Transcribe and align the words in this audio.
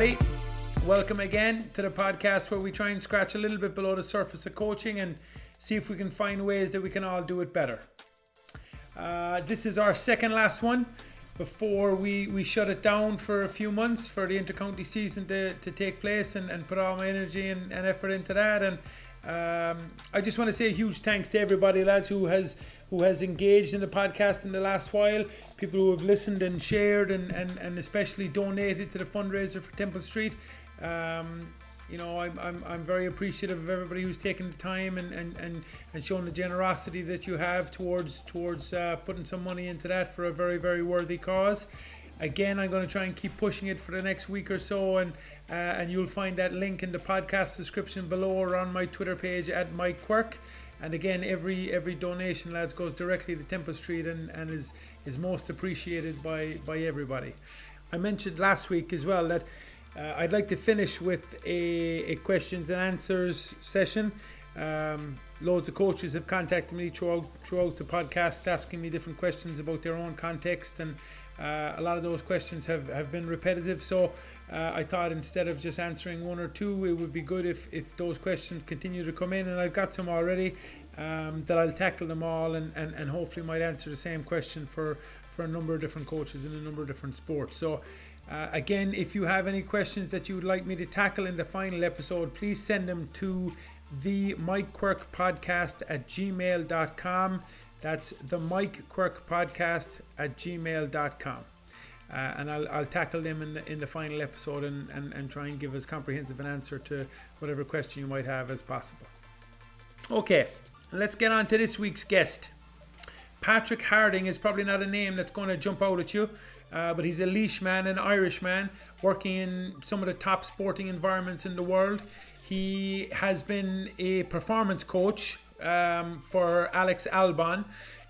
everybody. 0.00 0.24
Welcome 0.86 1.18
again 1.18 1.64
to 1.74 1.82
the 1.82 1.90
podcast 1.90 2.52
where 2.52 2.60
we 2.60 2.70
try 2.70 2.90
and 2.90 3.02
scratch 3.02 3.34
a 3.34 3.38
little 3.38 3.58
bit 3.58 3.74
below 3.74 3.96
the 3.96 4.02
surface 4.02 4.46
of 4.46 4.54
coaching 4.54 5.00
and 5.00 5.16
see 5.58 5.74
if 5.74 5.90
we 5.90 5.96
can 5.96 6.08
find 6.08 6.46
ways 6.46 6.70
that 6.70 6.80
we 6.80 6.88
can 6.88 7.02
all 7.02 7.20
do 7.20 7.40
it 7.40 7.52
better. 7.52 7.80
Uh, 8.96 9.40
this 9.40 9.66
is 9.66 9.76
our 9.76 9.94
second 9.94 10.32
last 10.32 10.62
one 10.62 10.86
before 11.36 11.96
we, 11.96 12.28
we 12.28 12.44
shut 12.44 12.70
it 12.70 12.80
down 12.80 13.16
for 13.16 13.42
a 13.42 13.48
few 13.48 13.72
months 13.72 14.08
for 14.08 14.26
the 14.28 14.38
intercounty 14.38 14.86
season 14.86 15.26
to, 15.26 15.54
to 15.54 15.72
take 15.72 16.00
place 16.00 16.36
and, 16.36 16.48
and 16.48 16.66
put 16.68 16.78
all 16.78 16.96
my 16.96 17.08
energy 17.08 17.48
and, 17.48 17.72
and 17.72 17.84
effort 17.84 18.12
into 18.12 18.32
that. 18.34 18.62
And 18.62 18.78
um, 19.24 19.78
I 20.14 20.20
just 20.20 20.38
want 20.38 20.48
to 20.48 20.52
say 20.52 20.66
a 20.66 20.72
huge 20.72 21.00
thanks 21.00 21.28
to 21.30 21.40
everybody, 21.40 21.84
lads, 21.84 22.08
who 22.08 22.26
has 22.26 22.56
who 22.90 23.02
has 23.02 23.22
engaged 23.22 23.74
in 23.74 23.80
the 23.80 23.86
podcast 23.86 24.46
in 24.46 24.52
the 24.52 24.60
last 24.60 24.92
while. 24.92 25.24
People 25.56 25.80
who 25.80 25.90
have 25.90 26.02
listened 26.02 26.42
and 26.42 26.62
shared 26.62 27.10
and, 27.10 27.30
and, 27.32 27.58
and 27.58 27.78
especially 27.78 28.28
donated 28.28 28.88
to 28.90 28.98
the 28.98 29.04
fundraiser 29.04 29.60
for 29.60 29.76
Temple 29.76 30.00
Street. 30.00 30.34
Um, 30.80 31.40
you 31.90 31.96
know, 31.96 32.18
I'm, 32.18 32.38
I'm, 32.40 32.62
I'm 32.66 32.84
very 32.84 33.06
appreciative 33.06 33.58
of 33.58 33.70
everybody 33.70 34.02
who's 34.02 34.18
taken 34.18 34.50
the 34.50 34.56
time 34.56 34.98
and, 34.98 35.10
and, 35.12 35.36
and, 35.38 35.64
and 35.94 36.04
shown 36.04 36.24
the 36.24 36.30
generosity 36.30 37.02
that 37.02 37.26
you 37.26 37.36
have 37.38 37.70
towards 37.70 38.20
towards 38.22 38.72
uh, 38.72 38.96
putting 39.04 39.24
some 39.24 39.42
money 39.42 39.68
into 39.68 39.88
that 39.88 40.14
for 40.14 40.26
a 40.26 40.32
very, 40.32 40.58
very 40.58 40.82
worthy 40.82 41.18
cause. 41.18 41.66
Again, 42.20 42.58
I'm 42.58 42.70
going 42.70 42.84
to 42.84 42.90
try 42.90 43.04
and 43.04 43.14
keep 43.14 43.36
pushing 43.36 43.68
it 43.68 43.78
for 43.78 43.92
the 43.92 44.02
next 44.02 44.28
week 44.28 44.50
or 44.50 44.58
so, 44.58 44.98
and 44.98 45.12
uh, 45.50 45.54
and 45.54 45.90
you'll 45.90 46.06
find 46.06 46.36
that 46.36 46.52
link 46.52 46.82
in 46.82 46.90
the 46.90 46.98
podcast 46.98 47.56
description 47.56 48.08
below 48.08 48.32
or 48.32 48.56
on 48.56 48.72
my 48.72 48.86
Twitter 48.86 49.14
page 49.14 49.48
at 49.50 49.72
Mike 49.72 50.02
Quirk. 50.04 50.36
And 50.82 50.94
again, 50.94 51.22
every 51.24 51.72
every 51.72 51.94
donation, 51.94 52.52
lads, 52.52 52.74
goes 52.74 52.92
directly 52.92 53.36
to 53.36 53.44
Temple 53.44 53.74
Street 53.74 54.06
and, 54.06 54.30
and 54.30 54.50
is 54.50 54.72
is 55.06 55.18
most 55.18 55.48
appreciated 55.50 56.22
by 56.22 56.56
by 56.66 56.78
everybody. 56.78 57.34
I 57.92 57.98
mentioned 57.98 58.38
last 58.38 58.68
week 58.68 58.92
as 58.92 59.06
well 59.06 59.28
that 59.28 59.44
uh, 59.96 60.14
I'd 60.18 60.32
like 60.32 60.48
to 60.48 60.56
finish 60.56 61.00
with 61.00 61.40
a, 61.46 62.12
a 62.12 62.16
questions 62.16 62.70
and 62.70 62.80
answers 62.80 63.56
session. 63.60 64.12
Um, 64.56 65.16
loads 65.40 65.68
of 65.68 65.74
coaches 65.74 66.14
have 66.14 66.26
contacted 66.26 66.76
me 66.76 66.88
throughout 66.88 67.26
throughout 67.44 67.76
the 67.76 67.84
podcast, 67.84 68.46
asking 68.46 68.80
me 68.82 68.90
different 68.90 69.18
questions 69.18 69.58
about 69.58 69.82
their 69.82 69.94
own 69.94 70.14
context 70.14 70.80
and 70.80 70.96
uh, 71.40 71.74
a 71.76 71.80
lot 71.80 71.96
of 71.96 72.02
those 72.02 72.22
questions 72.22 72.66
have, 72.66 72.88
have 72.88 73.12
been 73.12 73.26
repetitive, 73.26 73.82
so 73.82 74.12
uh, 74.52 74.72
I 74.74 74.82
thought 74.82 75.12
instead 75.12 75.46
of 75.46 75.60
just 75.60 75.78
answering 75.78 76.24
one 76.24 76.38
or 76.38 76.48
two, 76.48 76.84
it 76.86 76.94
would 76.94 77.12
be 77.12 77.20
good 77.20 77.44
if, 77.44 77.72
if 77.72 77.96
those 77.96 78.16
questions 78.16 78.62
continue 78.62 79.04
to 79.04 79.12
come 79.12 79.32
in. 79.32 79.46
And 79.48 79.60
I've 79.60 79.74
got 79.74 79.92
some 79.92 80.08
already 80.08 80.54
um, 80.96 81.44
that 81.44 81.58
I'll 81.58 81.72
tackle 81.72 82.06
them 82.06 82.22
all 82.22 82.54
and, 82.54 82.72
and, 82.74 82.94
and 82.94 83.10
hopefully 83.10 83.44
might 83.44 83.62
answer 83.62 83.90
the 83.90 83.96
same 83.96 84.24
question 84.24 84.64
for, 84.64 84.94
for 84.94 85.44
a 85.44 85.48
number 85.48 85.74
of 85.74 85.80
different 85.80 86.06
coaches 86.06 86.46
in 86.46 86.52
a 86.52 86.62
number 86.62 86.82
of 86.82 86.88
different 86.88 87.14
sports. 87.14 87.56
So, 87.56 87.82
uh, 88.30 88.48
again, 88.52 88.92
if 88.94 89.14
you 89.14 89.24
have 89.24 89.46
any 89.46 89.62
questions 89.62 90.10
that 90.10 90.28
you 90.28 90.34
would 90.34 90.44
like 90.44 90.66
me 90.66 90.76
to 90.76 90.86
tackle 90.86 91.26
in 91.26 91.36
the 91.36 91.44
final 91.44 91.84
episode, 91.84 92.34
please 92.34 92.62
send 92.62 92.88
them 92.88 93.08
to 93.14 93.52
the 94.02 94.34
Mike 94.38 94.72
Quirk 94.72 95.10
podcast 95.12 95.82
at 95.88 96.06
gmail.com. 96.08 97.42
That's 97.80 98.10
the 98.10 98.38
Mike 98.38 98.88
Quirk 98.88 99.26
podcast 99.28 100.00
at 100.18 100.36
gmail.com. 100.36 101.38
Uh, 102.10 102.16
and 102.16 102.50
I'll, 102.50 102.66
I'll 102.68 102.86
tackle 102.86 103.20
them 103.20 103.42
in 103.42 103.54
the, 103.54 103.72
in 103.72 103.80
the 103.80 103.86
final 103.86 104.22
episode 104.22 104.64
and, 104.64 104.88
and, 104.90 105.12
and 105.12 105.30
try 105.30 105.48
and 105.48 105.60
give 105.60 105.74
as 105.74 105.84
comprehensive 105.84 106.40
an 106.40 106.46
answer 106.46 106.78
to 106.78 107.06
whatever 107.38 107.64
question 107.64 108.02
you 108.02 108.08
might 108.08 108.24
have 108.24 108.50
as 108.50 108.62
possible. 108.62 109.06
Okay, 110.10 110.46
let's 110.90 111.14
get 111.14 111.32
on 111.32 111.46
to 111.46 111.58
this 111.58 111.78
week's 111.78 112.04
guest. 112.04 112.50
Patrick 113.42 113.82
Harding 113.82 114.26
is 114.26 114.38
probably 114.38 114.64
not 114.64 114.82
a 114.82 114.86
name 114.86 115.16
that's 115.16 115.30
going 115.30 115.48
to 115.48 115.56
jump 115.56 115.82
out 115.82 116.00
at 116.00 116.14
you, 116.14 116.30
uh, 116.72 116.94
but 116.94 117.04
he's 117.04 117.20
a 117.20 117.26
Laois 117.26 117.60
man, 117.62 117.86
an 117.86 117.98
Irish 117.98 118.42
man, 118.42 118.70
working 119.02 119.36
in 119.36 119.74
some 119.82 120.00
of 120.00 120.06
the 120.06 120.14
top 120.14 120.44
sporting 120.44 120.88
environments 120.88 121.46
in 121.46 121.54
the 121.54 121.62
world. 121.62 122.02
He 122.48 123.08
has 123.12 123.42
been 123.42 123.90
a 123.98 124.22
performance 124.24 124.82
coach 124.82 125.38
um, 125.62 126.10
for 126.10 126.74
Alex 126.74 127.06
Albon, 127.12 127.64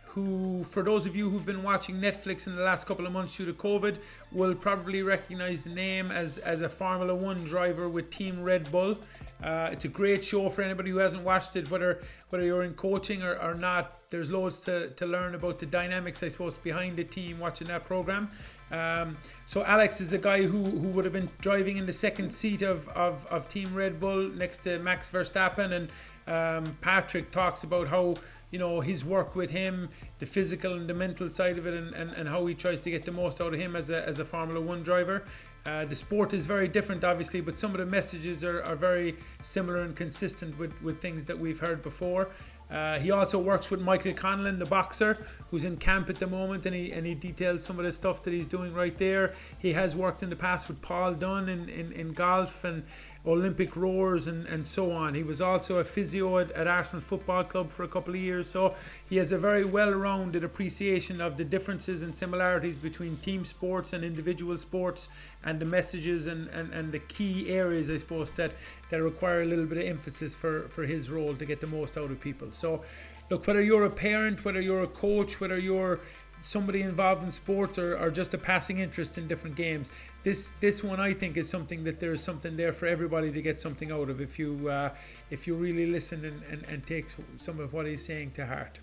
who, 0.07 0.65
for 0.65 0.83
those 0.83 1.07
of 1.07 1.15
you 1.15 1.29
who've 1.31 1.47
been 1.47 1.63
watching 1.63 2.01
Netflix 2.01 2.47
in 2.47 2.57
the 2.57 2.63
last 2.63 2.87
couple 2.87 3.07
of 3.07 3.13
months 3.13 3.37
due 3.37 3.45
to 3.45 3.53
COVID, 3.53 3.99
will 4.33 4.55
probably 4.55 5.03
recognize 5.03 5.65
the 5.65 5.75
name 5.75 6.11
as, 6.11 6.39
as 6.39 6.63
a 6.63 6.69
Formula 6.69 7.15
One 7.15 7.45
driver 7.45 7.89
with 7.89 8.11
Team 8.11 8.43
Red 8.43 8.71
Bull. 8.73 8.97
Uh, 9.43 9.69
it's 9.71 9.85
a 9.85 9.89
great 9.89 10.25
show 10.25 10.49
for 10.49 10.63
anybody 10.63 10.91
who 10.91 10.99
hasn't 10.99 11.23
watched 11.23 11.55
it, 11.57 11.71
whether 11.71 12.01
whether 12.31 12.45
you're 12.45 12.65
in 12.65 12.75
coaching 12.75 13.23
or, 13.23 13.37
or 13.37 13.55
not. 13.55 13.95
There's 14.11 14.31
loads 14.31 14.61
to, 14.61 14.89
to 14.91 15.07
learn 15.07 15.35
about 15.35 15.59
the 15.59 15.67
dynamics, 15.67 16.23
I 16.23 16.29
suppose, 16.29 16.57
behind 16.57 16.97
the 16.97 17.05
team 17.05 17.39
watching 17.39 17.69
that 17.69 17.85
program. 17.85 18.31
Um, 18.71 19.17
so 19.47 19.65
Alex 19.65 20.01
is 20.01 20.13
a 20.13 20.19
guy 20.19 20.43
who, 20.43 20.65
who 20.65 20.89
would 20.89 21.05
have 21.05 21.13
been 21.13 21.31
driving 21.41 21.77
in 21.77 21.87
the 21.87 21.93
second 21.93 22.31
seat 22.31 22.63
of, 22.63 22.89
of, 22.89 23.25
of 23.27 23.49
Team 23.49 23.75
Red 23.75 24.01
Bull 24.01 24.31
next 24.31 24.59
to 24.59 24.79
Max 24.79 25.11
Verstappen 25.11 25.73
and 25.73 25.89
um, 26.29 26.77
Patrick 26.81 27.31
talks 27.31 27.65
about 27.65 27.89
how 27.89 28.15
you 28.51 28.59
know 28.59 28.81
his 28.81 29.05
work 29.05 29.37
with 29.37 29.51
him, 29.51 29.89
the 30.19 30.27
physical 30.27 30.75
and 30.75 30.89
the 30.89 30.95
mental 30.95 31.29
side 31.31 31.59
of 31.59 31.67
it, 31.67 31.75
and, 31.75 31.93
and, 31.95 32.11
and 32.13 32.29
how 32.29 32.47
he 32.47 32.55
tries 32.55 32.81
to 32.81 32.91
get 32.91 33.05
the 33.05 33.13
most 33.13 33.41
out 33.41 33.53
of 33.53 33.61
him 33.61 33.77
as 33.77 33.91
a, 33.91 34.07
as 34.07 34.21
a 34.21 34.25
Formula 34.25 34.61
One 34.61 34.83
driver. 34.83 35.25
Uh, 35.67 35.85
the 35.85 35.97
sport 35.97 36.33
is 36.33 36.47
very 36.47 36.69
different, 36.69 37.05
obviously, 37.05 37.41
but 37.41 37.59
some 37.59 37.73
of 37.73 37.79
the 37.79 37.87
messages 37.87 38.43
are, 38.45 38.63
are 38.63 38.77
very 38.77 39.17
similar 39.43 39.83
and 39.83 39.95
consistent 39.95 40.59
with, 40.59 40.81
with 40.83 41.01
things 41.03 41.25
that 41.27 41.39
we've 41.39 41.59
heard 41.59 41.83
before. 41.83 42.31
Uh, 42.71 42.99
he 42.99 43.11
also 43.11 43.39
works 43.39 43.71
with 43.71 43.81
Michael 43.81 44.13
Conlan, 44.13 44.59
the 44.59 44.67
boxer, 44.67 45.19
who's 45.51 45.65
in 45.65 45.77
camp 45.77 46.11
at 46.11 46.17
the 46.17 46.27
moment, 46.27 46.67
and 46.67 46.77
he 46.77 46.93
and 46.93 47.07
he 47.07 47.15
details 47.15 47.65
some 47.65 47.79
of 47.79 47.85
the 47.85 47.93
stuff 47.93 48.23
that 48.23 48.33
he's 48.33 48.47
doing 48.47 48.75
right 48.75 48.97
there. 48.99 49.33
He 49.59 49.73
has 49.73 49.97
worked 49.97 50.23
in 50.23 50.29
the 50.29 50.37
past 50.37 50.69
with 50.69 50.81
Paul 50.83 51.15
Dunne 51.15 51.49
in, 51.49 51.69
in, 51.69 51.93
in 51.93 52.13
golf 52.13 52.65
and 52.65 52.85
Olympic 53.27 53.77
roars 53.77 54.27
and, 54.27 54.47
and 54.47 54.67
so 54.67 54.93
on. 54.93 55.15
He 55.15 55.23
was 55.23 55.41
also 55.41 55.79
a 55.79 55.85
physio 55.85 56.39
at, 56.39 56.51
at 56.53 56.67
Arsenal 56.67 57.03
Football 57.03 57.45
Club 57.45 57.71
for 57.71 57.83
a 57.83 57.89
couple 57.89 58.15
of 58.15 58.21
years, 58.21 58.49
so 58.49 58.75
he 59.09 59.17
has 59.17 59.33
a 59.33 59.39
very 59.39 59.65
well 59.65 59.93
rounded 59.93 60.45
appreciation 60.45 61.21
of 61.21 61.37
the 61.37 61.45
differences 61.45 62.03
and 62.03 62.15
similarities 62.15 62.77
between 62.77 63.17
team 63.17 63.45
sports 63.45 63.93
and 63.93 64.05
individual 64.05 64.57
sports 64.57 65.09
and 65.45 65.61
the 65.61 65.67
messages 65.67 66.27
and, 66.27 66.49
and, 66.49 66.73
and 66.73 66.93
the 66.93 67.01
key 67.01 67.49
areas, 67.51 67.91
I 67.91 67.97
suppose, 67.99 68.31
that, 68.33 68.53
that 68.91 69.03
require 69.03 69.43
a 69.43 69.47
little 69.47 69.67
bit 69.67 69.79
of 69.79 69.85
emphasis 69.85 70.35
for, 70.35 70.63
for 70.69 70.85
his 70.85 71.11
role 71.11 71.35
to 71.35 71.45
get 71.45 71.61
the 71.61 71.67
most 71.67 71.97
out 71.97 72.11
of 72.11 72.21
people. 72.21 72.53
So, 72.53 72.85
look, 73.31 73.47
whether 73.47 73.63
you're 73.63 73.85
a 73.85 73.91
parent, 73.91 74.45
whether 74.45 74.61
you're 74.61 74.85
a 74.85 74.89
coach, 74.89 75.41
whether 75.41 75.59
you're 75.59 76.01
somebody 76.41 76.83
involved 76.83 77.25
in 77.25 77.31
sports 77.31 77.79
or, 77.79 77.97
or 77.99 78.11
just 78.11 78.35
a 78.35 78.39
passing 78.39 78.79
interest 78.79 79.19
in 79.19 79.27
different 79.27 79.57
games. 79.57 79.91
This 80.29 80.51
this 80.61 80.85
one 80.85 81.01
I 81.01 81.15
think 81.15 81.39
is 81.39 81.49
something 81.49 81.85
that 81.85 82.01
there's 82.01 82.23
something 82.23 82.55
there 82.55 82.75
for 82.75 82.85
everybody 82.85 83.33
to 83.33 83.41
get 83.41 83.59
something 83.59 83.91
out 83.91 84.11
of 84.11 84.21
if 84.21 84.39
you 84.39 84.69
uh, 84.69 84.91
if 85.31 85.47
you 85.47 85.55
really 85.55 85.87
listen 85.87 86.23
and, 86.23 86.43
and, 86.53 86.69
and 86.69 86.87
take 86.87 87.07
some 87.39 87.59
of 87.61 87.73
what 87.73 87.87
he's 87.87 88.05
saying 88.05 88.33
to 88.33 88.45
heart. 88.45 88.79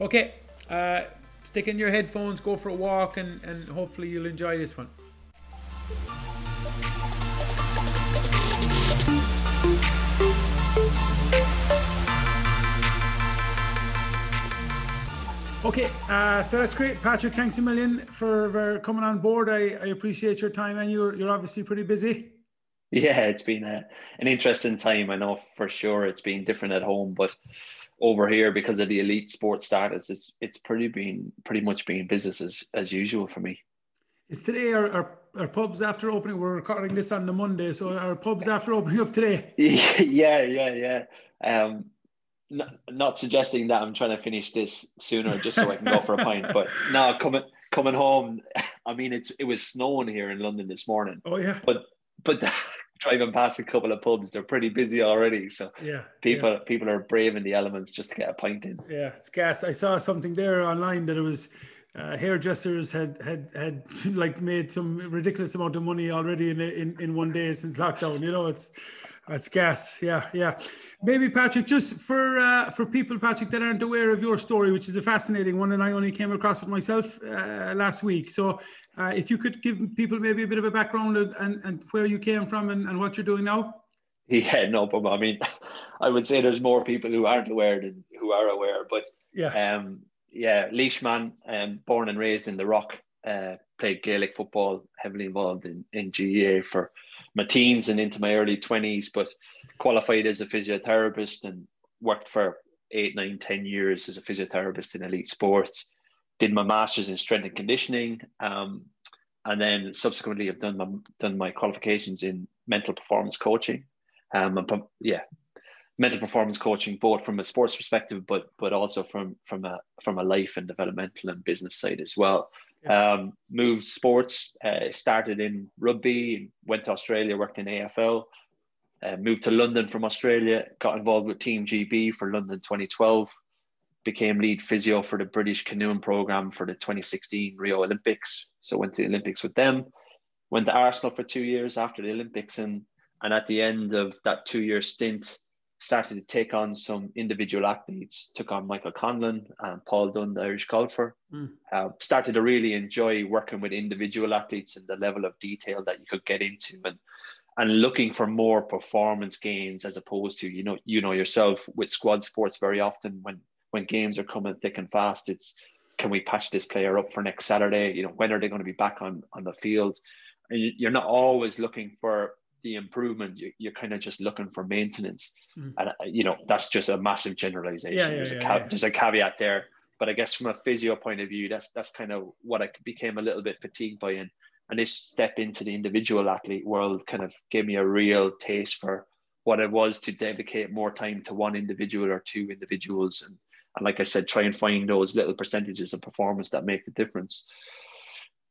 Okay, 0.00 0.34
uh, 0.68 1.02
stick 1.44 1.68
in 1.68 1.78
your 1.78 1.90
headphones, 1.90 2.40
go 2.40 2.56
for 2.56 2.70
a 2.70 2.74
walk, 2.74 3.18
and, 3.18 3.44
and 3.44 3.68
hopefully 3.68 4.08
you'll 4.08 4.26
enjoy 4.26 4.58
this 4.58 4.76
one. 4.76 4.88
Okay, 15.64 15.88
uh, 16.10 16.42
so 16.42 16.58
that's 16.58 16.74
great, 16.74 17.00
Patrick. 17.00 17.32
Thanks 17.32 17.56
a 17.56 17.62
million 17.62 17.98
for, 17.98 18.50
for 18.50 18.78
coming 18.80 19.02
on 19.02 19.20
board. 19.20 19.48
I, 19.48 19.70
I, 19.70 19.86
appreciate 19.86 20.42
your 20.42 20.50
time, 20.50 20.76
and 20.76 20.92
you're 20.92 21.14
you're 21.16 21.30
obviously 21.30 21.62
pretty 21.62 21.84
busy. 21.84 22.32
Yeah, 22.90 23.22
it's 23.22 23.40
been 23.40 23.64
a, 23.64 23.82
an 24.18 24.28
interesting 24.28 24.76
time. 24.76 25.08
I 25.08 25.16
know 25.16 25.36
for 25.36 25.70
sure 25.70 26.04
it's 26.04 26.20
been 26.20 26.44
different 26.44 26.74
at 26.74 26.82
home, 26.82 27.14
but 27.14 27.34
over 27.98 28.28
here 28.28 28.52
because 28.52 28.78
of 28.78 28.90
the 28.90 29.00
elite 29.00 29.30
sports 29.30 29.64
status, 29.64 30.10
it's 30.10 30.34
it's 30.42 30.58
pretty 30.58 30.88
been 30.88 31.32
pretty 31.44 31.62
much 31.62 31.86
being 31.86 32.06
business 32.06 32.42
as, 32.42 32.62
as 32.74 32.92
usual 32.92 33.26
for 33.26 33.40
me. 33.40 33.58
Is 34.28 34.42
today 34.42 34.74
our, 34.74 34.90
our, 34.90 35.18
our 35.34 35.48
pubs 35.48 35.80
after 35.80 36.10
opening? 36.10 36.38
We're 36.38 36.56
recording 36.56 36.94
this 36.94 37.10
on 37.10 37.24
the 37.24 37.32
Monday, 37.32 37.72
so 37.72 37.96
our 37.96 38.16
pubs 38.16 38.48
after 38.48 38.74
opening 38.74 39.00
up 39.00 39.14
today. 39.14 39.54
Yeah, 39.58 40.42
yeah, 40.42 40.74
yeah. 40.74 41.04
Um, 41.42 41.86
not, 42.54 42.74
not 42.90 43.18
suggesting 43.18 43.68
that 43.68 43.82
I'm 43.82 43.94
trying 43.94 44.10
to 44.10 44.18
finish 44.18 44.52
this 44.52 44.86
sooner 45.00 45.36
just 45.38 45.56
so 45.56 45.70
I 45.70 45.76
can 45.76 45.84
go 45.84 46.00
for 46.00 46.14
a 46.14 46.18
pint, 46.18 46.46
but 46.52 46.68
no, 46.92 47.16
coming 47.18 47.42
coming 47.72 47.94
home. 47.94 48.40
I 48.86 48.94
mean, 48.94 49.12
it's 49.12 49.30
it 49.32 49.44
was 49.44 49.62
snowing 49.62 50.08
here 50.08 50.30
in 50.30 50.38
London 50.38 50.68
this 50.68 50.86
morning. 50.86 51.20
Oh 51.24 51.38
yeah. 51.38 51.58
But 51.64 51.84
but 52.22 52.42
driving 53.00 53.32
past 53.32 53.58
a 53.58 53.64
couple 53.64 53.92
of 53.92 54.00
pubs, 54.02 54.30
they're 54.30 54.42
pretty 54.42 54.68
busy 54.68 55.02
already. 55.02 55.50
So 55.50 55.72
yeah, 55.82 56.02
people 56.22 56.52
yeah. 56.52 56.58
people 56.66 56.88
are 56.88 57.00
braving 57.00 57.42
the 57.42 57.54
elements 57.54 57.92
just 57.92 58.10
to 58.10 58.16
get 58.16 58.30
a 58.30 58.34
pint 58.34 58.64
in. 58.64 58.78
Yeah, 58.88 59.08
it's 59.16 59.28
gas. 59.28 59.64
I 59.64 59.72
saw 59.72 59.98
something 59.98 60.34
there 60.34 60.62
online 60.62 61.06
that 61.06 61.16
it 61.16 61.22
was. 61.22 61.48
Uh, 61.96 62.16
hairdressers 62.16 62.90
had 62.90 63.16
had 63.24 63.48
had 63.54 63.84
like 64.16 64.40
made 64.40 64.68
some 64.68 64.98
ridiculous 65.12 65.54
amount 65.54 65.76
of 65.76 65.82
money 65.84 66.10
already 66.10 66.50
in 66.50 66.60
in, 66.60 66.96
in 66.98 67.14
one 67.14 67.30
day 67.30 67.54
since 67.54 67.78
lockdown. 67.78 68.20
You 68.20 68.32
know, 68.32 68.46
it's 68.46 68.72
That's 69.28 69.48
gas. 69.48 69.98
Yeah, 70.02 70.28
yeah. 70.34 70.58
Maybe 71.02 71.30
Patrick, 71.30 71.66
just 71.66 72.00
for 72.00 72.38
uh, 72.38 72.70
for 72.70 72.84
people, 72.84 73.18
Patrick, 73.18 73.48
that 73.50 73.62
aren't 73.62 73.82
aware 73.82 74.10
of 74.10 74.20
your 74.20 74.36
story, 74.36 74.70
which 74.70 74.88
is 74.88 74.96
a 74.96 75.02
fascinating 75.02 75.58
one, 75.58 75.72
and 75.72 75.82
I 75.82 75.92
only 75.92 76.12
came 76.12 76.30
across 76.30 76.62
it 76.62 76.68
myself 76.68 77.18
uh, 77.22 77.72
last 77.74 78.02
week. 78.02 78.30
So, 78.30 78.60
uh, 78.98 79.12
if 79.16 79.30
you 79.30 79.38
could 79.38 79.62
give 79.62 79.80
people 79.96 80.20
maybe 80.20 80.42
a 80.42 80.46
bit 80.46 80.58
of 80.58 80.64
a 80.64 80.70
background 80.70 81.16
and, 81.16 81.60
and 81.64 81.82
where 81.92 82.04
you 82.04 82.18
came 82.18 82.44
from 82.44 82.68
and, 82.68 82.86
and 82.86 83.00
what 83.00 83.16
you're 83.16 83.24
doing 83.24 83.44
now. 83.44 83.74
Yeah, 84.28 84.66
no 84.68 84.86
problem. 84.86 85.12
I 85.12 85.18
mean, 85.18 85.38
I 86.00 86.10
would 86.10 86.26
say 86.26 86.42
there's 86.42 86.60
more 86.60 86.84
people 86.84 87.10
who 87.10 87.24
aren't 87.24 87.50
aware 87.50 87.80
than 87.80 88.04
who 88.20 88.32
are 88.32 88.48
aware, 88.48 88.84
but 88.90 89.04
yeah, 89.32 89.48
um, 89.48 90.00
yeah, 90.30 90.68
Laoisman, 90.68 91.32
um, 91.48 91.80
born 91.86 92.10
and 92.10 92.18
raised 92.18 92.48
in 92.48 92.58
the 92.58 92.66
Rock, 92.66 92.98
uh, 93.26 93.56
played 93.78 94.02
Gaelic 94.02 94.36
football, 94.36 94.84
heavily 94.98 95.24
involved 95.24 95.64
in 95.64 95.84
in 95.94 96.10
GAA 96.10 96.62
for 96.62 96.92
my 97.34 97.44
teens 97.44 97.88
and 97.88 97.98
into 97.98 98.20
my 98.20 98.34
early 98.34 98.56
20s, 98.56 99.06
but 99.12 99.28
qualified 99.78 100.26
as 100.26 100.40
a 100.40 100.46
physiotherapist 100.46 101.44
and 101.44 101.66
worked 102.00 102.28
for 102.28 102.58
eight, 102.92 103.16
nine, 103.16 103.38
ten 103.38 103.66
years 103.66 104.08
as 104.08 104.18
a 104.18 104.22
physiotherapist 104.22 104.94
in 104.94 105.02
elite 105.02 105.28
sports. 105.28 105.86
Did 106.38 106.52
my 106.52 106.62
master's 106.62 107.08
in 107.08 107.16
strength 107.16 107.44
and 107.44 107.56
conditioning. 107.56 108.20
Um, 108.40 108.86
and 109.44 109.60
then 109.60 109.92
subsequently 109.92 110.48
I've 110.48 110.60
done 110.60 110.76
my, 110.76 110.86
done 111.20 111.36
my 111.36 111.50
qualifications 111.50 112.22
in 112.22 112.48
mental 112.66 112.94
performance 112.94 113.36
coaching. 113.36 113.84
Um, 114.34 114.58
and, 114.58 114.82
yeah, 115.00 115.20
mental 115.98 116.18
performance 116.18 116.58
coaching, 116.58 116.96
both 116.96 117.24
from 117.24 117.38
a 117.38 117.44
sports 117.44 117.76
perspective, 117.76 118.26
but 118.26 118.46
but 118.58 118.72
also 118.72 119.02
from 119.02 119.36
from 119.44 119.64
a 119.64 119.78
from 120.02 120.18
a 120.18 120.24
life 120.24 120.56
and 120.56 120.66
developmental 120.66 121.30
and 121.30 121.44
business 121.44 121.76
side 121.76 122.00
as 122.00 122.14
well. 122.16 122.50
Um, 122.86 123.32
moved 123.50 123.84
sports, 123.84 124.56
uh, 124.64 124.90
started 124.90 125.40
in 125.40 125.68
rugby, 125.78 126.50
went 126.66 126.84
to 126.84 126.90
Australia, 126.90 127.36
worked 127.36 127.58
in 127.58 127.66
AFL, 127.66 128.24
uh, 129.02 129.16
moved 129.16 129.44
to 129.44 129.50
London 129.50 129.88
from 129.88 130.04
Australia, 130.04 130.66
got 130.78 130.98
involved 130.98 131.26
with 131.26 131.38
Team 131.38 131.66
GB 131.66 132.14
for 132.14 132.32
London 132.32 132.60
2012, 132.60 133.32
became 134.04 134.38
lead 134.38 134.60
physio 134.60 135.02
for 135.02 135.18
the 135.18 135.24
British 135.24 135.64
canoeing 135.64 136.00
program 136.00 136.50
for 136.50 136.66
the 136.66 136.74
2016 136.74 137.56
Rio 137.58 137.82
Olympics. 137.82 138.48
So 138.60 138.78
went 138.78 138.94
to 138.94 139.02
the 139.02 139.08
Olympics 139.08 139.42
with 139.42 139.54
them, 139.54 139.86
went 140.50 140.66
to 140.66 140.72
Arsenal 140.72 141.14
for 141.14 141.22
two 141.22 141.42
years 141.42 141.78
after 141.78 142.02
the 142.02 142.12
Olympics, 142.12 142.58
and 142.58 142.82
and 143.22 143.32
at 143.32 143.46
the 143.46 143.62
end 143.62 143.94
of 143.94 144.18
that 144.24 144.44
two 144.44 144.62
year 144.62 144.82
stint, 144.82 145.38
started 145.84 146.14
to 146.14 146.24
take 146.24 146.54
on 146.54 146.74
some 146.74 147.10
individual 147.14 147.66
athletes, 147.66 148.30
took 148.34 148.50
on 148.50 148.66
Michael 148.66 148.92
Conlan 148.92 149.46
and 149.60 149.84
Paul 149.84 150.10
Dunne, 150.10 150.32
the 150.32 150.40
Irish 150.40 150.66
golfer. 150.66 151.14
Mm. 151.32 151.50
Uh, 151.70 151.90
started 152.00 152.32
to 152.34 152.42
really 152.42 152.72
enjoy 152.72 153.24
working 153.24 153.60
with 153.60 153.72
individual 153.72 154.32
athletes 154.32 154.76
and 154.76 154.86
the 154.86 154.96
level 154.96 155.26
of 155.26 155.38
detail 155.40 155.84
that 155.84 155.98
you 155.98 156.06
could 156.08 156.24
get 156.24 156.40
into 156.40 156.80
and 156.84 156.98
and 157.56 157.80
looking 157.80 158.12
for 158.12 158.26
more 158.26 158.62
performance 158.62 159.36
gains 159.36 159.84
as 159.84 159.96
opposed 159.96 160.40
to, 160.40 160.50
you 160.50 160.64
know, 160.64 160.76
you 160.84 161.00
know 161.00 161.12
yourself 161.12 161.68
with 161.76 161.88
squad 161.88 162.24
sports 162.24 162.56
very 162.58 162.80
often 162.80 163.20
when 163.22 163.40
when 163.70 163.84
games 163.84 164.18
are 164.18 164.24
coming 164.24 164.54
thick 164.54 164.78
and 164.78 164.90
fast, 164.90 165.28
it's 165.28 165.54
can 165.98 166.10
we 166.10 166.20
patch 166.20 166.50
this 166.50 166.64
player 166.64 166.98
up 166.98 167.12
for 167.12 167.22
next 167.22 167.44
Saturday? 167.44 167.92
You 167.92 168.04
know, 168.04 168.12
when 168.16 168.32
are 168.32 168.40
they 168.40 168.48
going 168.48 168.60
to 168.60 168.72
be 168.72 168.72
back 168.72 169.02
on 169.02 169.22
on 169.32 169.44
the 169.44 169.52
field? 169.52 169.98
And 170.50 170.60
you're 170.78 170.90
not 170.90 171.06
always 171.06 171.58
looking 171.58 171.96
for 172.00 172.34
the 172.64 172.74
improvement, 172.74 173.36
you, 173.36 173.52
you're 173.58 173.72
kind 173.72 173.92
of 173.92 174.00
just 174.00 174.20
looking 174.20 174.50
for 174.50 174.64
maintenance. 174.64 175.32
Mm. 175.56 175.74
And, 175.78 175.88
uh, 175.90 175.92
you 176.04 176.24
know, 176.24 176.36
that's 176.48 176.68
just 176.68 176.88
a 176.88 176.96
massive 176.96 177.36
generalization. 177.36 177.96
Yeah, 177.96 178.08
yeah, 178.08 178.16
there's, 178.16 178.32
a 178.32 178.40
ca- 178.40 178.56
yeah. 178.56 178.66
there's 178.66 178.82
a 178.82 178.90
caveat 178.90 179.38
there. 179.38 179.66
But 180.00 180.08
I 180.08 180.12
guess 180.14 180.34
from 180.34 180.48
a 180.48 180.54
physio 180.54 180.96
point 180.96 181.20
of 181.20 181.28
view, 181.28 181.48
that's 181.48 181.70
that's 181.70 181.92
kind 181.92 182.10
of 182.10 182.32
what 182.42 182.62
I 182.62 182.70
became 182.84 183.18
a 183.18 183.22
little 183.22 183.42
bit 183.42 183.60
fatigued 183.60 184.00
by. 184.00 184.12
And, 184.12 184.30
and 184.68 184.78
this 184.78 184.92
step 184.92 185.38
into 185.38 185.62
the 185.62 185.74
individual 185.74 186.28
athlete 186.28 186.66
world 186.66 187.06
kind 187.06 187.22
of 187.22 187.32
gave 187.50 187.66
me 187.66 187.76
a 187.76 187.86
real 187.86 188.32
taste 188.32 188.80
for 188.80 189.06
what 189.44 189.60
it 189.60 189.70
was 189.70 190.00
to 190.00 190.12
dedicate 190.12 190.72
more 190.72 190.90
time 190.90 191.22
to 191.24 191.34
one 191.34 191.54
individual 191.54 192.10
or 192.10 192.22
two 192.26 192.48
individuals. 192.50 193.22
And, 193.28 193.36
and 193.76 193.84
like 193.84 194.00
I 194.00 194.04
said, 194.04 194.26
try 194.26 194.42
and 194.42 194.56
find 194.56 194.88
those 194.88 195.14
little 195.14 195.34
percentages 195.34 195.92
of 195.92 196.00
performance 196.00 196.50
that 196.50 196.64
make 196.64 196.84
the 196.86 196.90
difference. 196.92 197.46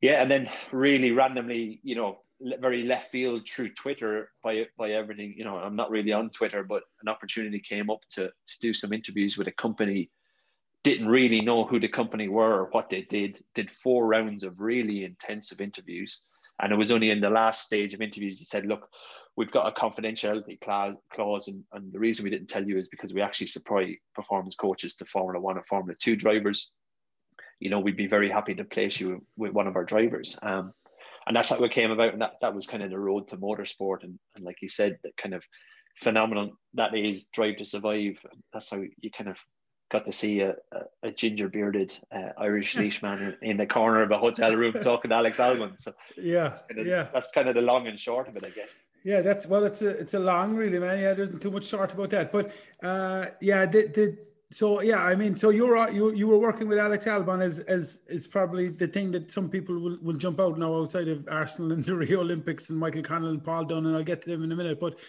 Yeah, 0.04 0.20
and 0.20 0.30
then 0.30 0.50
really 0.70 1.12
randomly, 1.12 1.80
you 1.82 1.94
know, 1.94 2.18
very 2.60 2.82
left 2.82 3.10
field 3.10 3.48
through 3.48 3.70
Twitter 3.70 4.28
by 4.42 4.66
by 4.76 4.90
everything. 4.90 5.32
You 5.34 5.44
know, 5.44 5.56
I'm 5.56 5.76
not 5.76 5.90
really 5.90 6.12
on 6.12 6.28
Twitter, 6.28 6.62
but 6.62 6.82
an 7.00 7.08
opportunity 7.08 7.58
came 7.58 7.88
up 7.88 8.02
to 8.10 8.26
to 8.26 8.54
do 8.60 8.74
some 8.74 8.92
interviews 8.92 9.38
with 9.38 9.48
a 9.48 9.52
company. 9.52 10.10
Didn't 10.82 11.08
really 11.08 11.40
know 11.40 11.64
who 11.64 11.80
the 11.80 11.88
company 11.88 12.28
were 12.28 12.52
or 12.52 12.68
what 12.70 12.90
they 12.90 13.00
did. 13.00 13.42
Did 13.54 13.70
four 13.70 14.06
rounds 14.06 14.44
of 14.44 14.60
really 14.60 15.04
intensive 15.04 15.62
interviews, 15.62 16.22
and 16.60 16.70
it 16.70 16.76
was 16.76 16.92
only 16.92 17.10
in 17.10 17.22
the 17.22 17.30
last 17.30 17.62
stage 17.62 17.94
of 17.94 18.02
interviews 18.02 18.38
he 18.38 18.44
said, 18.44 18.66
"Look, 18.66 18.90
we've 19.36 19.56
got 19.56 19.68
a 19.68 19.80
confidentiality 19.80 20.60
clause, 21.14 21.48
and, 21.48 21.64
and 21.72 21.90
the 21.94 21.98
reason 21.98 22.24
we 22.24 22.30
didn't 22.30 22.48
tell 22.48 22.68
you 22.68 22.76
is 22.76 22.88
because 22.88 23.14
we 23.14 23.22
actually 23.22 23.46
supply 23.46 23.96
performance 24.14 24.54
coaches 24.54 24.96
to 24.96 25.06
Formula 25.06 25.40
One 25.40 25.56
and 25.56 25.66
Formula 25.66 25.96
Two 25.98 26.14
drivers. 26.14 26.72
You 27.60 27.70
know, 27.70 27.80
we'd 27.80 27.96
be 27.96 28.06
very 28.06 28.30
happy 28.30 28.54
to 28.54 28.64
place 28.64 29.00
you 29.00 29.24
with 29.36 29.52
one 29.52 29.66
of 29.66 29.76
our 29.76 29.84
drivers." 29.84 30.38
Um, 30.42 30.72
and 31.26 31.36
that's 31.36 31.48
how 31.48 31.62
it 31.62 31.72
came 31.72 31.90
about. 31.90 32.12
And 32.12 32.22
that, 32.22 32.34
that 32.42 32.54
was 32.54 32.66
kind 32.66 32.82
of 32.82 32.90
the 32.90 32.98
road 32.98 33.28
to 33.28 33.36
motorsport. 33.36 34.02
And, 34.02 34.18
and 34.36 34.44
like 34.44 34.60
you 34.60 34.68
said, 34.68 34.98
that 35.04 35.16
kind 35.16 35.34
of 35.34 35.42
phenomenon 35.96 36.52
that 36.74 36.94
is 36.94 37.26
Drive 37.26 37.56
to 37.56 37.64
Survive. 37.64 38.18
That's 38.52 38.70
how 38.70 38.82
you 39.00 39.10
kind 39.10 39.30
of 39.30 39.38
got 39.90 40.06
to 40.06 40.12
see 40.12 40.40
a, 40.40 40.54
a, 40.72 41.08
a 41.08 41.10
ginger 41.12 41.48
bearded 41.48 41.96
uh, 42.14 42.30
Irish 42.38 42.74
Laois 42.76 43.02
man 43.02 43.36
in, 43.42 43.50
in, 43.50 43.56
the 43.56 43.66
corner 43.66 44.02
of 44.02 44.10
a 44.10 44.18
hotel 44.18 44.54
room 44.54 44.72
talking 44.72 45.10
to 45.10 45.14
Alex 45.14 45.38
Albon. 45.38 45.80
So 45.80 45.92
yeah, 46.16 46.56
kind 46.68 46.80
of, 46.80 46.86
yeah, 46.86 47.08
that's 47.12 47.30
kind 47.30 47.48
of 47.48 47.54
the 47.54 47.62
long 47.62 47.86
and 47.86 47.98
short 47.98 48.28
of 48.28 48.36
it, 48.36 48.44
I 48.44 48.50
guess. 48.50 48.78
Yeah, 49.04 49.20
that's 49.20 49.46
well, 49.46 49.64
it's 49.64 49.82
a 49.82 49.90
it's 50.00 50.14
a 50.14 50.18
long, 50.18 50.56
really, 50.56 50.78
man. 50.78 50.98
Yeah, 50.98 51.12
there's 51.12 51.30
not 51.30 51.40
too 51.40 51.50
much 51.50 51.66
short 51.66 51.92
about 51.92 52.10
that, 52.10 52.32
but 52.32 52.52
uh, 52.82 53.26
yeah, 53.40 53.66
the 53.66 53.86
the 53.86 54.18
so 54.54 54.80
yeah, 54.82 55.02
I 55.02 55.16
mean, 55.16 55.34
so 55.34 55.50
you're 55.50 55.90
you 55.90 56.12
you 56.12 56.28
were 56.28 56.38
working 56.38 56.68
with 56.68 56.78
Alex 56.78 57.06
Albon 57.06 57.42
as 57.42 57.58
as 57.58 58.04
is 58.08 58.28
probably 58.28 58.68
the 58.68 58.86
thing 58.86 59.10
that 59.10 59.32
some 59.32 59.50
people 59.50 59.76
will, 59.80 59.98
will 60.00 60.16
jump 60.16 60.38
out 60.38 60.56
now 60.56 60.76
outside 60.76 61.08
of 61.08 61.26
Arsenal 61.28 61.72
and 61.72 61.84
the 61.88 61.96
Rio 61.96 62.20
Olympics 62.20 62.70
and 62.70 62.78
Michael 62.78 63.02
Conlan 63.02 63.30
and 63.30 63.44
Paul 63.44 63.64
Dunne 63.64 63.86
and 63.86 63.96
I'll 63.96 64.04
get 64.04 64.22
to 64.22 64.30
them 64.30 64.44
in 64.44 64.52
a 64.52 64.56
minute. 64.56 64.78
But 64.78 65.00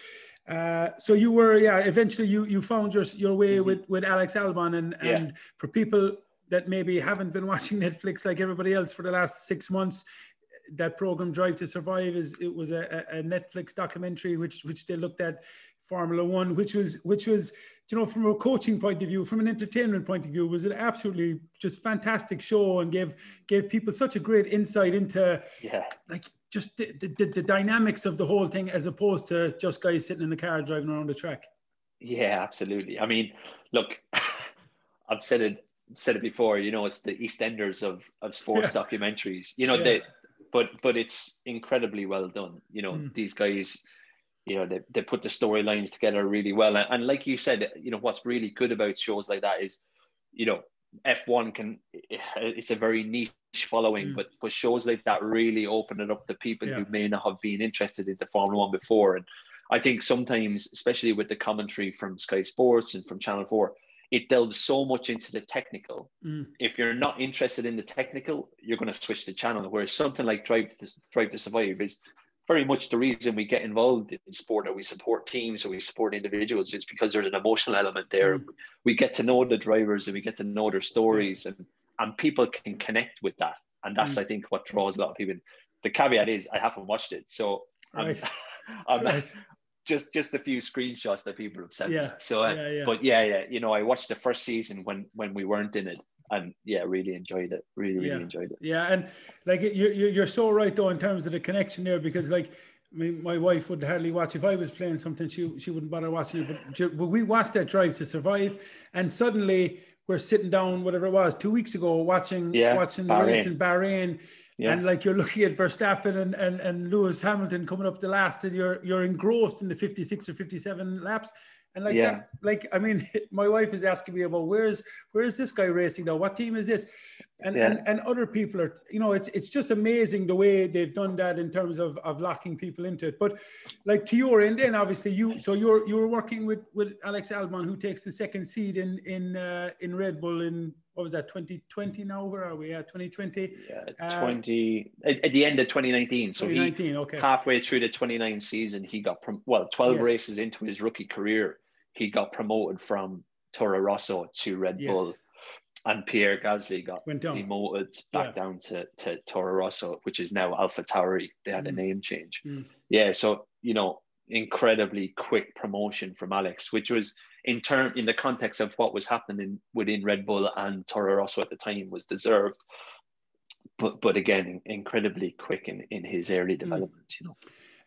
uh, 0.48 0.96
so 0.98 1.14
you 1.14 1.30
were 1.30 1.58
yeah, 1.58 1.78
eventually 1.78 2.26
you 2.26 2.44
you 2.46 2.60
found 2.60 2.92
your 2.92 3.04
your 3.14 3.36
way 3.36 3.58
mm-hmm. 3.58 3.66
with 3.66 3.88
with 3.88 4.04
Alex 4.04 4.34
Albon, 4.34 4.76
and 4.78 4.96
yeah. 5.00 5.10
and 5.10 5.38
for 5.58 5.68
people 5.68 6.16
that 6.48 6.68
maybe 6.68 6.98
haven't 6.98 7.32
been 7.32 7.46
watching 7.52 7.78
Netflix 7.78 8.26
like 8.26 8.40
everybody 8.40 8.74
else 8.74 8.92
for 8.92 9.02
the 9.02 9.12
last 9.12 9.46
six 9.46 9.70
months, 9.70 10.04
that 10.74 10.98
program 10.98 11.30
Drive 11.30 11.54
to 11.56 11.68
Survive 11.68 12.16
is 12.16 12.36
it 12.40 12.52
was 12.52 12.72
a, 12.72 13.04
a 13.12 13.22
Netflix 13.22 13.72
documentary 13.72 14.36
which 14.36 14.64
which 14.64 14.86
they 14.86 14.96
looked 14.96 15.20
at 15.20 15.44
Formula 15.78 16.24
One, 16.24 16.56
which 16.56 16.74
was 16.74 16.98
which 17.04 17.28
was 17.28 17.52
you 17.90 17.98
know 17.98 18.06
from 18.06 18.26
a 18.26 18.34
coaching 18.34 18.80
point 18.80 19.02
of 19.02 19.08
view, 19.08 19.24
from 19.24 19.40
an 19.40 19.48
entertainment 19.48 20.06
point 20.06 20.24
of 20.24 20.32
view, 20.32 20.46
was 20.46 20.64
an 20.64 20.72
absolutely 20.72 21.40
just 21.58 21.82
fantastic 21.82 22.40
show 22.40 22.80
and 22.80 22.90
gave 22.90 23.14
gave 23.46 23.68
people 23.68 23.92
such 23.92 24.16
a 24.16 24.20
great 24.20 24.46
insight 24.46 24.94
into 24.94 25.42
yeah 25.62 25.84
like 26.08 26.24
just 26.50 26.76
the, 26.76 26.86
the, 27.18 27.30
the 27.34 27.42
dynamics 27.42 28.06
of 28.06 28.16
the 28.16 28.24
whole 28.24 28.46
thing 28.46 28.70
as 28.70 28.86
opposed 28.86 29.26
to 29.26 29.56
just 29.58 29.82
guys 29.82 30.06
sitting 30.06 30.22
in 30.22 30.30
the 30.30 30.36
car 30.36 30.62
driving 30.62 30.88
around 30.88 31.08
the 31.08 31.14
track. 31.14 31.44
Yeah, 32.00 32.42
absolutely. 32.42 32.98
I 32.98 33.06
mean, 33.06 33.32
look, 33.72 34.00
I've 35.08 35.22
said 35.22 35.40
it 35.40 35.64
said 35.94 36.16
it 36.16 36.22
before. 36.22 36.58
You 36.58 36.72
know, 36.72 36.86
it's 36.86 37.00
the 37.00 37.14
EastEnders 37.14 37.82
of 37.82 38.10
of 38.22 38.34
sports 38.34 38.70
yeah. 38.74 38.82
documentaries. 38.82 39.52
You 39.56 39.66
know, 39.66 39.76
yeah. 39.76 39.84
they 39.84 40.02
but 40.52 40.70
but 40.82 40.96
it's 40.96 41.34
incredibly 41.44 42.06
well 42.06 42.28
done. 42.28 42.60
You 42.72 42.82
know, 42.82 42.92
mm. 42.94 43.14
these 43.14 43.34
guys, 43.34 43.78
you 44.46 44.54
know, 44.54 44.66
they, 44.66 44.80
they 44.90 45.02
put 45.02 45.22
the 45.22 45.28
storylines 45.28 45.92
together 45.92 46.26
really 46.26 46.52
well. 46.52 46.76
And, 46.76 46.86
and 46.90 47.06
like 47.06 47.26
you 47.26 47.36
said, 47.36 47.72
you 47.76 47.90
know, 47.90 47.98
what's 47.98 48.24
really 48.24 48.50
good 48.50 48.72
about 48.72 48.96
shows 48.96 49.28
like 49.28 49.42
that 49.42 49.62
is, 49.62 49.78
you 50.32 50.46
know, 50.46 50.62
F1 51.04 51.54
can 51.54 51.78
it's 52.36 52.70
a 52.70 52.76
very 52.76 53.02
niche 53.02 53.32
following, 53.56 54.08
mm. 54.08 54.16
but 54.16 54.28
but 54.40 54.52
shows 54.52 54.86
like 54.86 55.04
that 55.04 55.22
really 55.22 55.66
open 55.66 56.00
it 56.00 56.10
up 56.10 56.26
to 56.26 56.34
people 56.34 56.68
yeah. 56.68 56.76
who 56.76 56.86
may 56.88 57.08
not 57.08 57.24
have 57.24 57.40
been 57.42 57.60
interested 57.60 58.08
into 58.08 58.24
Formula 58.26 58.62
One 58.62 58.70
before. 58.70 59.16
And 59.16 59.24
I 59.70 59.80
think 59.80 60.00
sometimes, 60.00 60.68
especially 60.72 61.12
with 61.12 61.28
the 61.28 61.36
commentary 61.36 61.90
from 61.90 62.16
Sky 62.16 62.42
Sports 62.42 62.94
and 62.94 63.04
from 63.06 63.18
Channel 63.18 63.44
Four, 63.44 63.74
it 64.12 64.28
delves 64.28 64.58
so 64.58 64.84
much 64.84 65.10
into 65.10 65.32
the 65.32 65.40
technical. 65.40 66.10
Mm. 66.24 66.46
If 66.60 66.78
you're 66.78 66.94
not 66.94 67.20
interested 67.20 67.66
in 67.66 67.76
the 67.76 67.82
technical, 67.82 68.50
you're 68.60 68.78
going 68.78 68.92
to 68.92 68.98
switch 68.98 69.26
the 69.26 69.32
channel. 69.32 69.68
Whereas 69.68 69.92
something 69.92 70.24
like 70.24 70.44
Drive 70.44 70.76
to 70.78 70.88
Drive 71.12 71.30
to 71.30 71.38
Survive 71.38 71.80
is 71.80 72.00
very 72.46 72.64
much 72.64 72.90
the 72.90 72.98
reason 72.98 73.34
we 73.34 73.44
get 73.44 73.62
involved 73.62 74.12
in 74.12 74.32
sport 74.32 74.68
or 74.68 74.72
we 74.72 74.82
support 74.82 75.26
teams 75.26 75.64
or 75.64 75.70
we 75.70 75.80
support 75.80 76.14
individuals 76.14 76.72
is 76.74 76.84
because 76.84 77.12
there's 77.12 77.26
an 77.26 77.34
emotional 77.34 77.76
element 77.76 78.08
there. 78.10 78.38
Mm. 78.38 78.44
We 78.84 78.94
get 78.94 79.14
to 79.14 79.22
know 79.22 79.44
the 79.44 79.56
drivers 79.56 80.06
and 80.06 80.14
we 80.14 80.20
get 80.20 80.36
to 80.36 80.44
know 80.44 80.70
their 80.70 80.80
stories 80.80 81.46
and 81.46 81.66
and 81.98 82.16
people 82.16 82.46
can 82.46 82.76
connect 82.76 83.22
with 83.22 83.36
that. 83.38 83.58
And 83.82 83.96
that's 83.96 84.14
mm. 84.14 84.18
I 84.18 84.24
think 84.24 84.46
what 84.50 84.66
draws 84.66 84.96
a 84.96 85.00
lot 85.00 85.10
of 85.10 85.16
people. 85.16 85.36
The 85.82 85.90
caveat 85.90 86.28
is 86.28 86.48
I 86.52 86.58
haven't 86.58 86.86
watched 86.86 87.12
it. 87.12 87.28
So 87.28 87.64
right. 87.94 88.22
I'm, 88.68 89.00
I'm, 89.00 89.04
right 89.04 89.36
just 89.86 90.12
just 90.12 90.34
a 90.34 90.38
few 90.38 90.60
screenshots 90.60 91.22
that 91.24 91.36
people 91.36 91.62
have 91.62 91.72
sent. 91.72 91.92
Yeah. 91.92 92.12
So, 92.18 92.44
uh, 92.44 92.52
yeah, 92.52 92.68
yeah. 92.68 92.82
but 92.84 93.04
yeah, 93.04 93.22
yeah, 93.22 93.44
you 93.48 93.60
know, 93.60 93.72
I 93.72 93.82
watched 93.82 94.08
the 94.08 94.14
first 94.14 94.42
season 94.42 94.82
when 94.84 95.06
when 95.14 95.32
we 95.32 95.44
weren't 95.44 95.76
in 95.76 95.88
it, 95.88 95.98
and 96.30 96.54
yeah, 96.64 96.82
really 96.86 97.14
enjoyed 97.14 97.52
it. 97.52 97.64
Really, 97.76 97.94
really 97.96 98.08
yeah. 98.08 98.16
enjoyed 98.16 98.52
it. 98.52 98.58
Yeah, 98.60 98.92
and 98.92 99.08
like 99.44 99.60
you're 99.62 99.92
you're 99.92 100.26
so 100.26 100.50
right 100.50 100.74
though 100.74 100.88
in 100.90 100.98
terms 100.98 101.26
of 101.26 101.32
the 101.32 101.40
connection 101.40 101.84
there 101.84 101.98
because 101.98 102.30
like 102.30 102.50
I 102.94 102.98
mean, 102.98 103.22
my 103.22 103.36
wife 103.36 103.68
would 103.68 103.82
hardly 103.82 104.12
watch 104.12 104.36
if 104.36 104.44
I 104.44 104.56
was 104.56 104.70
playing 104.70 104.96
something. 104.96 105.28
She 105.28 105.58
she 105.58 105.70
wouldn't 105.70 105.90
bother 105.90 106.10
watching 106.10 106.42
it. 106.42 106.58
But, 106.78 106.96
but 106.96 107.06
we 107.06 107.22
watched 107.22 107.52
that 107.54 107.68
Drive 107.68 107.96
to 107.96 108.06
Survive, 108.06 108.86
and 108.94 109.12
suddenly 109.12 109.80
we're 110.08 110.18
sitting 110.18 110.50
down, 110.50 110.84
whatever 110.84 111.06
it 111.06 111.10
was, 111.12 111.34
two 111.34 111.50
weeks 111.50 111.74
ago, 111.74 111.96
watching 111.96 112.54
yeah, 112.54 112.74
watching 112.74 113.06
the 113.06 113.14
race 113.14 113.46
in 113.46 113.58
Bahrain. 113.58 114.20
Yeah. 114.58 114.72
And 114.72 114.84
like 114.84 115.04
you're 115.04 115.16
looking 115.16 115.42
at 115.42 115.52
Verstappen 115.52 116.16
and, 116.16 116.34
and, 116.34 116.60
and 116.60 116.90
Lewis 116.90 117.20
Hamilton 117.20 117.66
coming 117.66 117.86
up 117.86 118.00
the 118.00 118.08
last, 118.08 118.44
and 118.44 118.54
you're 118.54 118.82
you're 118.84 119.04
engrossed 119.04 119.60
in 119.60 119.68
the 119.68 119.74
56 119.74 120.28
or 120.28 120.34
57 120.34 121.02
laps. 121.02 121.30
And 121.76 121.84
like 121.84 121.94
yeah. 121.94 122.10
that, 122.10 122.28
like 122.40 122.66
I 122.72 122.78
mean, 122.78 123.02
my 123.30 123.46
wife 123.46 123.74
is 123.74 123.84
asking 123.84 124.14
me 124.14 124.22
about 124.22 124.48
where's 124.48 124.82
where's 125.12 125.36
this 125.36 125.52
guy 125.52 125.64
racing 125.64 126.06
now? 126.06 126.16
What 126.16 126.34
team 126.34 126.56
is 126.56 126.66
this? 126.66 126.90
And 127.40 127.54
yeah. 127.54 127.66
and, 127.66 127.86
and 127.86 128.00
other 128.00 128.26
people 128.26 128.62
are, 128.62 128.74
you 128.90 128.98
know, 128.98 129.12
it's 129.12 129.28
it's 129.28 129.50
just 129.50 129.70
amazing 129.70 130.26
the 130.26 130.34
way 130.34 130.66
they've 130.66 130.94
done 130.94 131.14
that 131.16 131.38
in 131.38 131.50
terms 131.52 131.78
of 131.78 131.98
of 131.98 132.18
locking 132.18 132.56
people 132.56 132.86
into 132.86 133.08
it. 133.08 133.18
But 133.20 133.38
like 133.84 134.06
to 134.06 134.16
your 134.16 134.40
end, 134.40 134.58
then 134.58 134.74
obviously 134.74 135.12
you 135.12 135.38
so 135.38 135.52
you're 135.52 135.86
you 135.86 135.96
were 135.96 136.08
working 136.08 136.46
with 136.46 136.60
with 136.72 136.94
Alex 137.04 137.30
Albon, 137.30 137.66
who 137.66 137.76
takes 137.76 138.02
the 138.02 138.10
second 138.10 138.46
seed 138.46 138.78
in 138.78 138.98
in 139.04 139.36
uh, 139.36 139.70
in 139.80 139.94
Red 139.94 140.18
Bull 140.18 140.40
in 140.40 140.72
what 140.94 141.02
was 141.02 141.12
that 141.12 141.28
2020 141.28 142.04
now 142.04 142.24
where 142.24 142.42
are 142.42 142.56
we 142.56 142.72
at 142.72 142.88
2020 142.88 143.54
yeah 143.68 143.84
uh, 144.00 144.18
20 144.18 144.92
at, 145.04 145.22
at, 145.26 145.32
the 145.34 145.44
end 145.44 145.60
of 145.60 145.68
2019 145.68 146.32
so 146.32 146.46
2019 146.46 146.86
he, 146.86 146.96
okay 146.96 147.20
halfway 147.20 147.60
through 147.60 147.80
the 147.80 147.88
29 147.88 148.40
season 148.40 148.82
he 148.82 149.00
got 149.00 149.20
prom- 149.20 149.42
well 149.44 149.68
12 149.68 149.96
yes. 149.96 150.02
races 150.02 150.38
into 150.38 150.64
his 150.64 150.80
rookie 150.80 151.04
career 151.04 151.58
he 151.96 152.10
got 152.10 152.32
promoted 152.32 152.80
from 152.80 153.24
Toro 153.52 153.78
Rosso 153.78 154.26
to 154.32 154.58
Red 154.58 154.80
yes. 154.80 154.92
Bull, 154.92 155.12
and 155.86 156.04
Pierre 156.04 156.38
Gasly 156.38 156.84
got 156.84 157.04
demoted 157.06 157.94
back 158.12 158.36
yeah. 158.36 158.42
down 158.42 158.58
to, 158.58 158.86
to 158.98 159.18
Toro 159.22 159.52
Rosso, 159.54 160.00
which 160.02 160.20
is 160.20 160.32
now 160.32 160.54
Alpha 160.54 160.82
Tauri. 160.82 161.28
They 161.44 161.52
had 161.52 161.64
mm. 161.64 161.68
a 161.68 161.72
name 161.72 162.00
change. 162.00 162.42
Mm. 162.46 162.66
Yeah, 162.90 163.12
so 163.12 163.46
you 163.62 163.74
know, 163.74 164.00
incredibly 164.28 165.14
quick 165.16 165.54
promotion 165.54 166.14
from 166.14 166.32
Alex, 166.32 166.72
which 166.72 166.90
was 166.90 167.14
in 167.44 167.60
term 167.60 167.92
in 167.96 168.04
the 168.04 168.14
context 168.14 168.60
of 168.60 168.74
what 168.76 168.92
was 168.92 169.06
happening 169.06 169.60
within 169.72 170.04
Red 170.04 170.26
Bull 170.26 170.50
and 170.56 170.86
Toro 170.86 171.14
Rosso 171.14 171.40
at 171.42 171.50
the 171.50 171.56
time 171.56 171.88
was 171.90 172.04
deserved. 172.04 172.56
But 173.78 174.00
but 174.00 174.16
again, 174.16 174.60
incredibly 174.66 175.34
quick 175.38 175.68
in, 175.68 175.82
in 175.90 176.04
his 176.04 176.30
early 176.30 176.56
mm. 176.56 176.60
development, 176.60 177.06
mm. 177.08 177.20
you 177.20 177.26
know 177.28 177.36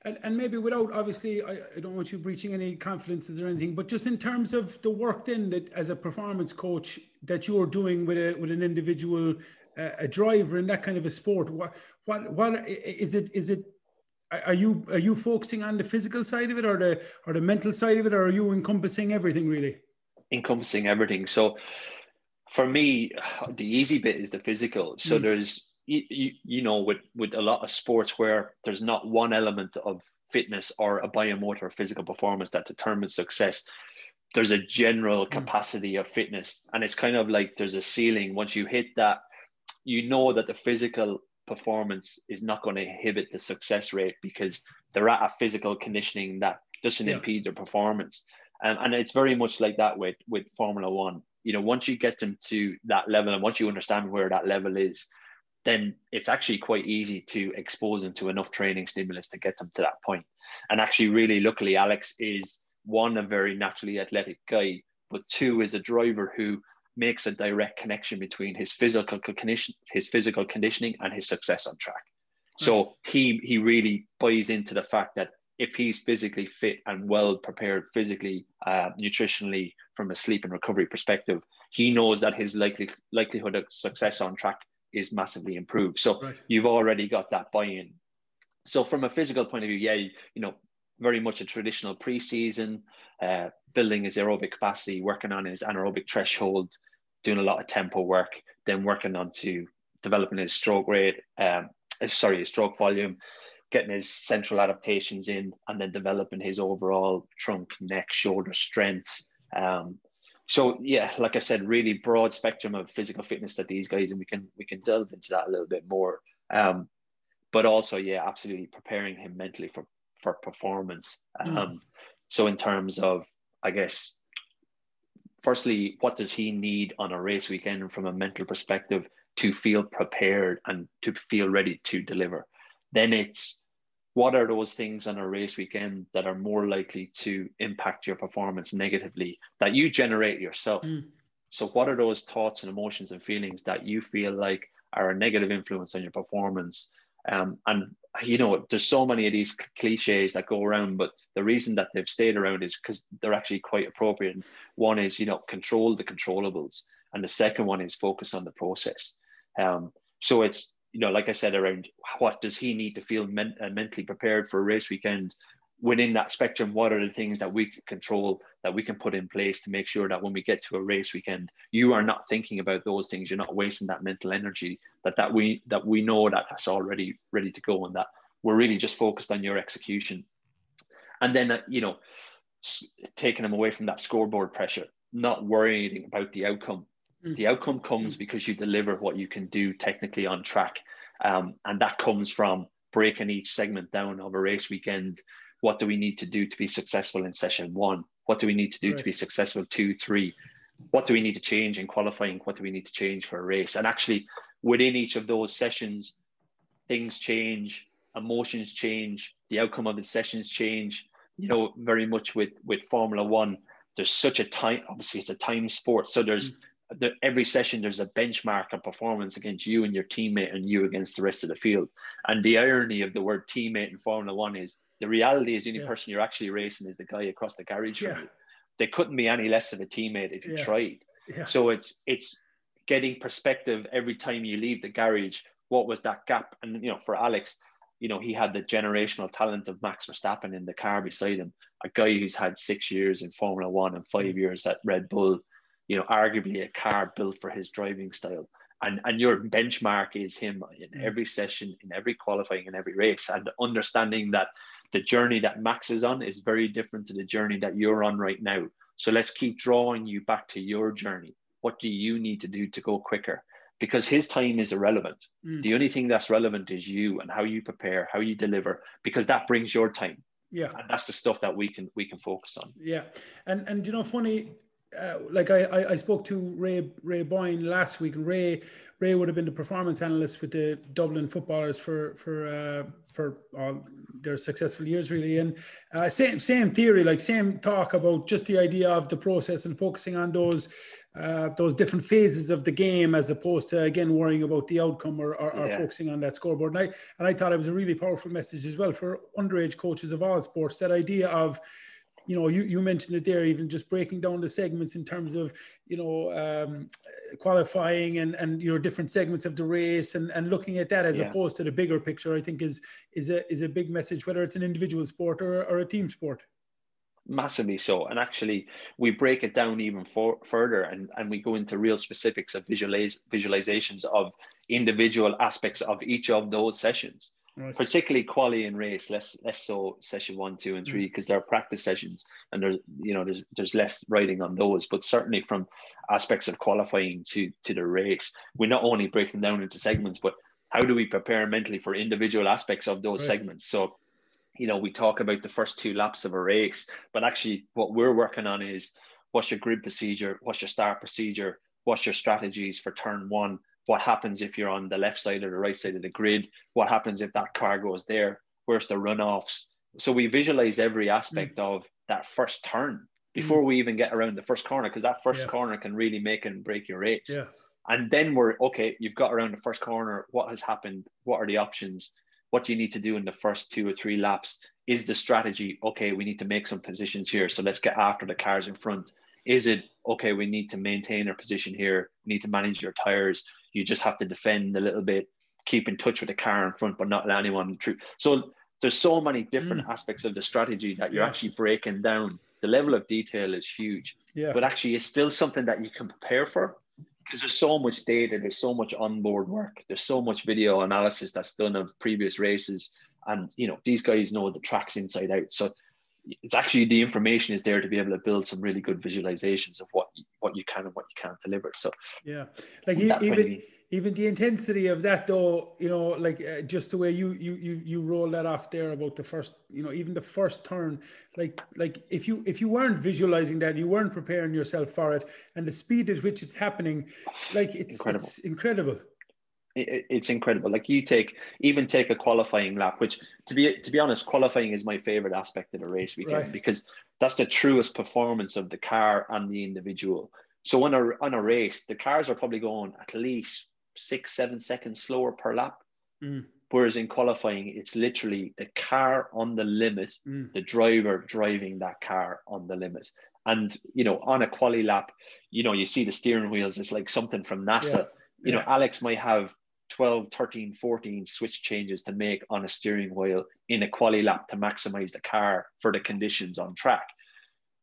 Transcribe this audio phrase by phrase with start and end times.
[0.06, 3.76] and, and maybe without obviously I, I don't want you breaching any confidences or anything
[3.76, 7.66] but just in terms of the work then that as a performance coach that you're
[7.66, 9.36] doing with a with an individual
[9.78, 11.74] uh, a driver in that kind of a sport what
[12.06, 13.66] what what is it is it
[14.32, 17.42] are you are you focusing on the physical side of it or the or the
[17.42, 19.78] mental side of it or are you encompassing everything really?
[20.32, 21.26] Encompassing everything.
[21.26, 21.58] So
[22.52, 23.12] for me
[23.56, 24.96] the easy bit is the physical.
[24.98, 25.22] So mm.
[25.22, 29.76] there's you, you know with with a lot of sports where there's not one element
[29.78, 33.64] of fitness or a biomotor physical performance that determines success
[34.36, 35.32] there's a general mm.
[35.32, 39.20] capacity of fitness and it's kind of like there's a ceiling once you hit that
[39.86, 44.62] you know that the physical performance is not going to inhibit the success rate because
[44.94, 47.16] they're at a physical conditioning that doesn't yeah.
[47.16, 48.26] impede their performance
[48.64, 51.98] um, and it's very much like that with with formula one you know once you
[51.98, 55.08] get them to that level and once you understand where that level is
[55.70, 59.70] then it's actually quite easy to expose them to enough training stimulus to get them
[59.76, 60.26] to that point.
[60.70, 65.76] And actually, really, luckily, Alex is one, a very naturally athletic guy, but two, is
[65.76, 66.60] a driver who
[66.98, 71.78] makes a direct connection between his physical condition, his physical conditioning, and his success on
[71.78, 72.04] track.
[72.58, 77.38] So he he really buys into the fact that if he's physically fit and well
[77.38, 82.90] prepared physically, uh, nutritionally, from a sleep and recovery perspective, he knows that his likely
[83.14, 84.60] likelihood of success on track
[84.94, 86.00] is massively improved.
[86.00, 86.42] So right.
[86.48, 87.94] you've already got that buy-in.
[88.66, 90.56] So from a physical point of view, yeah, you, you know,
[91.00, 92.82] very much a traditional preseason,
[93.22, 96.72] uh, building his aerobic capacity, working on his anaerobic threshold,
[97.24, 98.32] doing a lot of tempo work,
[98.66, 99.66] then working on to
[100.04, 101.70] developing his stroke rate, um,
[102.02, 103.18] uh, sorry, his stroke volume,
[103.72, 109.24] getting his central adaptations in, and then developing his overall trunk, neck, shoulder strength.
[109.56, 110.00] Um,
[110.50, 114.20] so yeah, like I said, really broad spectrum of physical fitness that these guys, and
[114.20, 116.20] we can we can delve into that a little bit more.
[116.52, 116.90] Um,
[117.52, 119.86] but also, yeah, absolutely preparing him mentally for
[120.24, 121.20] for performance.
[121.40, 121.58] Mm.
[121.58, 121.82] Um,
[122.30, 123.28] so in terms of,
[123.62, 124.14] I guess,
[125.44, 129.84] firstly, what does he need on a race weekend from a mental perspective to feel
[129.84, 132.48] prepared and to feel ready to deliver?
[132.92, 133.62] Then it's
[134.14, 138.16] what are those things on a race weekend that are more likely to impact your
[138.16, 140.84] performance negatively that you generate yourself?
[140.84, 141.06] Mm.
[141.50, 145.16] So, what are those thoughts and emotions and feelings that you feel like are a
[145.16, 146.92] negative influence on your performance?
[147.28, 151.44] Um, and you know, there's so many of these cliches that go around, but the
[151.44, 154.36] reason that they've stayed around is because they're actually quite appropriate.
[154.36, 154.44] And
[154.76, 158.52] one is, you know, control the controllables, and the second one is focus on the
[158.52, 159.16] process.
[159.60, 163.28] Um, so it's you know, like I said, around what does he need to feel
[163.28, 165.36] men- uh, mentally prepared for a race weekend?
[165.82, 169.16] Within that spectrum, what are the things that we can control that we can put
[169.16, 172.04] in place to make sure that when we get to a race weekend, you are
[172.04, 173.30] not thinking about those things.
[173.30, 174.80] You're not wasting that mental energy.
[175.06, 178.08] That that we that we know that that's already ready to go, and that
[178.44, 180.26] we're really just focused on your execution.
[181.22, 181.98] And then, uh, you know,
[183.16, 186.86] taking them away from that scoreboard pressure, not worrying about the outcome.
[187.24, 188.20] The outcome comes mm.
[188.20, 190.80] because you deliver what you can do technically on track.
[191.24, 195.22] Um, and that comes from breaking each segment down of a race weekend.
[195.62, 198.04] What do we need to do to be successful in session one?
[198.26, 198.98] What do we need to do right.
[198.98, 200.34] to be successful two, three?
[200.92, 202.40] What do we need to change in qualifying?
[202.46, 203.76] What do we need to change for a race?
[203.76, 204.28] And actually,
[204.62, 206.16] within each of those sessions,
[206.88, 211.10] things change, emotions change, the outcome of the sessions change.
[211.38, 213.58] You know, very much with with Formula One,
[213.98, 214.82] there's such a time.
[214.88, 216.60] Obviously, it's a time sport, so there's mm
[216.98, 220.86] the, every session there's a benchmark of performance against you and your teammate and you
[220.86, 221.90] against the rest of the field.
[222.28, 225.72] And the irony of the word teammate in Formula One is The reality is the
[225.72, 225.88] only yeah.
[225.88, 228.14] person you're actually racing is the guy across the garage yeah.
[228.14, 228.30] from you.
[228.80, 230.64] They couldn't be any less of a teammate if you yeah.
[230.64, 231.00] tried.
[231.46, 232.42] So it's it's
[232.88, 235.42] getting perspective every time you leave the garage.
[235.68, 236.56] What was that gap?
[236.64, 237.58] And you know, for Alex,
[238.00, 241.54] you know, he had the generational talent of Max Verstappen in the car beside him,
[241.86, 244.38] a guy who's had six years in Formula One and five mm.
[244.38, 245.40] years at Red Bull,
[245.90, 248.48] you know, arguably a car built for his driving style.
[248.82, 253.30] And, and your benchmark is him in every session, in every qualifying, in every race,
[253.30, 254.48] and understanding that
[254.94, 258.18] the journey that Max is on is very different to the journey that you're on
[258.18, 258.68] right now.
[258.96, 261.36] So let's keep drawing you back to your journey.
[261.60, 263.44] What do you need to do to go quicker?
[263.80, 265.26] because his time is irrelevant.
[265.46, 265.62] Mm.
[265.62, 269.26] The only thing that's relevant is you and how you prepare, how you deliver, because
[269.28, 270.22] that brings your time.
[270.52, 272.74] Yeah, and that's the stuff that we can we can focus on.
[272.78, 273.04] Yeah,
[273.46, 274.52] and and you know, funny,
[274.98, 278.62] uh, like I, I I spoke to Ray Ray Boyne last week, and Ray
[279.00, 283.38] Ray would have been the performance analyst with the Dublin footballers for for uh, for
[283.58, 283.84] all
[284.22, 285.38] their successful years, really.
[285.38, 285.56] And
[285.94, 289.78] uh, same same theory, like same talk about just the idea of the process and
[289.78, 290.70] focusing on those
[291.16, 295.20] uh, those different phases of the game as opposed to again worrying about the outcome
[295.20, 295.78] or, or, or yeah.
[295.78, 296.76] focusing on that scoreboard.
[296.76, 299.78] And I, and I thought it was a really powerful message as well for underage
[299.78, 300.78] coaches of all sports.
[300.78, 301.60] That idea of,
[302.30, 305.34] you know, you, you mentioned it there, even just breaking down the segments in terms
[305.34, 305.52] of,
[305.88, 306.88] you know, um,
[307.40, 311.08] qualifying and, and, you know, different segments of the race and, and looking at that
[311.08, 311.28] as yeah.
[311.28, 312.82] opposed to the bigger picture, I think is,
[313.14, 316.08] is a, is a big message, whether it's an individual sport or, or a team
[316.08, 316.44] sport.
[317.28, 318.06] Massively so.
[318.06, 318.68] And actually
[319.00, 322.64] we break it down even for, further and, and we go into real specifics of
[322.68, 324.34] visualize, visualizations of
[324.70, 327.76] individual aspects of each of those sessions right.
[327.76, 331.30] particularly quali and race less less so session one two and three because mm.
[331.30, 335.42] they're practice sessions and there's you know there's there's less writing on those but certainly
[335.42, 335.68] from
[336.10, 340.34] aspects of qualifying to to the race we're not only breaking down into segments but
[340.70, 343.38] how do we prepare mentally for individual aspects of those right.
[343.38, 343.96] segments so
[344.60, 347.94] you know, we talk about the first two laps of a race, but actually what
[347.94, 348.92] we're working on is
[349.32, 354.02] what's your grid procedure, what's your start procedure, what's your strategies for turn one, what
[354.02, 356.88] happens if you're on the left side or the right side of the grid, what
[356.88, 359.66] happens if that car goes there, where's the runoffs.
[359.98, 361.64] So we visualize every aspect mm.
[361.64, 363.66] of that first turn before mm.
[363.66, 365.48] we even get around the first corner, because that first yeah.
[365.48, 367.30] corner can really make and break your race.
[367.30, 367.46] Yeah.
[367.88, 371.08] And then we're okay, you've got around the first corner, what has happened?
[371.24, 372.14] What are the options?
[372.52, 374.60] what do you need to do in the first two or three laps?
[374.88, 377.48] Is the strategy, okay, we need to make some positions here.
[377.48, 379.12] So let's get after the cars in front.
[379.50, 382.12] Is it, okay, we need to maintain our position here.
[382.24, 383.44] We need to manage your tires.
[383.74, 385.28] You just have to defend a little bit,
[385.66, 387.98] keep in touch with the car in front, but not let anyone through.
[388.20, 389.90] So there's so many different mm.
[389.90, 391.28] aspects of the strategy that you're yeah.
[391.28, 392.30] actually breaking down.
[392.62, 394.18] The level of detail is huge.
[394.36, 394.54] Yeah.
[394.54, 396.78] But actually, it's still something that you can prepare for
[397.24, 401.32] because there's so much data, there's so much onboard work, there's so much video analysis
[401.32, 402.92] that's done of previous races,
[403.26, 405.52] and you know these guys know the tracks inside out.
[405.52, 405.74] So
[406.44, 409.82] it's actually the information is there to be able to build some really good visualizations
[409.82, 410.08] of what
[410.40, 411.72] what you can and what you can't deliver.
[411.76, 411.92] So
[412.24, 412.46] yeah,
[412.88, 417.10] like even even the intensity of that though you know like uh, just the way
[417.10, 420.22] you you you you roll that off there about the first you know even the
[420.22, 421.00] first turn
[421.38, 425.26] like like if you if you weren't visualizing that you weren't preparing yourself for it
[425.56, 427.10] and the speed at which it's happening
[427.56, 428.16] like it's incredible.
[428.16, 428.98] it's incredible
[429.88, 434.00] it's incredible like you take even take a qualifying lap which to be to be
[434.00, 436.52] honest qualifying is my favorite aspect of the race weekend right.
[436.52, 436.86] because
[437.20, 440.32] that's the truest performance of the car and the individual
[440.64, 444.60] so on a on a race the cars are probably going at least six, seven
[444.60, 445.78] seconds slower per lap.
[446.24, 446.46] Mm.
[446.72, 450.54] Whereas in qualifying, it's literally the car on the limit, mm.
[450.54, 453.10] the driver driving that car on the limit.
[453.46, 455.12] And, you know, on a quali lap,
[455.50, 457.94] you know, you see the steering wheels, it's like something from NASA.
[457.94, 458.04] Yeah.
[458.44, 458.56] You yeah.
[458.56, 459.56] know, Alex might have
[459.90, 464.48] 12, 13, 14 switch changes to make on a steering wheel in a quali lap
[464.48, 467.08] to maximize the car for the conditions on track.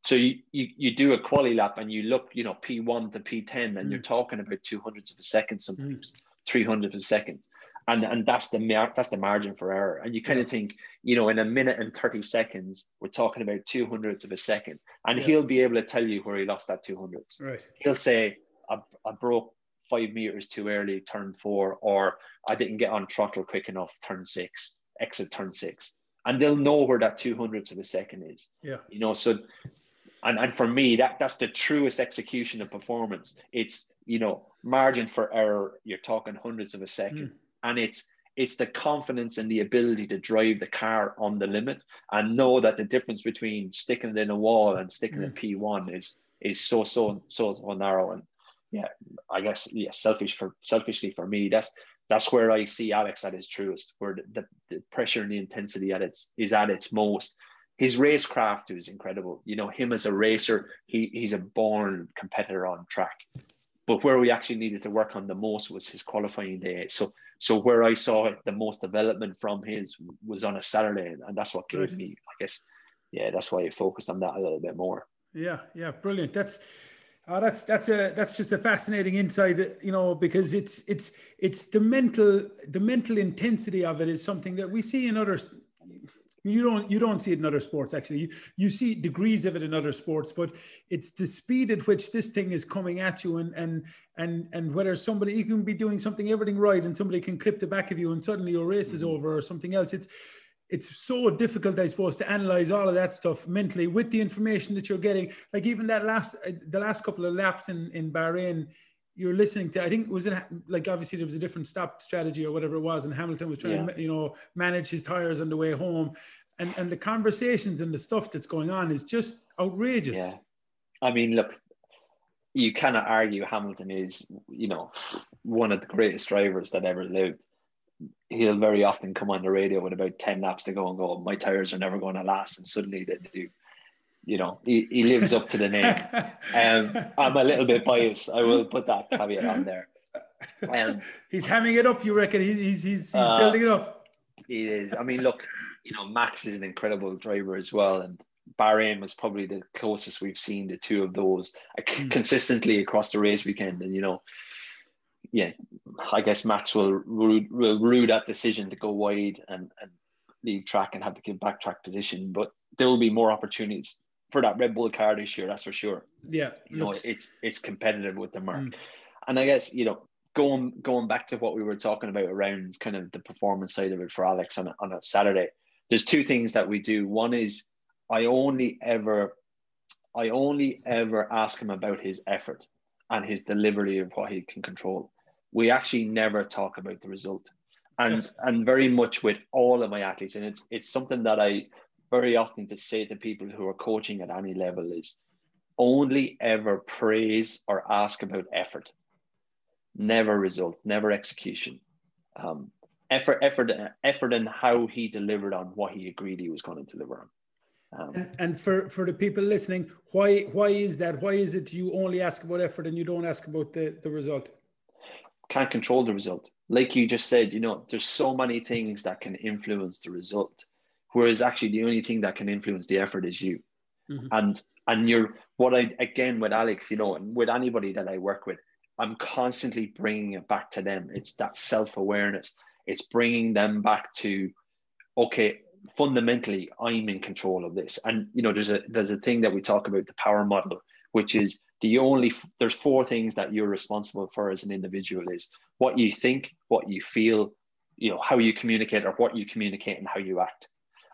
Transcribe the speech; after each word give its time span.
So 0.04 0.14
you, 0.14 0.36
you, 0.52 0.68
you 0.76 0.94
do 0.94 1.14
a 1.14 1.18
quali 1.18 1.54
lap 1.54 1.78
and 1.78 1.90
you 1.90 2.04
look, 2.04 2.30
you 2.32 2.44
know, 2.44 2.54
P1 2.62 3.12
to 3.12 3.20
P10 3.20 3.76
and 3.76 3.76
mm. 3.76 3.90
you're 3.90 4.00
talking 4.00 4.38
about 4.38 4.62
two 4.62 4.78
hundredths 4.78 5.10
of 5.10 5.18
a 5.18 5.22
second 5.22 5.58
sometimes, 5.58 6.12
mm. 6.12 6.20
three 6.46 6.62
hundredths 6.62 6.94
of 6.94 7.00
a 7.00 7.02
second. 7.02 7.40
And, 7.88 8.04
and 8.04 8.24
that's 8.24 8.48
the 8.50 8.60
mar- 8.60 8.92
that's 8.94 9.08
the 9.08 9.16
margin 9.16 9.56
for 9.56 9.72
error. 9.72 10.00
And 10.04 10.14
you 10.14 10.22
kind 10.22 10.38
yeah. 10.38 10.44
of 10.44 10.50
think, 10.50 10.76
you 11.02 11.16
know, 11.16 11.28
in 11.28 11.40
a 11.40 11.44
minute 11.44 11.80
and 11.80 11.92
30 11.92 12.22
seconds, 12.22 12.86
we're 13.00 13.08
talking 13.08 13.42
about 13.42 13.64
two 13.64 13.86
hundredths 13.86 14.24
of 14.24 14.30
a 14.30 14.36
second. 14.36 14.78
And 15.08 15.18
yeah. 15.18 15.24
he'll 15.24 15.44
be 15.44 15.60
able 15.60 15.74
to 15.74 15.82
tell 15.82 16.06
you 16.06 16.20
where 16.20 16.36
he 16.36 16.44
lost 16.44 16.68
that 16.68 16.84
two 16.84 16.96
hundredths. 16.96 17.40
Right. 17.40 17.66
He'll 17.80 17.96
say, 17.96 18.36
I, 18.70 18.78
I 19.04 19.12
broke 19.12 19.55
five 19.88 20.12
meters 20.12 20.48
too 20.48 20.68
early, 20.68 21.00
turn 21.00 21.34
four, 21.34 21.78
or 21.80 22.18
I 22.48 22.54
didn't 22.54 22.78
get 22.78 22.90
on 22.90 23.06
throttle 23.06 23.44
quick 23.44 23.68
enough, 23.68 23.98
turn 24.02 24.24
six, 24.24 24.76
exit 25.00 25.30
turn 25.30 25.52
six. 25.52 25.92
And 26.24 26.42
they'll 26.42 26.56
know 26.56 26.82
where 26.82 26.98
that 26.98 27.16
two 27.16 27.36
hundredths 27.36 27.72
of 27.72 27.78
a 27.78 27.84
second 27.84 28.24
is. 28.28 28.48
Yeah. 28.62 28.78
You 28.88 28.98
know, 28.98 29.12
so 29.12 29.38
and 30.26 30.38
and 30.38 30.54
for 30.54 30.66
me 30.66 30.96
that 30.96 31.18
that's 31.18 31.36
the 31.36 31.48
truest 31.48 32.00
execution 32.00 32.60
of 32.60 32.70
performance 32.70 33.36
it's 33.52 33.86
you 34.04 34.18
know 34.18 34.46
margin 34.62 35.06
for 35.06 35.32
error 35.32 35.78
you're 35.84 35.98
talking 35.98 36.34
hundreds 36.34 36.74
of 36.74 36.82
a 36.82 36.86
second 36.86 37.28
mm. 37.28 37.32
and 37.62 37.78
it's 37.78 38.04
it's 38.36 38.56
the 38.56 38.66
confidence 38.66 39.38
and 39.38 39.50
the 39.50 39.60
ability 39.60 40.06
to 40.06 40.18
drive 40.18 40.60
the 40.60 40.66
car 40.66 41.14
on 41.16 41.38
the 41.38 41.46
limit 41.46 41.82
and 42.12 42.36
know 42.36 42.60
that 42.60 42.76
the 42.76 42.84
difference 42.84 43.22
between 43.22 43.72
sticking 43.72 44.10
it 44.10 44.18
in 44.18 44.30
a 44.30 44.36
wall 44.36 44.76
and 44.76 44.90
sticking 44.90 45.20
mm. 45.20 45.24
in 45.24 45.32
P1 45.32 45.96
is 45.96 46.16
is 46.40 46.60
so 46.60 46.84
so 46.84 47.22
so 47.28 47.54
so 47.54 47.72
narrow 47.72 48.12
and 48.12 48.22
yeah 48.76 48.88
I 49.30 49.40
guess 49.40 49.68
yeah 49.72 49.90
selfish 49.92 50.36
for 50.36 50.54
selfishly 50.62 51.10
for 51.10 51.26
me 51.26 51.48
that's 51.48 51.70
that's 52.08 52.32
where 52.32 52.50
I 52.50 52.64
see 52.64 52.92
Alex 52.92 53.24
at 53.24 53.34
his 53.34 53.48
truest, 53.48 53.94
where 53.98 54.16
the, 54.32 54.44
the 54.70 54.82
pressure 54.92 55.22
and 55.22 55.30
the 55.30 55.38
intensity 55.38 55.92
at 55.92 56.02
its 56.02 56.32
is 56.36 56.52
at 56.52 56.70
its 56.70 56.92
most. 56.92 57.36
His 57.78 57.96
racecraft 57.96 58.70
is 58.70 58.88
incredible. 58.88 59.42
You 59.44 59.56
know, 59.56 59.68
him 59.68 59.92
as 59.92 60.06
a 60.06 60.14
racer, 60.14 60.70
he 60.86 61.10
he's 61.12 61.32
a 61.32 61.38
born 61.38 62.08
competitor 62.16 62.66
on 62.66 62.86
track. 62.88 63.16
But 63.86 64.02
where 64.02 64.18
we 64.18 64.30
actually 64.30 64.56
needed 64.56 64.82
to 64.82 64.90
work 64.90 65.14
on 65.14 65.26
the 65.26 65.34
most 65.34 65.70
was 65.70 65.88
his 65.88 66.02
qualifying 66.02 66.60
day. 66.60 66.86
So 66.88 67.12
so 67.38 67.60
where 67.60 67.82
I 67.82 67.94
saw 67.94 68.30
the 68.44 68.52
most 68.52 68.80
development 68.80 69.36
from 69.38 69.62
his 69.62 69.96
was 70.24 70.44
on 70.44 70.56
a 70.56 70.62
Saturday, 70.62 71.16
and 71.26 71.36
that's 71.36 71.54
what 71.54 71.68
gave 71.68 71.80
right. 71.80 71.92
me, 71.92 72.16
I 72.28 72.34
guess, 72.40 72.62
yeah, 73.12 73.30
that's 73.30 73.52
why 73.52 73.62
I 73.62 73.70
focused 73.70 74.08
on 74.08 74.20
that 74.20 74.36
a 74.36 74.40
little 74.40 74.60
bit 74.60 74.76
more. 74.76 75.06
Yeah, 75.34 75.58
yeah, 75.74 75.90
brilliant. 75.90 76.32
That's 76.32 76.60
Oh, 77.28 77.40
that's 77.40 77.64
that's 77.64 77.88
a 77.88 78.12
that's 78.14 78.36
just 78.36 78.52
a 78.52 78.58
fascinating 78.58 79.16
insight, 79.16 79.58
you 79.82 79.90
know, 79.90 80.14
because 80.14 80.54
it's 80.54 80.84
it's 80.86 81.12
it's 81.38 81.66
the 81.66 81.80
mental 81.80 82.48
the 82.68 82.78
mental 82.78 83.18
intensity 83.18 83.84
of 83.84 84.00
it 84.00 84.08
is 84.08 84.22
something 84.22 84.54
that 84.56 84.70
we 84.70 84.80
see 84.80 85.08
in 85.08 85.16
other. 85.16 85.36
You 86.44 86.62
don't 86.62 86.88
you 86.88 87.00
don't 87.00 87.18
see 87.18 87.32
it 87.32 87.40
in 87.40 87.44
other 87.44 87.58
sports 87.58 87.94
actually. 87.94 88.20
You 88.20 88.28
you 88.56 88.70
see 88.70 88.94
degrees 88.94 89.44
of 89.44 89.56
it 89.56 89.64
in 89.64 89.74
other 89.74 89.90
sports, 89.90 90.32
but 90.32 90.54
it's 90.88 91.10
the 91.10 91.26
speed 91.26 91.72
at 91.72 91.88
which 91.88 92.12
this 92.12 92.30
thing 92.30 92.52
is 92.52 92.64
coming 92.64 93.00
at 93.00 93.24
you, 93.24 93.38
and 93.38 93.52
and 93.54 93.84
and 94.16 94.46
and 94.52 94.72
whether 94.72 94.94
somebody 94.94 95.32
you 95.32 95.44
can 95.44 95.64
be 95.64 95.74
doing 95.74 95.98
something 95.98 96.30
everything 96.30 96.56
right, 96.56 96.84
and 96.84 96.96
somebody 96.96 97.20
can 97.20 97.38
clip 97.38 97.58
the 97.58 97.66
back 97.66 97.90
of 97.90 97.98
you, 97.98 98.12
and 98.12 98.24
suddenly 98.24 98.52
your 98.52 98.66
race 98.66 98.92
is 98.92 99.02
mm-hmm. 99.02 99.10
over 99.10 99.36
or 99.36 99.42
something 99.42 99.74
else. 99.74 99.92
It's 99.92 100.06
it's 100.68 100.96
so 100.96 101.30
difficult, 101.30 101.78
I 101.78 101.86
suppose, 101.86 102.16
to 102.16 102.30
analyze 102.30 102.70
all 102.70 102.88
of 102.88 102.94
that 102.94 103.12
stuff 103.12 103.46
mentally 103.46 103.86
with 103.86 104.10
the 104.10 104.20
information 104.20 104.74
that 104.74 104.88
you're 104.88 104.98
getting. 104.98 105.32
Like 105.52 105.66
even 105.66 105.86
that 105.88 106.04
last, 106.04 106.36
uh, 106.46 106.52
the 106.68 106.80
last 106.80 107.04
couple 107.04 107.24
of 107.24 107.34
laps 107.34 107.68
in 107.68 107.90
in 107.92 108.10
Bahrain, 108.10 108.66
you're 109.14 109.34
listening 109.34 109.70
to. 109.70 109.84
I 109.84 109.88
think 109.88 110.08
it 110.08 110.12
was 110.12 110.26
it 110.26 110.34
like 110.66 110.88
obviously 110.88 111.18
there 111.18 111.26
was 111.26 111.36
a 111.36 111.40
different 111.40 111.66
stop 111.66 112.02
strategy 112.02 112.44
or 112.44 112.52
whatever 112.52 112.76
it 112.76 112.80
was, 112.80 113.04
and 113.04 113.14
Hamilton 113.14 113.48
was 113.48 113.58
trying 113.58 113.88
yeah. 113.88 113.94
to 113.94 114.02
you 114.02 114.08
know 114.08 114.34
manage 114.54 114.90
his 114.90 115.02
tires 115.02 115.40
on 115.40 115.48
the 115.48 115.56
way 115.56 115.72
home, 115.72 116.12
and 116.58 116.74
and 116.76 116.90
the 116.90 116.96
conversations 116.96 117.80
and 117.80 117.94
the 117.94 117.98
stuff 117.98 118.30
that's 118.30 118.46
going 118.46 118.70
on 118.70 118.90
is 118.90 119.04
just 119.04 119.46
outrageous. 119.60 120.18
Yeah, 120.18 120.32
I 121.00 121.12
mean, 121.12 121.36
look, 121.36 121.54
you 122.54 122.72
cannot 122.72 123.06
argue 123.06 123.44
Hamilton 123.44 123.90
is 123.90 124.26
you 124.48 124.68
know 124.68 124.90
one 125.42 125.70
of 125.70 125.80
the 125.80 125.86
greatest 125.86 126.28
drivers 126.28 126.70
that 126.70 126.84
ever 126.84 127.04
lived 127.04 127.38
he'll 128.30 128.58
very 128.58 128.84
often 128.84 129.14
come 129.14 129.30
on 129.30 129.42
the 129.42 129.50
radio 129.50 129.80
with 129.80 129.92
about 129.92 130.18
10 130.18 130.40
laps 130.40 130.64
to 130.64 130.72
go 130.72 130.88
and 130.88 130.98
go, 130.98 131.18
my 131.18 131.36
tires 131.36 131.72
are 131.72 131.78
never 131.78 131.98
going 131.98 132.16
to 132.16 132.22
last. 132.22 132.58
And 132.58 132.66
suddenly 132.66 133.04
they 133.04 133.18
do. 133.32 133.48
You 134.24 134.38
know, 134.38 134.58
he, 134.64 134.88
he 134.90 135.04
lives 135.04 135.32
up 135.32 135.48
to 135.50 135.58
the 135.58 135.68
name. 135.68 135.94
Um, 136.54 136.96
I'm 137.18 137.36
a 137.36 137.44
little 137.44 137.66
bit 137.66 137.84
biased. 137.84 138.30
I 138.30 138.42
will 138.42 138.64
put 138.64 138.86
that 138.86 139.10
caveat 139.10 139.44
on 139.44 139.64
there. 139.64 139.88
Um, 140.68 141.00
he's 141.30 141.46
hamming 141.46 141.76
it 141.76 141.86
up, 141.86 142.04
you 142.04 142.14
reckon? 142.14 142.40
He's, 142.40 142.56
he's, 142.56 142.82
he's, 142.82 143.14
uh, 143.14 143.38
building 143.38 143.62
it 143.62 143.68
up. 143.68 144.06
He 144.46 144.68
is. 144.68 144.94
I 144.94 145.02
mean, 145.02 145.22
look, 145.22 145.46
you 145.84 145.92
know, 145.92 146.06
Max 146.06 146.46
is 146.46 146.56
an 146.56 146.64
incredible 146.64 147.14
driver 147.16 147.56
as 147.56 147.72
well. 147.72 148.00
And 148.00 148.20
Bahrain 148.58 149.00
was 149.00 149.14
probably 149.14 149.46
the 149.46 149.62
closest 149.74 150.20
we've 150.20 150.38
seen 150.38 150.68
the 150.68 150.76
two 150.76 151.02
of 151.02 151.12
those 151.12 151.54
mm. 151.78 152.10
consistently 152.10 152.78
across 152.78 153.12
the 153.12 153.18
race 153.18 153.44
weekend. 153.44 153.82
And, 153.82 153.94
you 153.94 154.00
know, 154.00 154.22
yeah, 155.32 155.50
I 156.12 156.20
guess 156.20 156.44
Max 156.44 156.74
will 156.74 156.92
rue, 156.92 157.46
will 157.50 157.78
rue 157.78 158.06
that 158.06 158.26
decision 158.26 158.70
to 158.70 158.76
go 158.76 158.90
wide 158.90 159.40
and, 159.48 159.70
and 159.80 159.90
leave 160.44 160.64
track 160.64 160.90
and 160.94 161.02
have 161.02 161.14
to 161.14 161.22
give 161.22 161.40
back 161.40 161.60
track 161.60 161.82
position. 161.82 162.32
But 162.32 162.52
there 162.78 162.86
will 162.86 162.98
be 162.98 163.10
more 163.10 163.30
opportunities 163.30 163.96
for 164.30 164.42
that 164.42 164.58
Red 164.58 164.74
Bull 164.74 164.90
car 164.90 165.16
this 165.16 165.36
year, 165.38 165.46
that's 165.46 165.64
for 165.64 165.72
sure. 165.72 166.04
Yeah, 166.28 166.50
you 166.68 166.78
know, 166.78 166.90
it's 166.90 167.32
it's 167.42 167.58
competitive 167.58 168.16
with 168.16 168.32
the 168.32 168.40
Merc, 168.40 168.64
mm. 168.64 168.74
and 169.28 169.38
I 169.38 169.46
guess 169.46 169.72
you 169.72 169.84
know 169.84 170.08
going 170.34 170.72
going 170.82 171.08
back 171.08 171.26
to 171.28 171.36
what 171.36 171.54
we 171.54 171.62
were 171.62 171.76
talking 171.76 172.10
about 172.10 172.24
around 172.24 172.78
kind 172.80 172.96
of 172.96 173.10
the 173.12 173.20
performance 173.20 173.74
side 173.74 173.92
of 173.92 174.00
it 174.00 174.12
for 174.12 174.26
Alex 174.26 174.58
on 174.58 174.68
a, 174.68 174.74
on 174.80 174.92
a 174.92 175.02
Saturday. 175.02 175.48
There's 175.88 176.04
two 176.04 176.24
things 176.24 176.52
that 176.52 176.68
we 176.68 176.80
do. 176.80 177.06
One 177.06 177.32
is 177.32 177.64
I 178.10 178.26
only 178.26 178.78
ever 178.82 179.34
I 180.14 180.30
only 180.30 180.82
ever 180.86 181.32
ask 181.32 181.60
him 181.60 181.70
about 181.70 182.00
his 182.00 182.22
effort 182.26 182.66
and 183.10 183.24
his 183.24 183.42
delivery 183.42 183.98
of 183.98 184.10
what 184.14 184.32
he 184.32 184.42
can 184.42 184.62
control 184.62 185.12
we 185.52 185.70
actually 185.70 186.04
never 186.04 186.44
talk 186.44 186.78
about 186.78 187.00
the 187.00 187.08
result. 187.08 187.48
And 187.98 188.16
yes. 188.16 188.32
and 188.40 188.66
very 188.66 188.88
much 188.88 189.22
with 189.22 189.38
all 189.52 189.82
of 189.82 189.90
my 189.90 190.00
athletes, 190.00 190.36
and 190.36 190.44
it's 190.44 190.62
it's 190.70 190.90
something 190.90 191.22
that 191.22 191.40
I 191.40 191.66
very 192.10 192.36
often 192.36 192.66
to 192.68 192.76
say 192.76 193.06
to 193.06 193.16
people 193.16 193.48
who 193.48 193.66
are 193.66 193.74
coaching 193.74 194.20
at 194.20 194.30
any 194.30 194.54
level 194.54 194.92
is 194.92 195.16
only 195.78 196.36
ever 196.40 196.78
praise 196.78 197.62
or 197.66 197.90
ask 197.90 198.22
about 198.22 198.44
effort, 198.52 198.92
never 199.96 200.38
result, 200.38 200.76
never 200.84 201.10
execution. 201.10 201.80
Um, 202.36 202.70
effort, 203.10 203.38
effort, 203.42 203.72
effort, 204.04 204.32
and 204.32 204.48
how 204.48 204.86
he 204.86 205.08
delivered 205.08 205.54
on 205.54 205.66
what 205.74 205.92
he 205.92 206.08
agreed 206.08 206.40
he 206.40 206.50
was 206.50 206.62
going 206.62 206.84
to 206.84 206.92
deliver 206.92 207.20
on. 207.20 207.28
Um, 207.98 208.14
and, 208.14 208.36
and, 208.38 208.60
for 208.60 208.88
for 208.90 209.06
the 209.06 209.12
people 209.12 209.44
listening, 209.44 209.90
why 210.12 210.42
why 210.52 210.68
is 210.68 210.98
that? 210.98 211.22
Why 211.22 211.32
is 211.32 211.54
it 211.54 211.72
you 211.72 211.92
only 211.94 212.20
ask 212.20 212.44
about 212.44 212.60
effort 212.60 212.86
and 212.86 212.96
you 212.96 213.04
don't 213.04 213.24
ask 213.24 213.46
about 213.46 213.72
the 213.72 213.96
the 214.02 214.10
result? 214.10 214.48
Can't 215.48 215.70
control 215.70 216.04
the 216.04 216.12
result. 216.12 216.50
Like 216.68 216.96
you 216.96 217.06
just 217.06 217.26
said, 217.26 217.52
you 217.52 217.60
know, 217.60 217.84
there's 217.88 218.04
so 218.04 218.34
many 218.34 218.60
things 218.60 219.02
that 219.04 219.20
can 219.20 219.34
influence 219.36 220.00
the 220.00 220.10
result, 220.10 220.64
whereas 221.12 221.42
actually 221.42 221.70
the 221.70 221.84
only 221.84 222.02
thing 222.02 222.22
that 222.22 222.36
can 222.36 222.48
influence 222.48 222.86
the 222.86 222.98
effort 222.98 223.24
is 223.24 223.40
you. 223.40 223.60
Mm-hmm. 224.10 224.26
And 224.32 224.62
and 224.86 225.10
you're 225.10 225.34
what 225.56 225.74
I 225.74 225.90
again 225.98 226.40
with 226.40 226.52
Alex, 226.52 226.90
you 226.90 226.96
know, 226.96 227.16
and 227.16 227.34
with 227.34 227.48
anybody 227.48 227.92
that 227.94 228.08
I 228.08 228.18
work 228.18 228.46
with, 228.46 228.58
I'm 228.98 229.16
constantly 229.16 229.86
bringing 229.86 230.32
it 230.34 230.48
back 230.48 230.70
to 230.72 230.82
them. 230.82 231.10
It's 231.12 231.34
that 231.36 231.56
self 231.56 231.96
awareness. 231.96 232.56
It's 232.86 233.02
bringing 233.02 233.52
them 233.52 233.82
back 233.82 234.12
to, 234.14 234.50
okay, 235.18 235.60
fundamentally, 235.96 236.70
I'm 236.80 237.08
in 237.08 237.20
control 237.20 237.64
of 237.64 237.74
this. 237.74 237.98
And 238.04 238.28
you 238.32 238.42
know, 238.42 238.52
there's 238.52 238.70
a 238.70 238.82
there's 238.88 239.10
a 239.10 239.18
thing 239.18 239.40
that 239.42 239.52
we 239.52 239.60
talk 239.60 239.88
about 239.88 240.06
the 240.06 240.14
power 240.14 240.44
model, 240.44 240.78
which 241.12 241.34
is 241.34 241.60
the 241.80 241.98
only 241.98 242.32
there's 242.58 242.74
four 242.74 243.04
things 243.04 243.34
that 243.34 243.52
you're 243.52 243.68
responsible 243.68 244.28
for 244.34 244.50
as 244.50 244.64
an 244.64 244.72
individual 244.72 245.24
is 245.30 245.50
what 245.78 245.98
you 245.98 246.10
think 246.10 246.54
what 246.68 246.88
you 246.88 247.00
feel 247.00 247.52
you 247.96 248.10
know 248.10 248.20
how 248.22 248.38
you 248.38 248.52
communicate 248.52 249.04
or 249.04 249.12
what 249.12 249.36
you 249.36 249.46
communicate 249.46 249.98
and 249.98 250.06
how 250.06 250.20
you 250.20 250.40
act. 250.40 250.68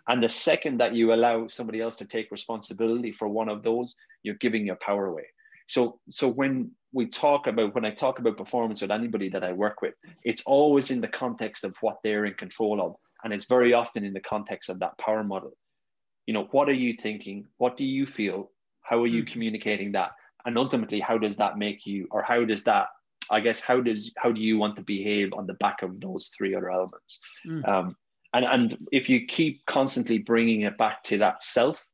And 0.09 0.23
the 0.23 0.29
second 0.29 0.79
that 0.79 0.95
you 0.95 1.13
allow 1.13 1.47
somebody 1.47 1.81
else 1.81 1.97
to 1.99 2.05
take 2.05 2.33
responsibility 2.33 3.13
for 3.13 3.29
one 3.29 3.49
of 3.49 3.63
those 3.63 3.95
you're 4.25 4.35
giving 4.37 4.67
your 4.67 4.77
power 4.77 5.07
away. 5.07 5.27
So 5.69 6.01
so 6.09 6.29
when 6.29 6.73
we 6.93 7.07
talk 7.07 7.47
about 7.47 7.75
when 7.75 7.85
i 7.85 7.91
talk 7.91 8.19
about 8.19 8.37
performance 8.37 8.83
with 8.83 8.91
anybody 8.91 9.29
that 9.31 9.45
i 9.45 9.53
work 9.53 9.81
with 9.81 9.95
it's 10.25 10.43
always 10.45 10.91
in 10.91 11.01
the 11.01 11.09
context 11.09 11.65
of 11.65 11.77
what 11.81 11.99
they're 12.03 12.27
in 12.27 12.35
control 12.35 12.81
of. 12.81 12.97
And 13.25 13.33
it's 13.33 13.45
very 13.45 13.73
often 13.73 14.05
in 14.05 14.13
the 14.13 14.21
context 14.21 14.69
of 14.69 14.81
that 14.81 14.99
power 14.99 15.23
model. 15.23 15.57
You 16.27 16.35
know 16.35 16.49
what 16.51 16.69
are 16.69 16.81
you 16.85 16.95
thinking? 16.95 17.47
What 17.59 17.77
do 17.77 17.85
you 17.85 18.07
feel? 18.07 18.51
How 18.83 19.01
are 19.03 19.07
you 19.07 19.23
hmm. 19.23 19.33
communicating 19.33 19.93
that 19.93 20.11
and 20.47 20.59
ultimately 20.59 21.01
how 21.01 21.19
does 21.19 21.37
that 21.37 21.59
make 21.59 21.87
you 21.87 22.07
or 22.11 22.23
how 22.23 22.45
does 22.45 22.65
that 22.65 22.89
i 23.31 23.41
guess 23.41 23.61
how 23.61 23.81
does 23.81 24.13
how 24.17 24.33
do 24.33 24.41
you 24.41 24.59
want 24.59 24.77
to 24.77 24.83
behave 24.83 25.33
on 25.33 25.47
the 25.47 25.55
back 25.55 25.83
of 25.83 26.01
those 26.01 26.29
three 26.37 26.55
other 26.55 26.71
elements 26.71 27.21
mm. 27.47 27.67
um, 27.69 27.97
and 28.35 28.45
and 28.45 28.79
if 28.93 29.09
you 29.09 29.27
keep 29.27 29.65
constantly 29.67 30.19
bringing 30.19 30.63
it 30.63 30.79
back 30.79 31.03
to 31.03 31.19
that 31.19 31.43
self 31.43 31.87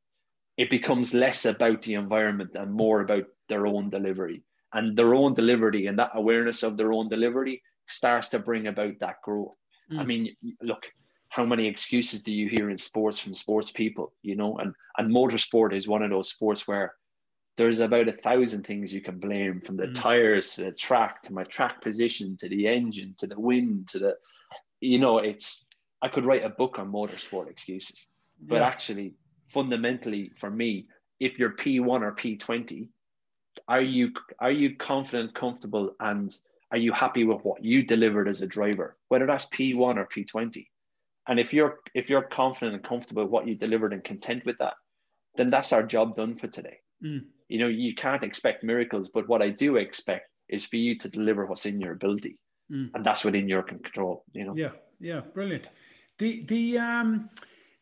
it 0.57 0.71
becomes 0.71 1.15
less 1.15 1.45
about 1.45 1.83
the 1.83 1.95
environment 1.95 2.51
and 2.55 2.73
more 2.73 3.01
about 3.01 3.25
their 3.49 3.67
own 3.67 3.91
delivery 3.91 4.43
and 4.75 4.97
their 4.97 5.15
own 5.15 5.35
delivery 5.35 5.87
and 5.87 5.99
that 5.99 6.11
awareness 6.15 6.63
of 6.63 6.77
their 6.77 6.93
own 6.93 7.09
delivery 7.09 7.63
starts 7.87 8.29
to 8.29 8.39
bring 8.39 8.67
about 8.67 8.99
that 8.99 9.17
growth 9.23 9.57
mm. 9.93 9.99
i 9.99 10.05
mean 10.05 10.35
look 10.63 10.87
how 11.31 11.45
many 11.45 11.67
excuses 11.67 12.23
do 12.23 12.33
you 12.33 12.49
hear 12.49 12.71
in 12.71 12.79
sports 12.79 13.19
from 13.19 13.35
sports 13.35 13.71
people 13.71 14.13
you 14.23 14.35
know 14.35 14.57
and 14.59 14.75
and 14.97 15.15
motorsport 15.15 15.75
is 15.75 15.89
one 15.89 16.03
of 16.03 16.11
those 16.11 16.31
sports 16.31 16.67
where 16.67 16.95
there's 17.59 17.81
about 17.81 18.09
a 18.09 18.13
thousand 18.13 18.65
things 18.65 18.95
you 18.95 19.01
can 19.03 19.19
blame 19.19 19.61
from 19.61 19.77
the 19.77 19.89
mm. 19.89 19.95
tires 19.95 20.55
to 20.55 20.63
the 20.63 20.73
track 20.73 21.23
to 21.23 21.33
my 21.33 21.43
track 21.45 21.83
position 21.83 22.37
to 22.39 22.49
the 22.49 22.69
engine 22.69 23.15
to 23.19 23.27
the 23.27 23.39
wind 23.39 23.89
to 23.89 23.99
the 23.99 24.17
you 24.81 24.99
know 24.99 25.19
it's 25.19 25.67
i 26.01 26.09
could 26.09 26.25
write 26.25 26.45
a 26.45 26.49
book 26.49 26.79
on 26.79 26.91
motorsport 26.91 27.51
excuses. 27.51 28.07
But 28.41 28.57
yeah. 28.57 28.69
actually 28.69 29.15
fundamentally 29.49 30.31
for 30.37 30.49
me 30.49 30.87
if 31.19 31.39
you're 31.39 31.51
p1 31.51 32.03
or 32.03 32.13
p20 32.13 32.89
are 33.67 33.81
you 33.81 34.13
are 34.39 34.53
you 34.53 34.77
confident 34.77 35.35
comfortable 35.35 35.97
and 35.99 36.33
are 36.71 36.79
you 36.79 36.93
happy 36.93 37.25
with 37.25 37.45
what 37.45 37.65
you 37.65 37.83
delivered 37.83 38.29
as 38.29 38.43
a 38.43 38.47
driver? 38.47 38.97
Whether 39.09 39.27
that's 39.27 39.47
p1 39.47 39.97
or 39.97 40.07
p20 40.07 40.67
and 41.27 41.41
if 41.41 41.53
you're 41.53 41.81
if 41.93 42.09
you're 42.09 42.23
confident 42.23 42.77
and 42.77 42.85
comfortable 42.85 43.25
with 43.25 43.33
what 43.33 43.49
you 43.49 43.57
delivered 43.57 43.93
and 43.93 44.05
content 44.05 44.45
with 44.47 44.59
that 44.59 44.75
then 45.35 45.51
that's 45.51 45.73
our 45.73 45.83
job 45.83 46.15
done 46.15 46.37
for 46.37 46.47
today. 46.47 46.79
Mm 47.03 47.25
you 47.49 47.59
know, 47.59 47.69
you 47.69 47.95
can't 47.95 48.23
expect 48.23 48.63
miracles, 48.63 49.09
but 49.09 49.29
what 49.29 49.43
I 49.43 49.51
do 49.51 49.77
expect 49.77 50.31
is 50.49 50.65
for 50.65 50.77
you 50.77 50.97
to 50.99 51.09
deliver 51.09 51.47
what's 51.47 51.67
in 51.67 51.81
your 51.81 51.93
ability. 51.93 52.39
Mm. 52.71 52.91
And 52.95 53.05
that's 53.05 53.25
within 53.25 53.49
your 53.49 53.63
control, 53.63 54.25
you 54.33 54.45
know. 54.45 54.55
Yeah, 54.55 54.73
yeah, 55.01 55.21
brilliant. 55.33 55.69
The 56.19 56.45
the 56.47 56.79
um 56.79 57.31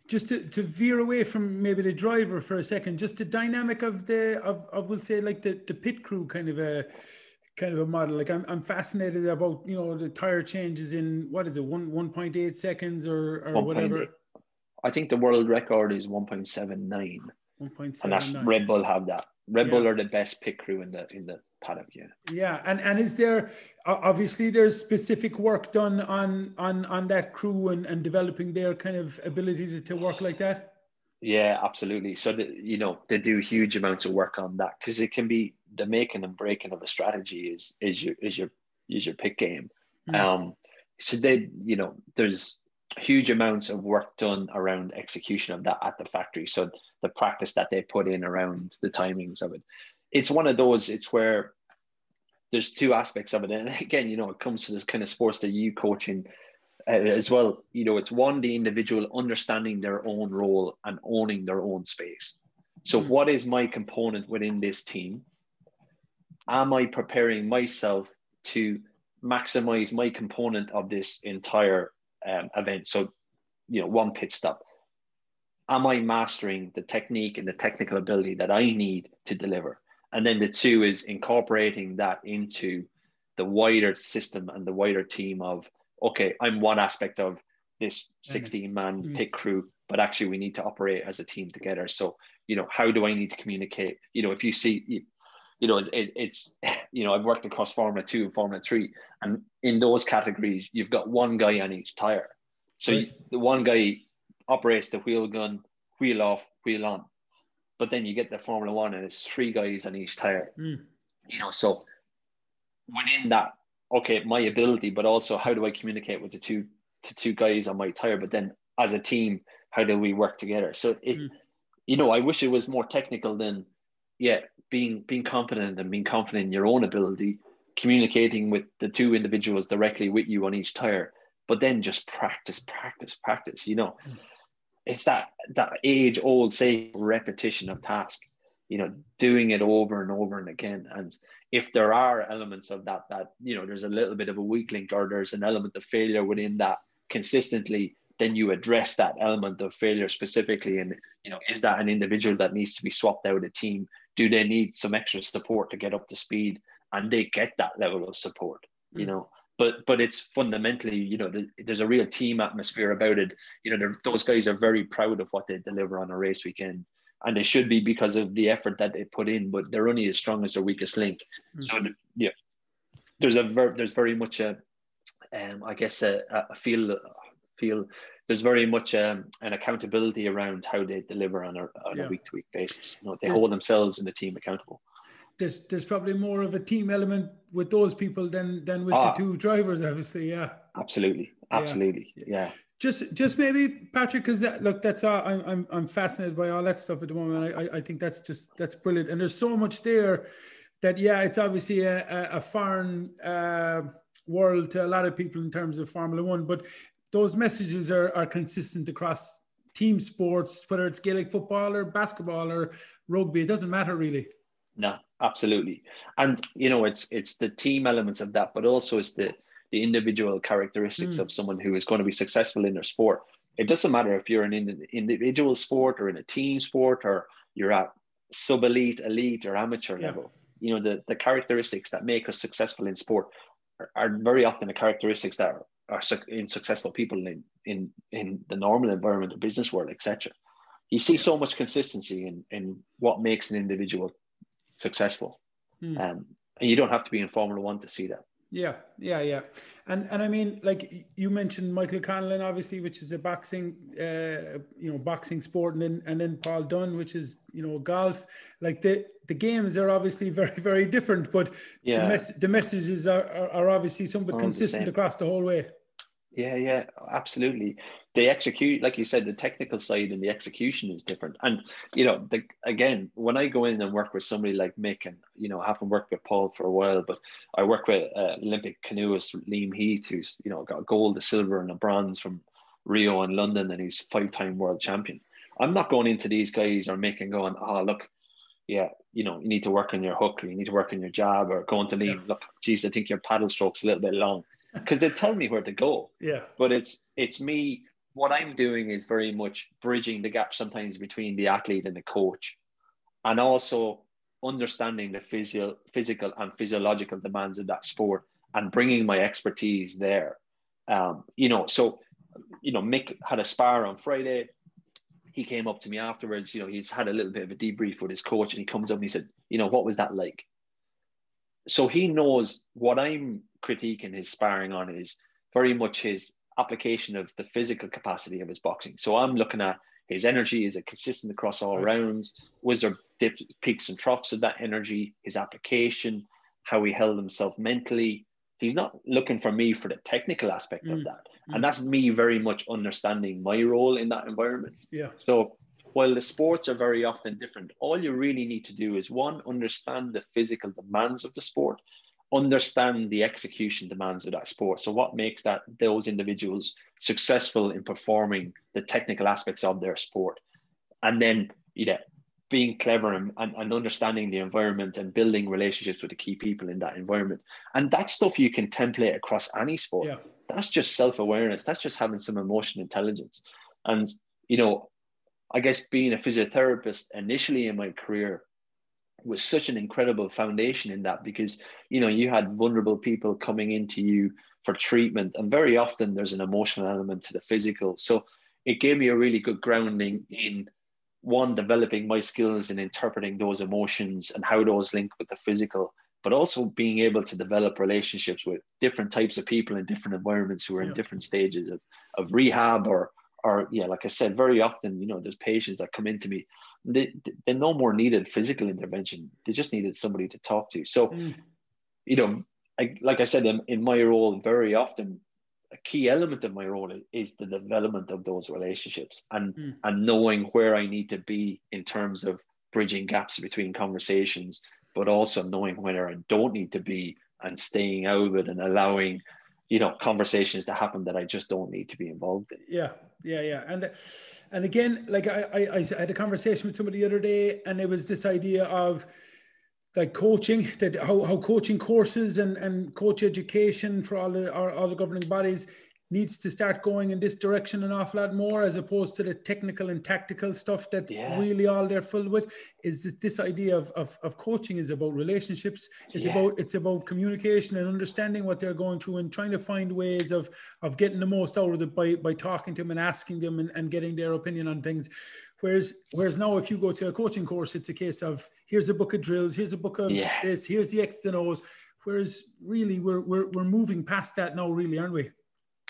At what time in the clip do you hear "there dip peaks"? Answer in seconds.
332.81-333.89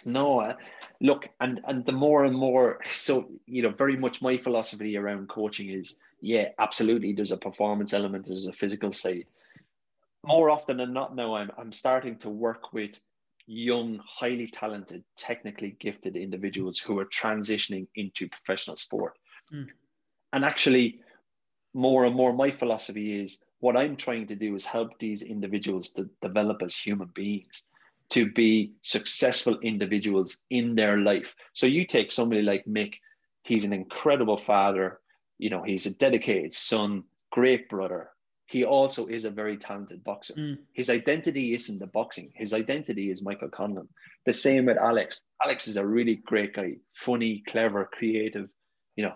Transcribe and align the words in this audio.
no, 0.05 0.41
uh, 0.41 0.55
look, 1.01 1.29
and 1.41 1.61
and 1.65 1.85
the 1.85 1.93
more 1.93 2.25
and 2.25 2.37
more, 2.37 2.81
so 2.91 3.27
you 3.47 3.63
know, 3.63 3.71
very 3.71 3.97
much 3.97 4.23
my 4.23 4.37
philosophy 4.37 4.97
around 4.97 5.29
coaching 5.29 5.71
is, 5.71 5.97
yeah, 6.21 6.49
absolutely. 6.59 7.13
There's 7.13 7.33
a 7.33 7.37
performance 7.37 7.93
element, 7.93 8.27
there's 8.27 8.47
a 8.47 8.53
physical 8.53 8.93
side. 8.93 9.27
More 10.25 10.51
often 10.51 10.79
than 10.79 10.93
not, 10.93 11.15
now 11.15 11.35
I'm 11.35 11.51
I'm 11.57 11.73
starting 11.73 12.17
to 12.19 12.31
work 12.31 12.73
with 12.73 12.99
young, 13.47 14.01
highly 14.05 14.49
talented, 14.49 15.05
technically 15.17 15.77
gifted 15.79 16.17
individuals 16.17 16.79
who 16.79 16.99
are 16.99 17.07
transitioning 17.07 17.87
into 17.95 18.29
professional 18.29 18.77
sport. 18.77 19.17
Mm. 19.55 19.69
And 20.33 20.45
actually, 20.45 21.01
more 21.73 22.05
and 22.05 22.17
more, 22.17 22.33
my 22.33 22.51
philosophy 22.51 23.23
is 23.23 23.39
what 23.61 23.77
I'm 23.77 23.97
trying 23.97 24.27
to 24.27 24.37
do 24.37 24.55
is 24.57 24.65
help 24.65 24.99
these 24.99 25.23
individuals 25.23 25.91
to 25.93 26.11
develop 26.21 26.61
as 26.63 26.77
human 26.77 27.09
beings 27.15 27.65
to 28.11 28.31
be 28.31 28.73
successful 28.83 29.59
individuals 29.61 30.41
in 30.51 30.75
their 30.75 30.99
life. 30.99 31.35
So 31.53 31.67
you 31.67 31.85
take 31.85 32.11
somebody 32.11 32.43
like 32.43 32.65
Mick, 32.65 32.95
he's 33.43 33.65
an 33.65 33.73
incredible 33.73 34.37
father, 34.37 35.01
you 35.39 35.51
know, 35.51 35.63
he's 35.63 35.87
a 35.87 35.95
dedicated 35.95 36.53
son, 36.53 37.05
great 37.31 37.69
brother. 37.69 38.11
He 38.47 38.65
also 38.65 39.07
is 39.07 39.25
a 39.25 39.31
very 39.31 39.57
talented 39.57 40.05
boxer. 40.05 40.35
Mm. 40.35 40.59
His 40.73 40.89
identity 40.89 41.53
isn't 41.53 41.81
the 41.81 41.89
boxing. 41.89 42.31
His 42.35 42.53
identity 42.53 43.11
is 43.11 43.23
Michael 43.23 43.49
Conlan. 43.49 43.89
The 44.25 44.33
same 44.33 44.67
with 44.67 44.79
Alex. 44.79 45.23
Alex 45.43 45.67
is 45.67 45.77
a 45.77 45.87
really 45.87 46.17
great 46.25 46.55
guy, 46.55 46.77
funny, 46.93 47.43
clever, 47.47 47.91
creative, 47.93 48.53
you 48.95 49.05
know, 49.05 49.15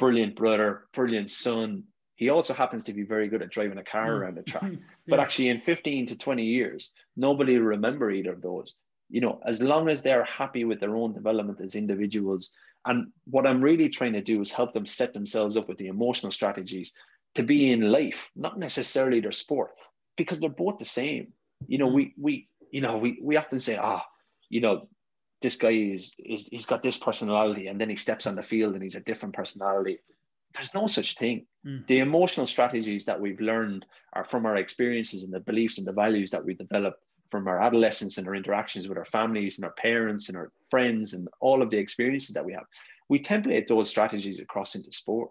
brilliant 0.00 0.34
brother, 0.34 0.86
brilliant 0.92 1.30
son, 1.30 1.84
he 2.22 2.28
also 2.28 2.54
happens 2.54 2.84
to 2.84 2.92
be 2.92 3.02
very 3.02 3.26
good 3.26 3.42
at 3.42 3.50
driving 3.50 3.78
a 3.78 3.82
car 3.82 4.06
mm. 4.06 4.20
around 4.20 4.36
the 4.36 4.42
track. 4.52 4.70
yeah. 4.70 4.78
But 5.08 5.18
actually, 5.18 5.48
in 5.48 5.58
15 5.58 6.06
to 6.06 6.16
20 6.16 6.44
years, 6.44 6.92
nobody 7.16 7.58
will 7.58 7.66
remember 7.66 8.12
either 8.12 8.32
of 8.32 8.40
those. 8.40 8.76
You 9.10 9.20
know, 9.20 9.40
as 9.44 9.60
long 9.60 9.88
as 9.88 10.02
they're 10.02 10.24
happy 10.24 10.64
with 10.64 10.78
their 10.78 10.94
own 10.96 11.14
development 11.14 11.60
as 11.60 11.74
individuals. 11.74 12.52
And 12.86 13.08
what 13.24 13.46
I'm 13.46 13.60
really 13.60 13.88
trying 13.88 14.12
to 14.12 14.20
do 14.20 14.40
is 14.40 14.52
help 14.52 14.72
them 14.72 14.86
set 14.86 15.12
themselves 15.12 15.56
up 15.56 15.68
with 15.68 15.78
the 15.78 15.88
emotional 15.88 16.30
strategies 16.30 16.94
to 17.34 17.42
be 17.42 17.72
in 17.72 17.92
life, 17.92 18.30
not 18.36 18.56
necessarily 18.56 19.18
their 19.18 19.32
sport, 19.32 19.72
because 20.16 20.38
they're 20.38 20.48
both 20.64 20.78
the 20.78 20.84
same. 20.84 21.32
You 21.66 21.78
know, 21.78 21.88
mm. 21.88 21.94
we 21.94 22.14
we 22.16 22.48
you 22.70 22.82
know 22.82 22.98
we 22.98 23.18
we 23.20 23.36
often 23.36 23.58
say, 23.58 23.76
ah, 23.76 24.04
you 24.48 24.60
know, 24.60 24.88
this 25.40 25.56
guy 25.56 25.70
is 25.70 26.14
is 26.18 26.46
he's 26.46 26.66
got 26.66 26.84
this 26.84 26.98
personality, 26.98 27.66
and 27.66 27.80
then 27.80 27.90
he 27.90 27.96
steps 27.96 28.28
on 28.28 28.36
the 28.36 28.42
field 28.44 28.74
and 28.74 28.82
he's 28.82 29.00
a 29.00 29.00
different 29.00 29.34
personality 29.34 29.98
there's 30.54 30.74
no 30.74 30.86
such 30.86 31.16
thing. 31.16 31.46
Mm. 31.66 31.86
The 31.86 32.00
emotional 32.00 32.46
strategies 32.46 33.04
that 33.06 33.20
we've 33.20 33.40
learned 33.40 33.86
are 34.12 34.24
from 34.24 34.46
our 34.46 34.56
experiences 34.56 35.24
and 35.24 35.32
the 35.32 35.40
beliefs 35.40 35.78
and 35.78 35.86
the 35.86 35.92
values 35.92 36.30
that 36.30 36.44
we 36.44 36.54
developed 36.54 37.02
from 37.30 37.48
our 37.48 37.62
adolescence 37.62 38.18
and 38.18 38.28
our 38.28 38.34
interactions 38.34 38.88
with 38.88 38.98
our 38.98 39.06
families 39.06 39.56
and 39.56 39.64
our 39.64 39.72
parents 39.72 40.28
and 40.28 40.36
our 40.36 40.52
friends 40.70 41.14
and 41.14 41.28
all 41.40 41.62
of 41.62 41.70
the 41.70 41.78
experiences 41.78 42.34
that 42.34 42.44
we 42.44 42.52
have. 42.52 42.64
We 43.08 43.18
template 43.18 43.66
those 43.66 43.88
strategies 43.88 44.40
across 44.40 44.74
into 44.74 44.92
sport. 44.92 45.30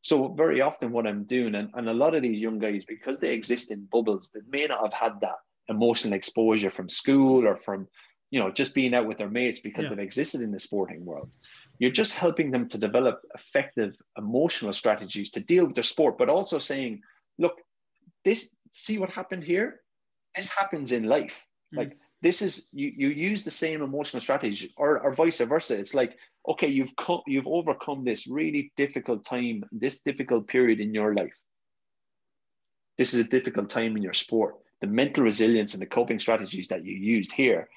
So 0.00 0.28
very 0.28 0.60
often 0.60 0.92
what 0.92 1.06
I'm 1.06 1.24
doing, 1.24 1.54
and, 1.54 1.70
and 1.74 1.88
a 1.88 1.94
lot 1.94 2.14
of 2.14 2.22
these 2.22 2.40
young 2.40 2.58
guys, 2.58 2.84
because 2.84 3.18
they 3.18 3.32
exist 3.32 3.70
in 3.70 3.88
bubbles, 3.90 4.30
they 4.34 4.40
may 4.50 4.66
not 4.66 4.82
have 4.82 4.92
had 4.92 5.20
that 5.20 5.36
emotional 5.68 6.14
exposure 6.14 6.70
from 6.70 6.88
school 6.88 7.46
or 7.46 7.56
from, 7.56 7.88
you 8.30 8.38
know, 8.38 8.50
just 8.50 8.74
being 8.74 8.94
out 8.94 9.06
with 9.06 9.18
their 9.18 9.30
mates 9.30 9.60
because 9.60 9.84
yeah. 9.84 9.90
they've 9.90 10.00
existed 10.00 10.42
in 10.42 10.50
the 10.50 10.58
sporting 10.58 11.04
world. 11.04 11.34
You're 11.78 11.90
just 11.90 12.12
helping 12.12 12.50
them 12.50 12.68
to 12.68 12.78
develop 12.78 13.20
effective 13.34 13.96
emotional 14.16 14.72
strategies 14.72 15.30
to 15.32 15.40
deal 15.40 15.64
with 15.66 15.74
their 15.74 15.84
sport, 15.84 16.18
but 16.18 16.28
also 16.28 16.58
saying, 16.58 17.02
look, 17.38 17.54
this, 18.24 18.48
see 18.70 18.98
what 18.98 19.10
happened 19.10 19.44
here? 19.44 19.80
This 20.36 20.50
happens 20.50 20.92
in 20.92 21.04
life. 21.04 21.44
Mm. 21.74 21.78
Like, 21.78 21.98
this 22.22 22.40
is 22.40 22.68
you 22.72 22.90
you 22.96 23.08
use 23.08 23.42
the 23.42 23.50
same 23.50 23.82
emotional 23.82 24.20
strategy 24.20 24.72
or, 24.78 24.98
or 25.00 25.14
vice 25.14 25.40
versa 25.40 25.78
it's 25.78 25.92
like 25.92 26.16
okay 26.48 26.68
you've 26.68 26.96
come 26.96 27.20
you've 27.26 27.46
overcome 27.46 28.02
this 28.02 28.26
really 28.26 28.72
difficult 28.78 29.22
time 29.26 29.62
this 29.72 30.00
difficult 30.00 30.48
period 30.48 30.80
in 30.80 30.94
your 30.94 31.12
life 31.12 31.38
this 32.96 33.12
is 33.12 33.20
a 33.20 33.24
difficult 33.24 33.68
time 33.68 33.96
in 33.96 34.02
your 34.02 34.12
sport. 34.12 34.56
The 34.80 34.86
mental 34.86 35.24
resilience 35.24 35.72
and 35.72 35.82
the 35.82 35.86
coping 35.86 36.18
strategies 36.18 36.68
that 36.68 36.84
you 36.84 36.94
used 36.94 37.32
here, 37.32 37.68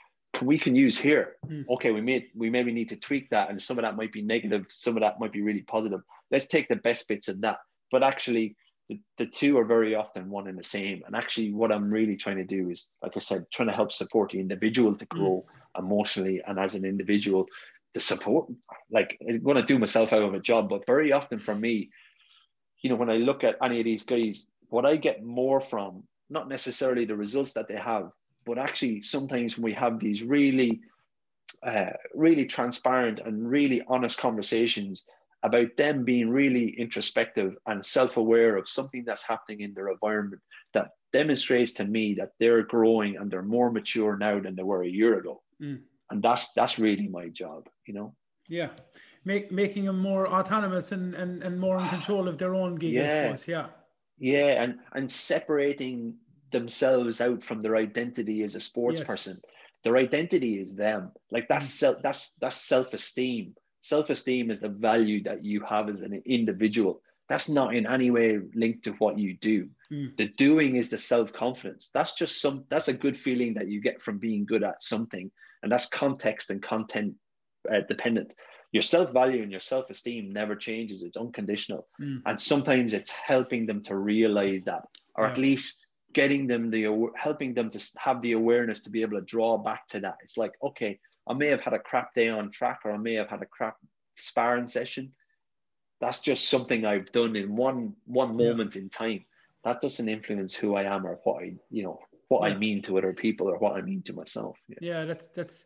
we 0.42 0.60
can 0.60 0.76
use 0.76 0.98
here. 0.98 1.36
Mm. 1.48 1.66
Okay, 1.70 1.92
we 1.92 2.02
may 2.02 2.28
we 2.36 2.50
maybe 2.50 2.72
need 2.72 2.90
to 2.90 2.96
tweak 2.96 3.30
that, 3.30 3.50
and 3.50 3.62
some 3.62 3.78
of 3.78 3.84
that 3.84 3.96
might 3.96 4.12
be 4.12 4.22
negative, 4.22 4.66
some 4.70 4.96
of 4.98 5.02
that 5.02 5.20
might 5.20 5.32
be 5.32 5.42
really 5.42 5.64
positive. 5.64 6.02
Let's 6.32 6.48
take 6.48 6.68
the 6.68 6.76
best 6.76 7.08
bits 7.08 7.28
of 7.28 7.42
that. 7.42 7.58
But 7.92 8.04
actually, 8.04 8.56
the, 8.90 9.00
the 9.18 9.26
two 9.26 9.58
are 9.58 9.66
very 9.66 9.96
often 9.96 10.30
one 10.30 10.48
and 10.48 10.60
the 10.60 10.64
same. 10.64 11.02
And 11.06 11.16
actually, 11.16 11.54
what 11.54 11.72
I'm 11.72 11.90
really 11.90 12.18
trying 12.18 12.38
to 12.38 12.44
do 12.44 12.70
is, 12.70 12.90
like 13.02 13.14
I 13.16 13.20
said, 13.20 13.46
trying 13.52 13.70
to 13.70 13.76
help 13.76 13.92
support 13.92 14.32
the 14.32 14.40
individual 14.40 14.96
to 14.96 15.06
grow 15.06 15.46
mm. 15.46 15.80
emotionally 15.80 16.42
and 16.46 16.60
as 16.60 16.76
an 16.76 16.86
individual 16.86 17.48
the 17.98 18.02
support. 18.02 18.48
Like 18.92 19.18
I'm 19.28 19.42
going 19.42 19.58
to 19.58 19.64
do 19.64 19.80
myself 19.80 20.14
out 20.14 20.22
of 20.22 20.34
a 20.34 20.40
job, 20.40 20.70
but 20.70 20.86
very 20.86 21.12
often 21.12 21.40
for 21.40 21.56
me, 21.56 21.90
you 22.82 22.90
know, 22.90 22.96
when 22.96 23.10
I 23.10 23.18
look 23.18 23.44
at 23.44 23.58
any 23.64 23.80
of 23.80 23.86
these 23.86 24.04
guys, 24.04 24.48
what 24.70 24.86
I 24.86 24.98
get 24.98 25.24
more 25.24 25.60
from, 25.60 26.04
not 26.30 26.48
necessarily 26.48 27.06
the 27.06 27.16
results 27.16 27.54
that 27.54 27.68
they 27.68 27.76
have, 27.76 28.12
but 28.48 28.58
actually 28.58 29.02
sometimes 29.02 29.58
when 29.58 29.66
we 29.66 29.74
have 29.74 30.00
these 30.00 30.24
really, 30.24 30.80
uh, 31.62 31.92
really 32.16 32.46
transparent 32.46 33.20
and 33.20 33.48
really 33.48 33.84
honest 33.88 34.18
conversations 34.18 35.06
about 35.44 35.76
them 35.78 36.04
being 36.04 36.30
really 36.30 36.70
introspective 36.80 37.56
and 37.68 37.86
self-aware 37.86 38.58
of 38.58 38.68
something 38.68 39.04
that's 39.06 39.28
happening 39.28 39.62
in 39.62 39.74
their 39.74 39.90
environment 39.90 40.42
that 40.74 40.90
demonstrates 41.14 41.74
to 41.74 41.86
me 41.86 42.16
that 42.16 42.32
they're 42.40 42.64
growing 42.64 43.18
and 43.18 43.30
they're 43.30 43.44
more 43.44 43.72
mature 43.72 44.18
now 44.18 44.40
than 44.40 44.56
they 44.56 44.64
were 44.64 44.84
a 44.84 44.90
year 44.90 45.20
ago. 45.20 45.42
Mm. 45.62 45.82
And 46.10 46.24
that's 46.24 46.54
that's 46.54 46.80
really 46.80 47.08
my 47.08 47.28
job 47.28 47.68
you 47.86 47.94
know? 47.94 48.16
Yeah. 48.48 48.70
Make, 49.26 49.52
making 49.52 49.86
them 49.86 50.00
more 50.00 50.28
autonomous 50.28 50.94
and, 50.94 51.14
and 51.14 51.44
and 51.44 51.60
more 51.60 51.80
in 51.80 51.88
control 51.90 52.28
of 52.28 52.38
their 52.38 52.56
own 52.56 52.76
gig 52.76 52.94
yeah. 52.94 53.04
I 53.04 53.24
suppose 53.24 53.48
yeah. 53.48 53.68
Yeah 54.18 54.64
and 54.64 54.80
and 54.94 55.10
separating 55.12 56.16
themselves 56.52 57.22
out 57.22 57.44
from 57.44 57.62
their 57.62 57.76
identity 57.76 58.44
as 58.44 58.56
a 58.56 58.60
sports 58.60 59.00
yes. 59.00 59.08
person 59.08 59.42
their 59.84 59.98
identity 59.98 60.60
is 60.60 60.76
them 60.76 61.12
like 61.32 61.48
that's 61.48 61.68
mm. 61.68 61.80
self 61.80 62.02
that's 62.02 62.32
that's 62.42 62.58
self-esteem 62.58 63.56
self-esteem 63.82 64.52
is 64.52 64.60
the 64.60 64.70
value 64.70 65.24
that 65.24 65.46
you 65.46 65.62
have 65.62 65.90
as 65.90 66.02
an 66.02 66.22
individual 66.26 67.02
that's 67.30 67.50
not 67.50 67.76
in 67.76 67.86
any 67.86 68.12
way 68.12 68.40
linked 68.56 68.84
to 68.84 68.92
what 68.94 69.18
you 69.18 69.36
do 69.38 69.70
mm. 69.92 70.16
the 70.18 70.28
doing 70.28 70.76
is 70.76 70.90
the 70.90 70.98
self-confidence 70.98 71.90
that's 71.94 72.16
just 72.16 72.42
some 72.42 72.66
that's 72.70 72.88
a 72.88 72.94
good 72.94 73.16
feeling 73.16 73.54
that 73.54 73.70
you 73.70 73.82
get 73.82 74.02
from 74.02 74.18
being 74.18 74.46
good 74.46 74.64
at 74.64 74.82
something 74.82 75.32
and 75.64 75.72
that's 75.72 75.88
context 75.88 76.50
and 76.50 76.62
content 76.62 77.14
uh, 77.72 77.80
dependent 77.88 78.34
your 78.74 78.84
self-value 78.84 79.42
and 79.42 79.52
your 79.52 79.62
self-esteem 79.62 80.34
never 80.34 80.56
changes 80.56 81.04
it's 81.04 81.18
unconditional 81.18 81.88
mm. 82.02 82.22
and 82.26 82.40
sometimes 82.40 82.94
it's 82.94 83.12
helping 83.12 83.66
them 83.66 83.82
to 83.82 83.96
realize 83.96 84.66
that 84.66 84.84
or 85.16 85.26
yeah. 85.26 85.32
at 85.32 85.38
least 85.38 85.87
getting 86.14 86.48
them 86.48 86.70
the 86.70 87.10
helping 87.16 87.54
them 87.54 87.70
to 87.70 87.92
have 87.98 88.22
the 88.22 88.34
awareness 88.34 88.82
to 88.82 88.90
be 88.90 89.02
able 89.02 89.20
to 89.20 89.26
draw 89.26 89.58
back 89.58 89.88
to 89.88 90.00
that. 90.00 90.18
It's 90.24 90.38
like 90.38 90.54
okay 90.64 91.00
i 91.28 91.34
may 91.34 91.48
have 91.48 91.62
had 91.62 91.74
a 91.74 91.80
crap 91.80 92.14
day 92.14 92.30
on 92.30 92.52
track 92.52 92.82
or 92.86 92.92
i 92.92 92.98
may 92.98 93.14
have 93.14 93.30
had 93.30 93.42
a 93.42 93.46
crap 93.46 93.78
sparring 94.16 94.68
session. 94.68 95.14
That's 96.00 96.22
just 96.22 96.50
something 96.50 96.86
i've 96.86 97.12
done 97.12 97.36
in 97.36 97.56
one 97.56 97.94
one 98.06 98.36
moment 98.38 98.76
yeah. 98.76 98.84
in 98.84 98.90
time. 98.90 99.26
That 99.64 99.82
doesn't 99.82 100.10
influence 100.10 100.56
who 100.56 100.76
i 100.76 100.84
am 100.84 101.06
or 101.06 101.20
what 101.24 101.44
i 101.44 101.54
you 101.70 101.84
know 101.84 102.00
what 102.30 102.48
yeah. 102.48 102.56
I 102.56 102.58
mean 102.58 102.82
to 102.84 102.98
other 102.98 103.14
people 103.14 103.50
or 103.50 103.58
what 103.58 103.78
I 103.78 103.82
mean 103.82 104.02
to 104.04 104.14
myself. 104.14 104.58
Yeah. 104.68 104.78
yeah, 104.82 105.06
that's 105.06 105.30
that's 105.30 105.66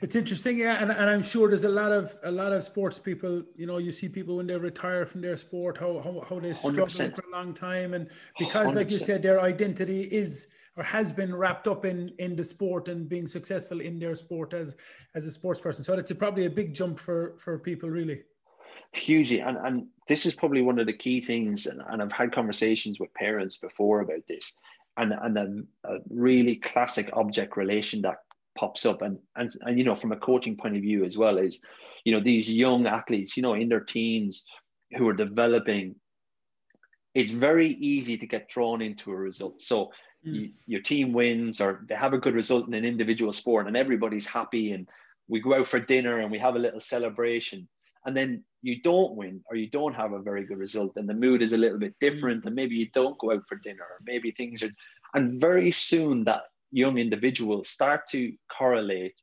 it's 0.00 0.16
interesting. 0.16 0.58
Yeah, 0.58 0.82
and, 0.82 0.90
and 0.90 1.08
I'm 1.08 1.22
sure 1.22 1.48
there's 1.48 1.64
a 1.64 1.68
lot 1.68 1.92
of 1.92 2.12
a 2.24 2.30
lot 2.30 2.52
of 2.52 2.64
sports 2.64 2.98
people. 2.98 3.42
You 3.56 3.66
know, 3.66 3.78
you 3.78 3.92
see 3.92 4.08
people 4.08 4.36
when 4.36 4.46
they 4.46 4.56
retire 4.56 5.06
from 5.06 5.20
their 5.20 5.36
sport, 5.36 5.78
how 5.78 6.00
how, 6.02 6.24
how 6.28 6.40
they 6.40 6.54
struggle 6.54 6.86
100%. 6.86 7.14
for 7.14 7.24
a 7.26 7.30
long 7.30 7.54
time, 7.54 7.94
and 7.94 8.10
because, 8.38 8.72
100%. 8.72 8.74
like 8.74 8.90
you 8.90 8.96
said, 8.96 9.22
their 9.22 9.40
identity 9.40 10.02
is 10.02 10.48
or 10.76 10.82
has 10.82 11.12
been 11.12 11.34
wrapped 11.34 11.68
up 11.68 11.84
in 11.84 12.12
in 12.18 12.34
the 12.34 12.44
sport 12.44 12.88
and 12.88 13.08
being 13.08 13.26
successful 13.26 13.80
in 13.80 13.98
their 13.98 14.14
sport 14.14 14.52
as 14.54 14.76
as 15.14 15.26
a 15.26 15.30
sports 15.30 15.60
person. 15.60 15.84
So 15.84 15.94
it's 15.94 16.10
a, 16.10 16.14
probably 16.14 16.46
a 16.46 16.50
big 16.50 16.74
jump 16.74 16.98
for 16.98 17.36
for 17.38 17.58
people, 17.58 17.88
really. 17.88 18.22
Hugely, 18.92 19.40
and 19.40 19.56
and 19.56 19.86
this 20.08 20.26
is 20.26 20.34
probably 20.34 20.62
one 20.62 20.78
of 20.78 20.86
the 20.86 20.92
key 20.92 21.20
things, 21.20 21.66
and, 21.66 21.80
and 21.88 22.02
I've 22.02 22.12
had 22.12 22.32
conversations 22.32 23.00
with 23.00 23.14
parents 23.14 23.56
before 23.56 24.00
about 24.00 24.26
this 24.28 24.52
and 24.96 25.12
and 25.12 25.38
a, 25.38 25.92
a 25.92 25.98
really 26.10 26.56
classic 26.56 27.10
object 27.12 27.56
relation 27.56 28.02
that 28.02 28.18
pops 28.58 28.84
up. 28.86 29.02
And, 29.02 29.18
and 29.36 29.50
and 29.62 29.78
you 29.78 29.84
know 29.84 29.96
from 29.96 30.12
a 30.12 30.16
coaching 30.16 30.56
point 30.56 30.76
of 30.76 30.82
view 30.82 31.04
as 31.04 31.16
well 31.16 31.38
is 31.38 31.62
you 32.04 32.12
know 32.12 32.20
these 32.20 32.50
young 32.50 32.86
athletes 32.86 33.36
you 33.36 33.42
know 33.42 33.54
in 33.54 33.68
their 33.68 33.80
teens 33.80 34.44
who 34.96 35.08
are 35.08 35.14
developing 35.14 35.94
it's 37.14 37.30
very 37.30 37.68
easy 37.68 38.16
to 38.16 38.26
get 38.26 38.48
drawn 38.48 38.80
into 38.80 39.10
a 39.10 39.16
result. 39.16 39.60
So 39.60 39.86
mm. 40.26 40.34
you, 40.34 40.50
your 40.66 40.80
team 40.80 41.12
wins 41.12 41.60
or 41.60 41.84
they 41.88 41.94
have 41.94 42.14
a 42.14 42.18
good 42.18 42.34
result 42.34 42.66
in 42.66 42.74
an 42.74 42.84
individual 42.84 43.32
sport 43.32 43.66
and 43.66 43.76
everybody's 43.76 44.26
happy 44.26 44.72
and 44.72 44.88
we 45.28 45.40
go 45.40 45.54
out 45.54 45.66
for 45.66 45.78
dinner 45.78 46.20
and 46.20 46.30
we 46.30 46.38
have 46.38 46.56
a 46.56 46.58
little 46.58 46.80
celebration 46.80 47.68
and 48.04 48.16
then 48.16 48.44
you 48.62 48.80
don't 48.80 49.14
win 49.16 49.42
or 49.50 49.56
you 49.56 49.68
don't 49.68 49.94
have 49.94 50.12
a 50.12 50.22
very 50.22 50.44
good 50.44 50.58
result 50.58 50.96
and 50.96 51.08
the 51.08 51.14
mood 51.14 51.42
is 51.42 51.52
a 51.52 51.56
little 51.58 51.78
bit 51.78 51.94
different 52.00 52.46
and 52.46 52.54
maybe 52.54 52.76
you 52.76 52.88
don't 52.94 53.18
go 53.18 53.32
out 53.32 53.46
for 53.48 53.56
dinner 53.56 53.82
or 53.82 53.98
maybe 54.04 54.30
things 54.30 54.62
are 54.62 54.70
and 55.14 55.40
very 55.40 55.70
soon 55.70 56.24
that 56.24 56.44
young 56.70 56.98
individuals 56.98 57.68
start 57.68 58.06
to 58.06 58.32
correlate 58.48 59.20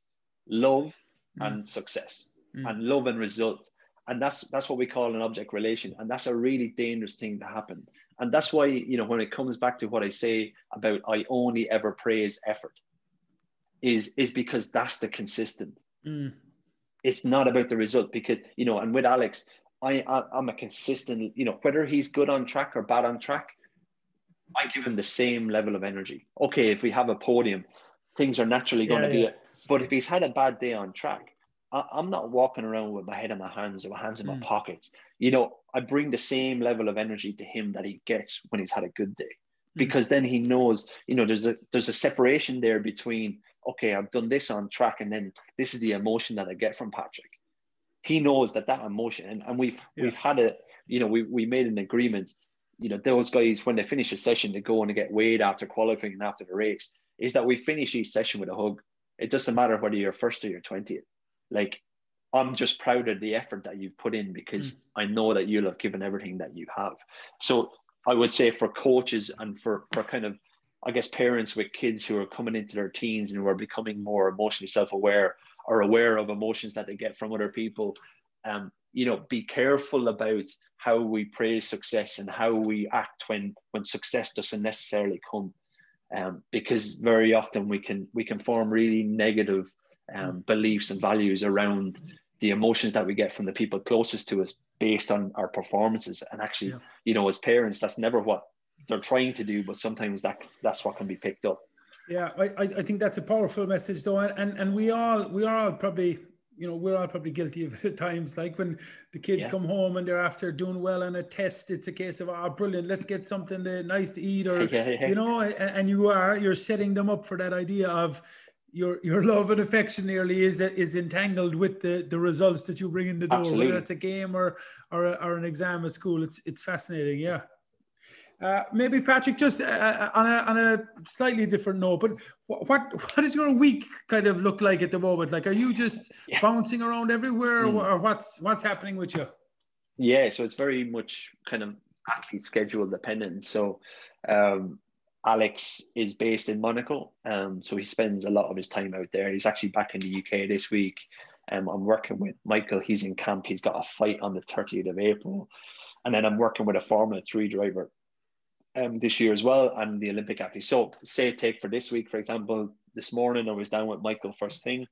love 0.47 0.95
mm. 1.39 1.47
and 1.47 1.67
success 1.67 2.25
mm. 2.55 2.69
and 2.69 2.83
love 2.83 3.07
and 3.07 3.17
result 3.17 3.69
and 4.07 4.21
that's 4.21 4.41
that's 4.49 4.69
what 4.69 4.77
we 4.77 4.85
call 4.85 5.15
an 5.15 5.21
object 5.21 5.53
relation 5.53 5.95
and 5.99 6.09
that's 6.09 6.27
a 6.27 6.35
really 6.35 6.67
dangerous 6.67 7.15
thing 7.15 7.39
to 7.39 7.45
happen 7.45 7.85
and 8.19 8.31
that's 8.31 8.51
why 8.51 8.65
you 8.65 8.97
know 8.97 9.05
when 9.05 9.21
it 9.21 9.31
comes 9.31 9.57
back 9.57 9.79
to 9.79 9.87
what 9.87 10.03
i 10.03 10.09
say 10.09 10.53
about 10.73 10.99
i 11.07 11.23
only 11.29 11.69
ever 11.69 11.91
praise 11.91 12.39
effort 12.45 12.79
is 13.81 14.13
is 14.17 14.31
because 14.31 14.69
that's 14.69 14.97
the 14.97 15.07
consistent 15.07 15.77
mm 16.05 16.33
it's 17.03 17.25
not 17.25 17.47
about 17.47 17.69
the 17.69 17.77
result 17.77 18.11
because 18.11 18.39
you 18.55 18.65
know 18.65 18.79
and 18.79 18.93
with 18.93 19.05
alex 19.05 19.45
I, 19.81 20.03
I 20.07 20.37
am 20.37 20.49
a 20.49 20.53
consistent 20.53 21.33
you 21.35 21.45
know 21.45 21.57
whether 21.61 21.85
he's 21.85 22.09
good 22.09 22.29
on 22.29 22.45
track 22.45 22.75
or 22.75 22.81
bad 22.81 23.05
on 23.05 23.19
track 23.19 23.49
i 24.55 24.67
give 24.67 24.85
him 24.85 24.95
the 24.95 25.03
same 25.03 25.49
level 25.49 25.75
of 25.75 25.83
energy 25.83 26.27
okay 26.39 26.71
if 26.71 26.83
we 26.83 26.91
have 26.91 27.09
a 27.09 27.15
podium 27.15 27.65
things 28.17 28.39
are 28.39 28.45
naturally 28.45 28.85
going 28.85 29.03
yeah, 29.03 29.07
to 29.07 29.13
be 29.13 29.19
yeah. 29.21 29.29
but 29.67 29.81
if 29.81 29.89
he's 29.89 30.07
had 30.07 30.23
a 30.23 30.29
bad 30.29 30.59
day 30.59 30.73
on 30.73 30.93
track 30.93 31.33
I, 31.71 31.83
am 31.93 32.09
not 32.09 32.31
walking 32.31 32.65
around 32.65 32.93
with 32.93 33.05
my 33.05 33.15
head 33.15 33.31
in 33.31 33.37
my 33.37 33.49
hands 33.49 33.85
or 33.85 33.89
my 33.89 33.99
hands 33.99 34.19
in 34.19 34.25
mm. 34.25 34.39
my 34.39 34.45
pockets 34.45 34.91
you 35.17 35.31
know 35.31 35.57
i 35.73 35.79
bring 35.79 36.11
the 36.11 36.17
same 36.17 36.59
level 36.59 36.89
of 36.89 36.97
energy 36.97 37.33
to 37.33 37.45
him 37.45 37.73
that 37.73 37.85
he 37.85 38.01
gets 38.05 38.41
when 38.49 38.59
he's 38.59 38.71
had 38.71 38.83
a 38.83 38.89
good 38.89 39.15
day 39.15 39.25
mm. 39.25 39.77
because 39.77 40.09
then 40.09 40.25
he 40.25 40.39
knows 40.39 40.87
you 41.07 41.15
know 41.15 41.25
there's 41.25 41.47
a 41.47 41.55
there's 41.71 41.89
a 41.89 41.93
separation 41.93 42.59
there 42.59 42.79
between 42.79 43.39
okay, 43.67 43.93
I've 43.93 44.11
done 44.11 44.29
this 44.29 44.51
on 44.51 44.69
track, 44.69 45.01
and 45.01 45.11
then 45.11 45.33
this 45.57 45.73
is 45.73 45.79
the 45.79 45.93
emotion 45.93 46.35
that 46.37 46.47
I 46.47 46.53
get 46.53 46.75
from 46.75 46.91
Patrick. 46.91 47.31
He 48.03 48.19
knows 48.19 48.53
that 48.53 48.67
that 48.67 48.83
emotion, 48.85 49.29
and, 49.29 49.43
and 49.45 49.59
we've 49.59 49.79
yeah. 49.95 50.05
we've 50.05 50.15
had 50.15 50.39
a, 50.39 50.55
you 50.87 50.99
know, 50.99 51.07
we 51.07 51.23
we 51.23 51.45
made 51.45 51.67
an 51.67 51.77
agreement. 51.77 52.31
You 52.79 52.89
know, 52.89 52.97
those 52.97 53.29
guys 53.29 53.65
when 53.65 53.75
they 53.75 53.83
finish 53.83 54.11
a 54.11 54.17
session, 54.17 54.53
they 54.53 54.61
go 54.61 54.81
and 54.81 54.95
get 54.95 55.11
weighed 55.11 55.41
after 55.41 55.65
qualifying 55.65 56.13
and 56.13 56.23
after 56.23 56.45
the 56.45 56.55
race. 56.55 56.91
Is 57.17 57.33
that 57.33 57.45
we 57.45 57.57
finish 57.57 57.95
each 57.95 58.09
session 58.09 58.39
with 58.39 58.49
a 58.49 58.55
hug. 58.55 58.81
It 59.17 59.29
doesn't 59.29 59.55
matter 59.55 59.77
whether 59.77 59.95
you're 59.95 60.13
first 60.13 60.45
or 60.45 60.49
you're 60.49 60.61
twentieth. 60.61 61.03
Like 61.51 61.81
I'm 62.33 62.55
just 62.55 62.79
proud 62.79 63.09
of 63.09 63.19
the 63.19 63.35
effort 63.35 63.63
that 63.65 63.77
you've 63.77 63.97
put 63.97 64.15
in 64.15 64.33
because 64.33 64.71
mm. 64.71 64.77
I 64.95 65.05
know 65.05 65.33
that 65.33 65.47
you'll 65.47 65.65
have 65.65 65.79
given 65.79 66.03
everything 66.03 66.37
that 66.37 66.55
you 66.55 66.67
have. 66.75 66.95
So 67.41 67.71
I 68.07 68.13
would 68.13 68.31
say 68.31 68.51
for 68.51 68.69
coaches 68.69 69.31
and 69.37 69.59
for 69.59 69.85
for 69.93 70.03
kind 70.03 70.25
of 70.25 70.37
I 70.85 70.91
guess 70.91 71.07
parents 71.07 71.55
with 71.55 71.73
kids 71.73 72.05
who 72.05 72.17
are 72.19 72.25
coming 72.25 72.55
into 72.55 72.75
their 72.75 72.89
teens 72.89 73.31
and 73.31 73.39
who 73.39 73.47
are 73.47 73.55
becoming 73.55 74.03
more 74.03 74.29
emotionally 74.29 74.69
self-aware 74.69 75.35
are 75.67 75.81
aware 75.81 76.17
of 76.17 76.29
emotions 76.29 76.73
that 76.73 76.87
they 76.87 76.95
get 76.95 77.17
from 77.17 77.33
other 77.33 77.49
people. 77.49 77.95
Um, 78.45 78.71
you 78.93 79.05
know, 79.05 79.17
be 79.29 79.43
careful 79.43 80.07
about 80.07 80.45
how 80.77 80.99
we 81.01 81.25
praise 81.25 81.67
success 81.67 82.19
and 82.19 82.29
how 82.29 82.53
we 82.53 82.87
act 82.87 83.25
when 83.27 83.53
when 83.71 83.83
success 83.83 84.33
doesn't 84.33 84.61
necessarily 84.61 85.19
come. 85.29 85.53
Um, 86.15 86.41
because 86.51 86.95
very 86.95 87.33
often 87.33 87.67
we 87.67 87.79
can 87.79 88.07
we 88.13 88.23
can 88.23 88.39
form 88.39 88.71
really 88.71 89.03
negative 89.03 89.71
um, 90.13 90.39
beliefs 90.47 90.89
and 90.89 90.99
values 90.99 91.43
around 91.43 92.01
the 92.39 92.49
emotions 92.51 92.93
that 92.93 93.05
we 93.05 93.13
get 93.13 93.31
from 93.31 93.45
the 93.45 93.51
people 93.51 93.79
closest 93.79 94.29
to 94.29 94.41
us 94.41 94.55
based 94.79 95.11
on 95.11 95.31
our 95.35 95.47
performances 95.47 96.23
and 96.31 96.41
actually 96.41 96.71
yeah. 96.71 96.77
you 97.05 97.13
know 97.13 97.27
as 97.27 97.37
parents 97.37 97.79
that's 97.79 97.97
never 97.97 98.19
what 98.19 98.43
they're 98.89 98.99
trying 98.99 99.33
to 99.33 99.43
do, 99.43 99.63
but 99.63 99.77
sometimes 99.77 100.21
that's 100.21 100.57
that's 100.57 100.83
what 100.83 100.97
can 100.97 101.07
be 101.07 101.15
picked 101.15 101.45
up. 101.45 101.61
Yeah, 102.09 102.31
I, 102.37 102.49
I 102.57 102.81
think 102.81 102.99
that's 102.99 103.19
a 103.19 103.21
powerful 103.21 103.67
message 103.67 104.03
though, 104.03 104.17
and 104.17 104.37
and 104.37 104.57
and 104.59 104.75
we 104.75 104.89
all 104.89 105.27
we 105.29 105.45
are 105.45 105.55
all 105.55 105.71
probably 105.71 106.19
you 106.57 106.67
know 106.67 106.75
we're 106.75 106.97
all 106.97 107.07
probably 107.07 107.31
guilty 107.31 107.63
of 107.65 107.73
it 107.85 107.85
at 107.85 107.97
times. 107.97 108.37
Like 108.37 108.57
when 108.57 108.77
the 109.13 109.19
kids 109.19 109.43
yeah. 109.43 109.51
come 109.51 109.63
home 109.63 109.97
and 109.97 110.07
they're 110.07 110.19
after 110.19 110.51
doing 110.51 110.81
well 110.81 111.03
on 111.03 111.15
a 111.15 111.23
test, 111.23 111.71
it's 111.71 111.87
a 111.87 111.93
case 111.93 112.19
of 112.19 112.29
oh 112.29 112.49
brilliant, 112.49 112.87
let's 112.87 113.05
get 113.05 113.27
something 113.27 113.63
to, 113.63 113.83
nice 113.83 114.11
to 114.11 114.21
eat, 114.21 114.47
or 114.47 114.63
yeah, 114.71 114.89
yeah. 114.89 115.07
you 115.07 115.15
know, 115.15 115.41
and, 115.41 115.53
and 115.53 115.89
you 115.89 116.07
are 116.07 116.35
you're 116.37 116.55
setting 116.55 116.93
them 116.93 117.09
up 117.09 117.25
for 117.25 117.37
that 117.37 117.53
idea 117.53 117.87
of 117.87 118.21
your 118.71 118.99
your 119.03 119.23
love 119.33 119.51
and 119.51 119.61
affection 119.61 120.07
nearly 120.07 120.41
is 120.43 120.61
is 120.61 120.95
entangled 120.95 121.53
with 121.53 121.79
the 121.81 122.05
the 122.09 122.17
results 122.17 122.63
that 122.63 122.79
you 122.79 122.89
bring 122.89 123.07
in 123.07 123.19
the 123.19 123.27
door, 123.27 123.41
Absolutely. 123.41 123.67
whether 123.67 123.77
it's 123.77 123.91
a 123.91 123.95
game 123.95 124.35
or 124.35 124.57
or, 124.91 125.21
or 125.23 125.37
an 125.37 125.45
exam 125.45 125.85
at 125.85 125.93
school. 125.93 126.23
It's 126.23 126.41
it's 126.47 126.63
fascinating, 126.63 127.19
yeah. 127.19 127.41
Uh, 128.41 128.63
maybe 128.71 129.01
Patrick, 129.01 129.37
just 129.37 129.59
uh, 129.59 129.65
uh, 129.65 130.09
on, 130.15 130.25
a, 130.25 130.29
on 130.29 130.57
a 130.57 130.83
slightly 131.05 131.45
different 131.45 131.79
note, 131.79 131.99
but 131.99 132.11
what, 132.47 132.69
what 132.69 132.93
what 132.93 133.17
does 133.17 133.35
your 133.35 133.53
week 133.53 133.85
kind 134.07 134.27
of 134.27 134.41
look 134.41 134.61
like 134.61 134.81
at 134.81 134.91
the 134.91 134.99
moment? 134.99 135.31
Like, 135.31 135.45
are 135.45 135.51
you 135.51 135.73
just 135.73 136.11
yeah. 136.27 136.39
bouncing 136.41 136.81
around 136.81 137.11
everywhere, 137.11 137.65
mm. 137.65 137.73
or 137.73 137.97
what's 137.97 138.41
what's 138.41 138.63
happening 138.63 138.95
with 138.95 139.13
you? 139.15 139.27
Yeah, 139.97 140.29
so 140.29 140.45
it's 140.45 140.55
very 140.55 140.85
much 140.85 141.35
kind 141.49 141.63
of 141.63 141.75
athlete 142.09 142.43
schedule 142.43 142.87
dependent. 142.87 143.43
So, 143.43 143.81
um, 144.27 144.79
Alex 145.25 145.81
is 145.93 146.13
based 146.13 146.47
in 146.47 146.61
Monaco, 146.61 147.11
um, 147.25 147.61
so 147.61 147.75
he 147.75 147.83
spends 147.83 148.23
a 148.23 148.31
lot 148.31 148.49
of 148.49 148.55
his 148.55 148.69
time 148.69 148.93
out 148.93 149.07
there. 149.11 149.33
He's 149.33 149.45
actually 149.45 149.69
back 149.69 149.95
in 149.95 149.99
the 149.99 150.15
UK 150.15 150.47
this 150.47 150.71
week. 150.71 150.95
Um, 151.51 151.67
I'm 151.67 151.83
working 151.83 152.19
with 152.19 152.35
Michael. 152.45 152.79
He's 152.79 153.03
in 153.03 153.15
camp. 153.15 153.47
He's 153.47 153.59
got 153.59 153.77
a 153.77 153.83
fight 153.83 154.19
on 154.21 154.33
the 154.33 154.41
30th 154.41 154.89
of 154.89 154.97
April, 154.97 155.49
and 156.05 156.15
then 156.15 156.23
I'm 156.23 156.37
working 156.37 156.65
with 156.65 156.77
a 156.77 156.81
Formula 156.81 157.21
Three 157.21 157.49
driver 157.49 157.91
um, 158.79 158.95
this 158.95 159.19
year 159.19 159.33
as 159.33 159.43
well, 159.43 159.73
and 159.75 159.99
the 159.99 160.09
Olympic 160.09 160.41
athlete. 160.41 160.63
So, 160.63 160.91
say 161.03 161.31
take 161.31 161.61
for 161.61 161.67
this 161.67 161.91
week, 161.91 162.09
for 162.09 162.17
example, 162.17 162.69
this 162.95 163.13
morning 163.13 163.49
I 163.49 163.53
was 163.53 163.69
down 163.69 163.87
with 163.87 164.01
Michael 164.01 164.33
first 164.33 164.63
thing. 164.63 164.87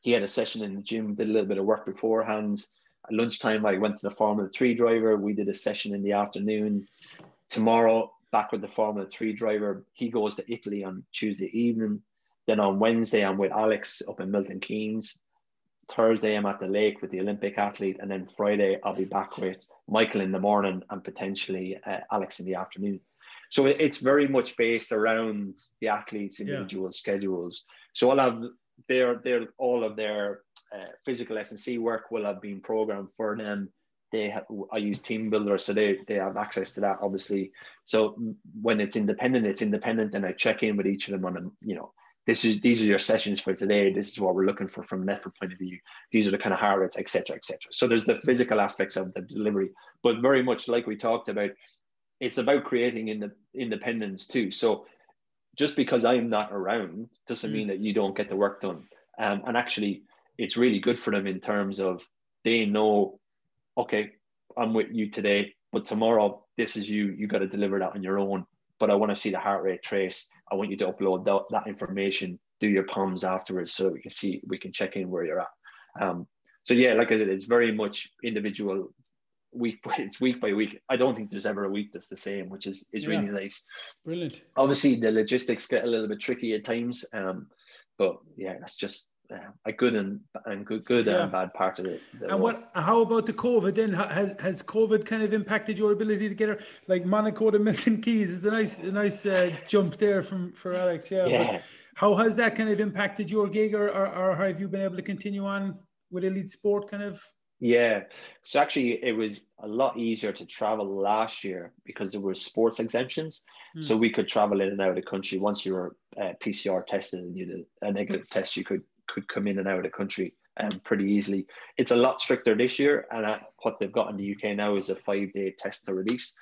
He 0.00 0.10
had 0.10 0.22
a 0.22 0.28
session 0.28 0.62
in 0.62 0.74
the 0.74 0.82
gym, 0.82 1.14
did 1.14 1.28
a 1.28 1.32
little 1.32 1.48
bit 1.48 1.58
of 1.58 1.64
work 1.64 1.86
beforehand. 1.86 2.64
At 3.06 3.14
lunchtime, 3.14 3.64
I 3.66 3.78
went 3.78 3.98
to 3.98 4.08
the 4.08 4.14
Formula 4.14 4.48
Three 4.50 4.74
driver. 4.74 5.16
We 5.16 5.32
did 5.32 5.48
a 5.48 5.54
session 5.54 5.94
in 5.94 6.02
the 6.02 6.12
afternoon. 6.12 6.88
Tomorrow, 7.48 8.12
back 8.30 8.52
with 8.52 8.60
the 8.60 8.68
Formula 8.68 9.08
Three 9.08 9.32
driver. 9.32 9.84
He 9.92 10.08
goes 10.08 10.34
to 10.36 10.52
Italy 10.52 10.84
on 10.84 11.04
Tuesday 11.12 11.50
evening. 11.58 12.02
Then 12.46 12.58
on 12.58 12.80
Wednesday, 12.80 13.24
I'm 13.24 13.38
with 13.38 13.52
Alex 13.52 14.02
up 14.08 14.20
in 14.20 14.30
Milton 14.30 14.60
Keynes. 14.60 15.16
Thursday, 15.88 16.36
I'm 16.36 16.46
at 16.46 16.58
the 16.58 16.68
lake 16.68 17.02
with 17.02 17.10
the 17.10 17.20
Olympic 17.20 17.58
athlete, 17.58 17.98
and 18.00 18.10
then 18.10 18.28
Friday, 18.36 18.78
I'll 18.82 18.96
be 18.96 19.04
back 19.04 19.38
with 19.38 19.64
Michael 19.92 20.22
in 20.22 20.32
the 20.32 20.40
morning 20.40 20.82
and 20.90 21.04
potentially 21.04 21.78
uh, 21.86 21.98
Alex 22.10 22.40
in 22.40 22.46
the 22.46 22.54
afternoon. 22.54 23.00
So 23.50 23.66
it's 23.66 23.98
very 23.98 24.26
much 24.26 24.56
based 24.56 24.92
around 24.92 25.58
the 25.80 25.88
athletes' 25.88 26.40
individual 26.40 26.86
yeah. 26.86 26.92
schedules. 27.02 27.64
So 27.92 28.10
I'll 28.10 28.18
have 28.18 28.42
their 28.88 29.16
their 29.16 29.48
all 29.58 29.84
of 29.84 29.94
their 29.94 30.40
uh, 30.74 30.92
physical 31.04 31.36
S 31.36 31.50
and 31.50 31.60
C 31.60 31.76
work 31.76 32.10
will 32.10 32.24
have 32.24 32.40
been 32.40 32.60
programmed 32.60 33.12
for 33.12 33.36
them. 33.36 33.68
They 34.10 34.30
have, 34.30 34.46
I 34.72 34.78
use 34.78 35.02
TeamBuildr, 35.02 35.60
so 35.60 35.72
they 35.74 35.98
they 36.06 36.14
have 36.14 36.38
access 36.38 36.74
to 36.74 36.80
that 36.80 36.98
obviously. 37.02 37.52
So 37.84 38.16
when 38.60 38.80
it's 38.80 38.96
independent, 38.96 39.46
it's 39.46 39.62
independent, 39.62 40.14
and 40.14 40.24
I 40.24 40.32
check 40.32 40.62
in 40.62 40.76
with 40.76 40.86
each 40.86 41.08
of 41.08 41.12
them 41.12 41.26
on 41.26 41.36
a 41.36 41.66
you 41.66 41.74
know 41.76 41.92
this 42.26 42.44
is 42.44 42.60
these 42.60 42.80
are 42.80 42.86
your 42.86 42.98
sessions 42.98 43.40
for 43.40 43.54
today. 43.54 43.92
This 43.92 44.10
is 44.10 44.20
what 44.20 44.34
we're 44.34 44.46
looking 44.46 44.68
for 44.68 44.84
from 44.84 45.02
an 45.02 45.08
effort 45.08 45.36
point 45.38 45.52
of 45.52 45.58
view. 45.58 45.78
These 46.12 46.28
are 46.28 46.30
the 46.30 46.38
kind 46.38 46.52
of 46.52 46.60
heart 46.60 46.80
rates, 46.80 46.96
etc., 46.96 47.36
etc. 47.36 47.58
So 47.70 47.86
there's 47.86 48.04
the 48.04 48.20
physical 48.24 48.60
aspects 48.60 48.96
of 48.96 49.12
the 49.12 49.22
delivery, 49.22 49.70
but 50.02 50.20
very 50.20 50.42
much 50.42 50.68
like 50.68 50.86
we 50.86 50.96
talked 50.96 51.28
about, 51.28 51.50
it's 52.20 52.38
about 52.38 52.64
creating 52.64 53.08
in 53.08 53.18
the 53.18 53.32
independence 53.54 54.26
too. 54.26 54.52
So 54.52 54.86
just 55.56 55.74
because 55.74 56.04
I'm 56.04 56.30
not 56.30 56.52
around 56.52 57.08
doesn't 57.26 57.50
mm. 57.50 57.54
mean 57.54 57.68
that 57.68 57.80
you 57.80 57.92
don't 57.92 58.16
get 58.16 58.28
the 58.28 58.36
work 58.36 58.60
done. 58.60 58.84
Um, 59.18 59.42
and 59.46 59.56
actually, 59.56 60.04
it's 60.38 60.56
really 60.56 60.78
good 60.78 60.98
for 60.98 61.10
them 61.10 61.26
in 61.26 61.40
terms 61.40 61.80
of 61.80 62.06
they 62.44 62.64
know, 62.64 63.18
okay, 63.76 64.12
I'm 64.56 64.74
with 64.74 64.88
you 64.90 65.10
today, 65.10 65.54
but 65.72 65.84
tomorrow 65.84 66.44
this 66.56 66.76
is 66.76 66.88
you. 66.88 67.06
You 67.06 67.26
got 67.26 67.38
to 67.38 67.48
deliver 67.48 67.78
that 67.80 67.94
on 67.94 68.02
your 68.02 68.18
own 68.18 68.46
but 68.82 68.90
I 68.90 68.96
want 68.96 69.10
to 69.10 69.16
see 69.16 69.30
the 69.30 69.38
heart 69.38 69.62
rate 69.62 69.80
trace. 69.80 70.26
I 70.50 70.56
want 70.56 70.72
you 70.72 70.76
to 70.78 70.88
upload 70.88 71.24
that, 71.26 71.42
that 71.50 71.68
information, 71.68 72.40
do 72.58 72.68
your 72.68 72.82
palms 72.82 73.22
afterwards 73.22 73.72
so 73.72 73.90
we 73.90 74.00
can 74.00 74.10
see, 74.10 74.42
we 74.48 74.58
can 74.58 74.72
check 74.72 74.96
in 74.96 75.08
where 75.08 75.24
you're 75.24 75.40
at. 75.40 75.46
Um, 76.00 76.26
so 76.64 76.74
yeah, 76.74 76.94
like 76.94 77.12
I 77.12 77.18
said, 77.18 77.28
it's 77.28 77.44
very 77.44 77.70
much 77.70 78.10
individual 78.24 78.92
week 79.52 79.78
it's 79.98 80.20
week 80.20 80.40
by 80.40 80.52
week. 80.52 80.80
I 80.88 80.96
don't 80.96 81.14
think 81.14 81.30
there's 81.30 81.46
ever 81.46 81.62
a 81.62 81.70
week 81.70 81.92
that's 81.92 82.08
the 82.08 82.16
same, 82.16 82.48
which 82.48 82.66
is 82.66 82.84
is 82.92 83.04
yeah. 83.04 83.10
really 83.10 83.30
nice. 83.30 83.64
Brilliant. 84.04 84.42
Obviously, 84.56 84.96
the 84.96 85.12
logistics 85.12 85.68
get 85.68 85.84
a 85.84 85.86
little 85.86 86.08
bit 86.08 86.18
tricky 86.18 86.52
at 86.54 86.64
times, 86.64 87.04
um, 87.12 87.46
but 87.98 88.16
yeah, 88.36 88.56
that's 88.58 88.74
just 88.74 89.06
a 89.64 89.72
good 89.72 89.94
and 89.94 90.20
and 90.46 90.66
good 90.66 90.84
good 90.84 91.06
yeah. 91.06 91.22
and 91.22 91.32
bad 91.32 91.52
part 91.54 91.78
of 91.78 91.86
it. 91.86 92.00
And 92.28 92.40
what? 92.40 92.70
How 92.74 93.02
about 93.02 93.26
the 93.26 93.32
COVID? 93.32 93.74
Then 93.74 93.92
has 93.92 94.36
has 94.40 94.62
COVID 94.62 95.04
kind 95.06 95.22
of 95.22 95.32
impacted 95.32 95.78
your 95.78 95.92
ability 95.92 96.28
to 96.28 96.34
get 96.34 96.48
her 96.48 96.58
like 96.88 97.04
Monaco 97.04 97.50
to 97.50 97.58
Milton 97.58 98.00
Keynes? 98.00 98.30
Is 98.30 98.44
a 98.44 98.50
nice 98.50 98.82
a 98.82 98.92
nice 98.92 99.26
uh, 99.26 99.50
jump 99.66 99.96
there 99.96 100.22
from 100.22 100.52
for 100.52 100.74
Alex. 100.74 101.10
Yeah. 101.10 101.26
yeah. 101.26 101.62
how 101.94 102.14
has 102.16 102.36
that 102.36 102.56
kind 102.56 102.70
of 102.70 102.80
impacted 102.80 103.30
your 103.30 103.48
gig, 103.48 103.74
or, 103.74 103.88
or 103.88 104.06
or 104.06 104.36
have 104.36 104.60
you 104.60 104.68
been 104.68 104.82
able 104.82 104.96
to 104.96 105.02
continue 105.02 105.44
on 105.44 105.78
with 106.10 106.24
elite 106.24 106.50
sport? 106.50 106.90
Kind 106.90 107.02
of. 107.02 107.22
Yeah, 107.64 108.00
so 108.42 108.58
actually, 108.58 109.04
it 109.04 109.16
was 109.16 109.46
a 109.60 109.68
lot 109.68 109.96
easier 109.96 110.32
to 110.32 110.44
travel 110.44 111.00
last 111.00 111.44
year 111.44 111.72
because 111.84 112.10
there 112.10 112.20
were 112.20 112.34
sports 112.34 112.80
exemptions, 112.80 113.44
mm. 113.76 113.84
so 113.84 113.96
we 113.96 114.10
could 114.10 114.26
travel 114.26 114.60
in 114.60 114.70
and 114.70 114.80
out 114.80 114.88
of 114.88 114.96
the 114.96 115.02
country. 115.02 115.38
Once 115.38 115.64
you 115.64 115.74
were 115.74 115.94
uh, 116.20 116.32
PCR 116.42 116.84
tested 116.84 117.20
and 117.20 117.36
you 117.36 117.46
did 117.46 117.64
a 117.82 117.92
negative 117.92 118.28
test, 118.28 118.56
you 118.56 118.64
could 118.64 118.82
could 119.12 119.28
come 119.28 119.46
in 119.46 119.58
and 119.58 119.68
out 119.68 119.78
of 119.78 119.84
the 119.84 119.90
country 119.90 120.34
um, 120.58 120.80
pretty 120.84 121.04
easily. 121.04 121.46
It's 121.76 121.90
a 121.90 121.96
lot 121.96 122.20
stricter 122.20 122.56
this 122.56 122.78
year, 122.78 123.06
and 123.10 123.26
uh, 123.26 123.38
what 123.62 123.78
they've 123.78 123.92
got 123.92 124.10
in 124.10 124.16
the 124.16 124.34
UK 124.34 124.56
now 124.56 124.76
is 124.76 124.90
a 124.90 124.96
five-day 124.96 125.54
test 125.58 125.84
to 125.86 125.94
release. 125.94 126.34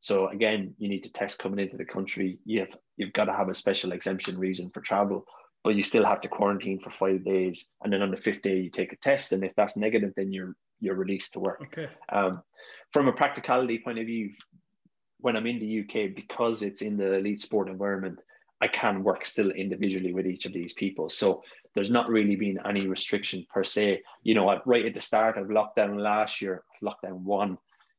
So 0.00 0.28
again, 0.28 0.74
you 0.78 0.88
need 0.88 1.02
to 1.04 1.12
test 1.12 1.38
coming 1.38 1.60
into 1.60 1.76
the 1.76 1.84
country. 1.84 2.38
You 2.44 2.60
have 2.60 2.70
you've 2.96 3.12
got 3.12 3.26
to 3.26 3.32
have 3.32 3.48
a 3.48 3.54
special 3.54 3.92
exemption 3.92 4.38
reason 4.38 4.70
for 4.70 4.80
travel, 4.80 5.24
but 5.62 5.74
you 5.74 5.82
still 5.82 6.04
have 6.04 6.22
to 6.22 6.28
quarantine 6.28 6.80
for 6.80 6.90
five 6.90 7.24
days, 7.24 7.68
and 7.82 7.92
then 7.92 8.02
on 8.02 8.10
the 8.10 8.16
fifth 8.16 8.42
day 8.42 8.56
you 8.56 8.70
take 8.70 8.92
a 8.92 8.96
test, 8.96 9.32
and 9.32 9.44
if 9.44 9.54
that's 9.56 9.76
negative, 9.76 10.12
then 10.16 10.32
you're 10.32 10.54
you're 10.80 10.94
released 10.94 11.34
to 11.34 11.40
work. 11.40 11.60
Okay. 11.64 11.88
Um, 12.08 12.42
from 12.92 13.08
a 13.08 13.12
practicality 13.12 13.78
point 13.78 13.98
of 13.98 14.06
view, 14.06 14.30
when 15.18 15.36
I'm 15.36 15.46
in 15.46 15.60
the 15.60 15.80
UK, 15.80 16.14
because 16.14 16.62
it's 16.62 16.82
in 16.82 16.96
the 16.96 17.14
elite 17.14 17.40
sport 17.40 17.68
environment, 17.68 18.20
I 18.60 18.68
can 18.68 19.02
work 19.02 19.24
still 19.24 19.50
individually 19.50 20.12
with 20.12 20.26
each 20.26 20.46
of 20.46 20.52
these 20.52 20.72
people. 20.72 21.08
So 21.08 21.42
there's 21.74 21.90
not 21.90 22.08
really 22.08 22.36
been 22.36 22.58
any 22.66 22.86
restriction 22.86 23.46
per 23.48 23.64
se. 23.64 24.02
You 24.22 24.34
know, 24.34 24.60
right 24.66 24.86
at 24.86 24.94
the 24.94 25.00
start 25.00 25.38
of 25.38 25.48
lockdown 25.48 25.98
last 25.98 26.42
year, 26.42 26.64
lockdown 26.82 27.20
one, 27.20 27.58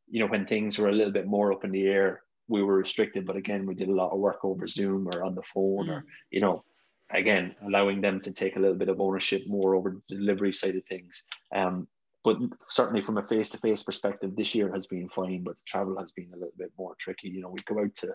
you 0.09 0.19
know, 0.19 0.27
when 0.27 0.45
things 0.45 0.77
were 0.77 0.89
a 0.89 0.93
little 0.93 1.13
bit 1.13 1.25
more 1.25 1.51
up 1.53 1.63
in 1.63 1.71
the 1.71 1.87
air, 1.87 2.21
we 2.47 2.61
were 2.61 2.75
restricted. 2.75 3.25
But 3.25 3.37
again, 3.37 3.65
we 3.65 3.75
did 3.75 3.89
a 3.89 3.95
lot 3.95 4.11
of 4.11 4.19
work 4.19 4.43
over 4.43 4.67
Zoom 4.67 5.07
or 5.07 5.23
on 5.23 5.35
the 5.35 5.41
phone, 5.41 5.87
mm. 5.87 5.91
or 5.91 6.05
you 6.29 6.41
know, 6.41 6.61
again, 7.09 7.55
allowing 7.65 8.01
them 8.01 8.19
to 8.19 8.31
take 8.31 8.55
a 8.55 8.59
little 8.59 8.75
bit 8.75 8.89
of 8.89 8.99
ownership 9.01 9.43
more 9.47 9.75
over 9.75 9.97
the 10.09 10.15
delivery 10.15 10.53
side 10.53 10.75
of 10.75 10.85
things. 10.85 11.25
Um, 11.55 11.87
but 12.23 12.37
certainly 12.67 13.01
from 13.01 13.17
a 13.17 13.27
face-to-face 13.27 13.81
perspective, 13.83 14.35
this 14.35 14.53
year 14.53 14.71
has 14.71 14.85
been 14.85 15.09
fine, 15.09 15.43
but 15.43 15.55
the 15.55 15.65
travel 15.65 15.97
has 15.97 16.11
been 16.11 16.29
a 16.33 16.37
little 16.37 16.53
bit 16.55 16.71
more 16.77 16.93
tricky. 16.99 17.29
You 17.29 17.41
know, 17.41 17.49
we 17.49 17.59
go 17.65 17.81
out 17.81 17.95
to, 17.95 18.13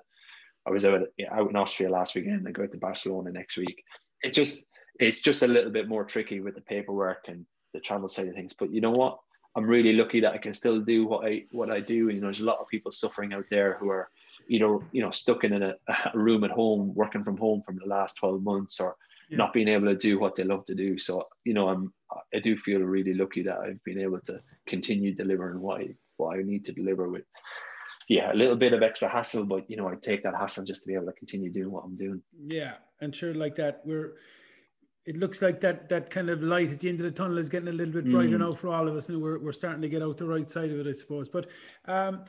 I 0.66 0.70
was 0.70 0.84
out 0.84 1.02
out 1.30 1.50
in 1.50 1.56
Austria 1.56 1.90
last 1.90 2.14
weekend. 2.14 2.46
I 2.46 2.50
go 2.50 2.66
to 2.66 2.76
Barcelona 2.76 3.30
next 3.30 3.56
week. 3.56 3.82
It 4.22 4.34
just 4.34 4.64
it's 4.98 5.20
just 5.20 5.42
a 5.42 5.48
little 5.48 5.70
bit 5.70 5.88
more 5.88 6.04
tricky 6.04 6.40
with 6.40 6.54
the 6.54 6.60
paperwork 6.62 7.26
and 7.28 7.46
the 7.72 7.80
travel 7.80 8.08
side 8.08 8.28
of 8.28 8.34
things. 8.34 8.54
But 8.58 8.72
you 8.72 8.80
know 8.80 8.90
what? 8.90 9.18
I'm 9.54 9.66
really 9.66 9.94
lucky 9.94 10.20
that 10.20 10.34
I 10.34 10.38
can 10.38 10.54
still 10.54 10.80
do 10.80 11.06
what 11.06 11.26
I 11.26 11.44
what 11.52 11.70
I 11.70 11.80
do. 11.80 12.08
You 12.08 12.20
know, 12.20 12.26
there's 12.26 12.40
a 12.40 12.44
lot 12.44 12.58
of 12.58 12.68
people 12.68 12.90
suffering 12.90 13.32
out 13.32 13.46
there 13.50 13.78
who 13.78 13.90
are, 13.90 14.10
you 14.48 14.60
know, 14.60 14.82
you 14.92 15.02
know, 15.02 15.10
stuck 15.10 15.44
in 15.44 15.62
a, 15.62 15.74
a 15.88 16.18
room 16.18 16.44
at 16.44 16.50
home, 16.50 16.94
working 16.94 17.24
from 17.24 17.36
home 17.36 17.62
from 17.64 17.78
the 17.78 17.86
last 17.86 18.16
12 18.16 18.42
months, 18.42 18.80
or 18.80 18.96
yeah. 19.30 19.38
not 19.38 19.52
being 19.52 19.68
able 19.68 19.86
to 19.86 19.96
do 19.96 20.18
what 20.18 20.34
they 20.34 20.44
love 20.44 20.66
to 20.66 20.74
do. 20.74 20.98
So, 20.98 21.26
you 21.44 21.54
know, 21.54 21.68
I'm 21.68 21.92
I 22.34 22.40
do 22.40 22.56
feel 22.56 22.80
really 22.80 23.14
lucky 23.14 23.42
that 23.44 23.58
I've 23.58 23.82
been 23.84 24.00
able 24.00 24.20
to 24.22 24.40
continue 24.66 25.14
delivering 25.14 25.60
what 25.60 25.80
I 25.80 25.94
what 26.16 26.38
I 26.38 26.42
need 26.42 26.64
to 26.66 26.72
deliver 26.72 27.08
with 27.08 27.24
yeah, 28.08 28.32
a 28.32 28.34
little 28.34 28.56
bit 28.56 28.72
of 28.72 28.82
extra 28.82 29.08
hassle, 29.08 29.44
but 29.44 29.68
you 29.70 29.76
know, 29.76 29.88
I 29.88 29.94
take 29.96 30.22
that 30.24 30.34
hassle 30.34 30.64
just 30.64 30.82
to 30.82 30.86
be 30.86 30.94
able 30.94 31.06
to 31.06 31.12
continue 31.12 31.50
doing 31.50 31.70
what 31.70 31.84
I'm 31.84 31.96
doing. 31.96 32.22
Yeah, 32.46 32.76
and 33.00 33.14
sure, 33.14 33.34
like 33.34 33.56
that, 33.56 33.82
we're 33.84 34.14
it 35.06 35.16
looks 35.16 35.40
like 35.40 35.60
that 35.60 35.88
that 35.88 36.10
kind 36.10 36.28
of 36.28 36.42
light 36.42 36.72
at 36.72 36.80
the 36.80 36.88
end 36.88 36.98
of 36.98 37.04
the 37.04 37.12
tunnel 37.12 37.38
is 37.38 37.48
getting 37.48 37.68
a 37.68 37.72
little 37.72 37.94
bit 37.94 38.10
brighter 38.10 38.36
mm. 38.36 38.40
now 38.40 38.52
for 38.52 38.68
all 38.68 38.88
of 38.88 38.96
us, 38.96 39.08
and 39.08 39.22
we're, 39.22 39.38
we're 39.38 39.52
starting 39.52 39.80
to 39.80 39.88
get 39.88 40.02
out 40.02 40.16
the 40.16 40.26
right 40.26 40.50
side 40.50 40.70
of 40.70 40.80
it, 40.80 40.86
I 40.88 40.92
suppose. 40.92 41.28
But 41.28 41.48
um, 41.86 42.24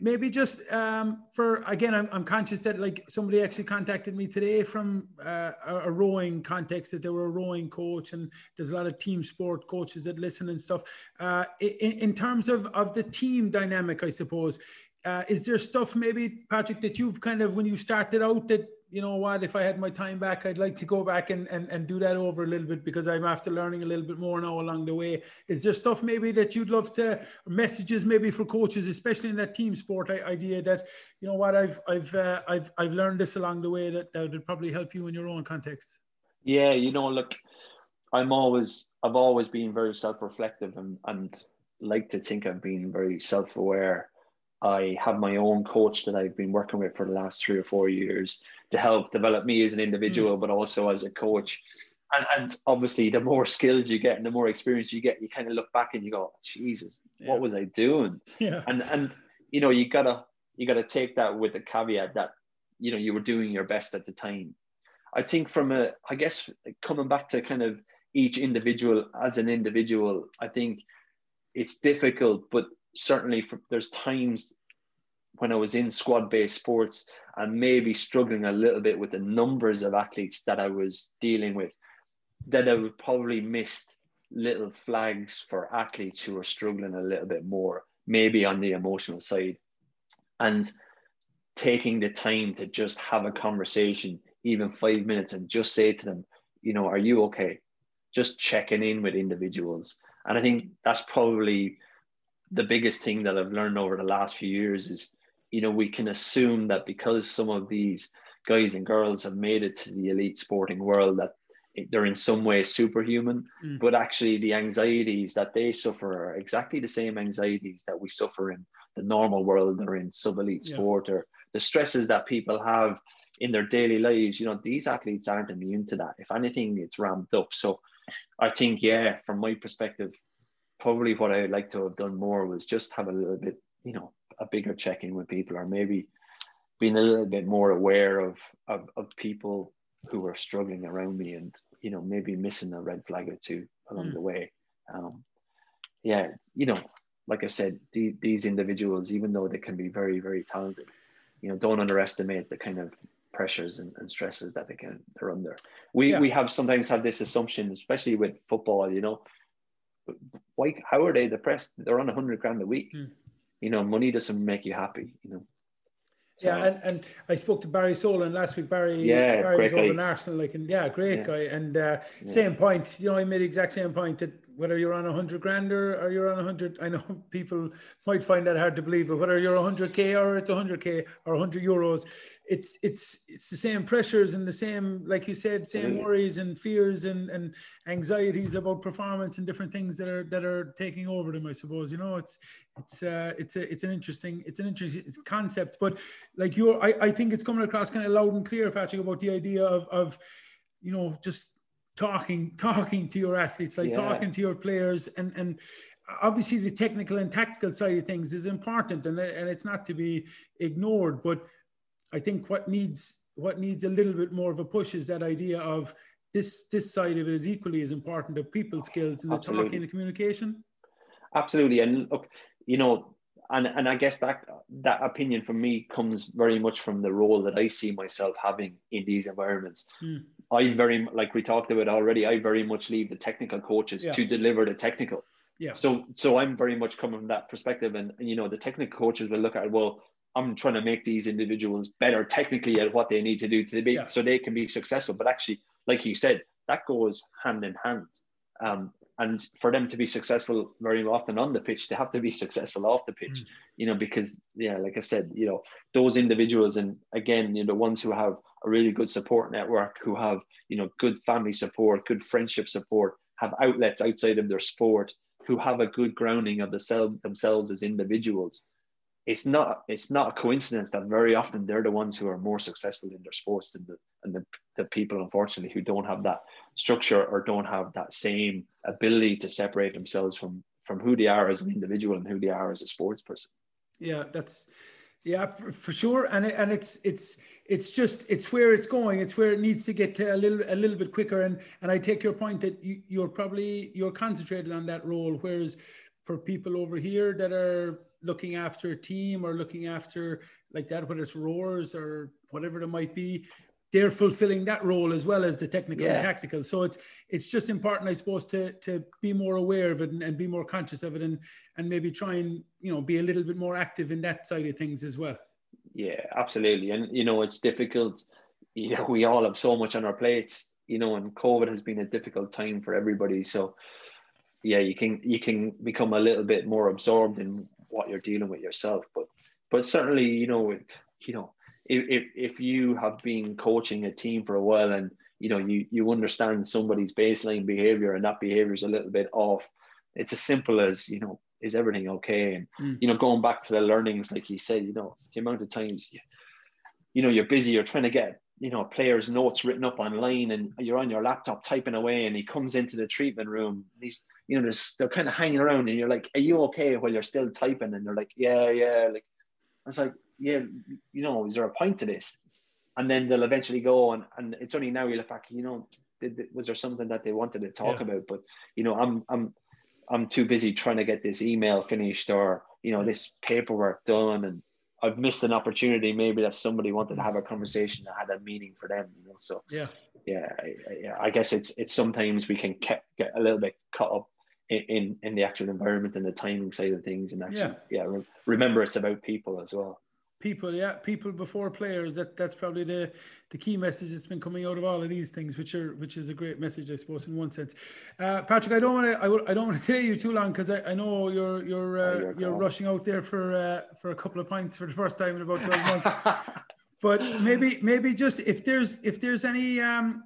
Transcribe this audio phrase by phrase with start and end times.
[0.00, 4.62] maybe just um, for again, I'm, I'm conscious that like somebody actually contacted me today
[4.62, 8.86] from uh, a, rowing context that they were a rowing coach, and there's a lot
[8.86, 10.82] of team sport coaches that listen and stuff.
[11.20, 14.58] Uh, in, in terms of of the team dynamic, I suppose.
[15.04, 18.68] Uh, is there stuff maybe Patrick that you've kind of when you started out that
[18.92, 21.48] you know what, if I had my time back, I'd like to go back and,
[21.48, 24.18] and, and do that over a little bit because I'm after learning a little bit
[24.18, 25.22] more now along the way.
[25.48, 29.54] Is there stuff maybe that you'd love to messages maybe for coaches, especially in that
[29.54, 30.82] team sport idea that,
[31.22, 34.30] you know what, I've I've uh, I've I've learned this along the way that, that
[34.30, 35.98] would probably help you in your own context.
[36.44, 37.34] Yeah, you know, look,
[38.12, 41.42] I'm always I've always been very self-reflective and, and
[41.80, 44.10] like to think I've been very self-aware
[44.62, 47.64] I have my own coach that I've been working with for the last three or
[47.64, 50.40] four years to help develop me as an individual, mm.
[50.40, 51.60] but also as a coach.
[52.14, 55.28] And, and, obviously, the more skills you get and the more experience you get, you
[55.28, 57.30] kind of look back and you go, Jesus, yeah.
[57.30, 58.20] what was I doing?
[58.38, 58.62] Yeah.
[58.66, 59.12] And and
[59.50, 60.24] you know, you gotta
[60.56, 62.30] you gotta take that with the caveat that
[62.78, 64.54] you know you were doing your best at the time.
[65.14, 66.48] I think from a, I guess
[66.82, 67.80] coming back to kind of
[68.14, 70.80] each individual as an individual, I think
[71.54, 74.54] it's difficult, but certainly for, there's times
[75.36, 79.18] when I was in squad based sports and maybe struggling a little bit with the
[79.18, 81.72] numbers of athletes that I was dealing with,
[82.48, 83.96] that I would probably missed
[84.30, 89.20] little flags for athletes who are struggling a little bit more, maybe on the emotional
[89.20, 89.56] side.
[90.40, 90.70] And
[91.54, 96.04] taking the time to just have a conversation, even five minutes, and just say to
[96.04, 96.24] them,
[96.62, 97.58] you know, are you okay?
[98.14, 99.98] Just checking in with individuals.
[100.26, 101.78] And I think that's probably
[102.52, 105.10] the biggest thing that I've learned over the last few years is,
[105.50, 108.10] you know, we can assume that because some of these
[108.46, 111.32] guys and girls have made it to the elite sporting world that
[111.90, 113.78] they're in some way superhuman, mm.
[113.78, 118.50] but actually the anxieties that they suffer are exactly the same anxieties that we suffer
[118.50, 118.64] in
[118.96, 120.74] the normal world or in sub elite yeah.
[120.74, 123.00] sport or the stresses that people have
[123.40, 124.38] in their daily lives.
[124.38, 126.14] You know, these athletes aren't immune to that.
[126.18, 127.48] If anything, it's ramped up.
[127.52, 127.80] So
[128.38, 130.12] I think, yeah, from my perspective,
[130.82, 133.92] probably what I'd like to have done more was just have a little bit, you
[133.92, 136.08] know, a bigger check in with people, or maybe
[136.80, 139.72] being a little bit more aware of, of of people
[140.10, 143.68] who are struggling around me, and you know, maybe missing a red flag or two
[143.90, 144.14] along mm.
[144.14, 144.50] the way.
[144.92, 145.22] Um,
[146.02, 146.78] yeah, you know,
[147.28, 150.86] like I said, the, these individuals, even though they can be very, very talented,
[151.40, 152.92] you know, don't underestimate the kind of
[153.32, 155.54] pressures and, and stresses that they can they're under.
[155.94, 156.18] We yeah.
[156.18, 159.22] we have sometimes have this assumption, especially with football, you know,
[160.56, 163.10] why how are they depressed they're on a hundred grand a week mm.
[163.60, 165.42] you know money doesn't make you happy you know
[166.36, 168.68] so, yeah, and, and I spoke to Barry Solan last week.
[168.68, 171.24] Barry, yeah, Barry's over in Arsenal, like, and yeah, great yeah.
[171.24, 171.40] guy.
[171.42, 172.28] And uh, yeah.
[172.28, 175.12] same point, you know, I made the exact same point that whether you're on a
[175.12, 177.70] hundred grand or, or you're on a hundred, I know people
[178.06, 180.54] might find that hard to believe, but whether you're a hundred k or it's a
[180.54, 182.04] hundred k or a hundred euros,
[182.46, 186.58] it's it's it's the same pressures and the same like you said same worries and
[186.58, 187.54] fears and and
[187.86, 191.92] anxieties about performance and different things that are that are taking over them i suppose
[191.92, 192.38] you know it's
[192.76, 195.98] it's uh it's a it's an interesting it's an interesting concept but
[196.36, 199.20] like you're i, I think it's coming across kind of loud and clear patrick about
[199.20, 200.18] the idea of of
[200.80, 201.58] you know just
[201.96, 203.96] talking talking to your athletes like yeah.
[203.96, 205.60] talking to your players and and
[206.20, 209.94] obviously the technical and tactical side of things is important and, and it's not to
[209.94, 210.26] be
[210.60, 211.46] ignored but
[212.12, 215.22] I think what needs what needs a little bit more of a push is that
[215.22, 215.94] idea of
[216.32, 219.64] this this side of it is equally as important the people skills and the Absolutely.
[219.64, 220.64] talking and the communication.
[221.34, 222.28] Absolutely, and look,
[222.66, 223.11] you know,
[223.52, 224.44] and and I guess that
[224.82, 228.76] that opinion from me comes very much from the role that I see myself having
[228.90, 229.86] in these environments.
[230.02, 230.24] Mm.
[230.50, 232.26] I very like we talked about already.
[232.26, 234.12] I very much leave the technical coaches yeah.
[234.12, 235.24] to deliver the technical.
[235.58, 235.74] Yeah.
[235.74, 238.98] So so I'm very much coming from that perspective, and, and you know the technical
[238.98, 240.02] coaches will look at well
[240.34, 243.82] I'm trying to make these individuals better technically at what they need to do to
[243.82, 244.06] be yeah.
[244.06, 245.14] so they can be successful.
[245.14, 248.06] But actually, like you said, that goes hand in hand.
[248.64, 252.20] Um, and for them to be successful very often on the pitch, they have to
[252.20, 253.46] be successful off the pitch, mm.
[253.76, 257.72] you know, because yeah, like I said, you know, those individuals and again, you know,
[257.72, 261.52] the ones who have a really good support network, who have, you know, good family
[261.52, 265.12] support, good friendship support, have outlets outside of their sport,
[265.46, 268.64] who have a good grounding of the self, themselves as individuals
[269.26, 272.58] it's not it's not a coincidence that very often they're the ones who are more
[272.58, 274.44] successful in their sports than the and the,
[274.76, 276.38] the people unfortunately who don't have that
[276.74, 281.48] structure or don't have that same ability to separate themselves from from who they are
[281.48, 283.50] as an individual and who they are as a sports person.
[284.00, 284.70] Yeah that's
[285.24, 286.26] yeah for, for sure.
[286.26, 289.20] And it, and it's it's it's just it's where it's going.
[289.20, 291.42] It's where it needs to get to a little a little bit quicker.
[291.42, 295.38] And and i take your point that you, you're probably you're concentrated on that role.
[295.40, 295.76] Whereas
[296.24, 300.40] for people over here that are looking after a team or looking after
[300.72, 303.46] like that, whether it's roars or whatever it might be,
[303.92, 306.14] they're fulfilling that role as well as the technical yeah.
[306.14, 306.64] and tactical.
[306.64, 310.22] So it's it's just important, I suppose, to to be more aware of it and,
[310.22, 311.38] and, be more conscious of it and
[311.76, 314.66] and maybe try and you know be a little bit more active in that side
[314.66, 315.36] of things as well.
[315.94, 316.90] Yeah, absolutely.
[316.90, 318.24] And you know, it's difficult.
[318.74, 321.82] You know, we all have so much on our plates, you know, and COVID has
[321.82, 323.44] been a difficult time for everybody.
[323.44, 323.74] So
[324.62, 328.48] yeah, you can you can become a little bit more absorbed in what you're dealing
[328.48, 329.04] with yourself.
[329.14, 329.26] But
[329.70, 330.78] but certainly, you know,
[331.26, 331.52] you know,
[332.00, 335.86] if if you have been coaching a team for a while and you know you
[335.90, 339.68] you understand somebody's baseline behavior and that behavior is a little bit off,
[340.14, 342.54] it's as simple as you know is everything okay?
[342.54, 342.98] And Mm.
[343.00, 345.70] you know, going back to the learnings, like you said, you know, the amount of
[345.70, 346.20] times you,
[347.14, 349.98] you know you're busy, you're trying to get you know a players' notes written up
[349.98, 353.84] online, and you're on your laptop typing away, and he comes into the treatment room.
[353.94, 356.96] And he's you know they're kind of hanging around, and you're like, "Are you okay?"
[356.96, 359.24] While you're still typing, and they're like, "Yeah, yeah." Like
[359.84, 360.60] I was like, "Yeah,
[361.12, 362.36] you know, is there a point to this?"
[362.96, 365.88] And then they'll eventually go, and and it's only now you look back, you know,
[366.20, 368.06] did, was there something that they wanted to talk Yeah.
[368.06, 368.24] about?
[368.28, 368.40] But
[368.76, 369.54] you know, I'm I'm
[370.10, 374.44] I'm too busy trying to get this email finished or you know this paperwork done,
[374.44, 374.62] and
[375.02, 378.40] I've missed an opportunity maybe that somebody wanted to have a conversation that had a
[378.40, 379.06] meaning for them.
[379.22, 379.86] You know, so Yeah.
[380.26, 381.16] yeah, I, I- yeah.
[381.18, 384.28] I guess it's it's sometimes we can ke- get a little bit caught up
[384.68, 388.02] in, in in the actual environment and the timing side of things, and actually Yeah.
[388.02, 390.00] yeah, re- remember it's about people as well.
[390.42, 393.12] People yeah people before players that that's probably the
[393.50, 396.16] the key message that's been coming out of all of these things which are which
[396.16, 397.74] is a great message i suppose in one sense.
[398.18, 400.52] Uh, patrick i don't want to I, I don't want to delay you too long
[400.52, 404.10] because I, I know you're you're uh, Oh, you're rushing out there for uh, for
[404.10, 406.10] a couple of pints for the first time in about 12 months.
[407.02, 410.22] But maybe maybe just if there's if there's any um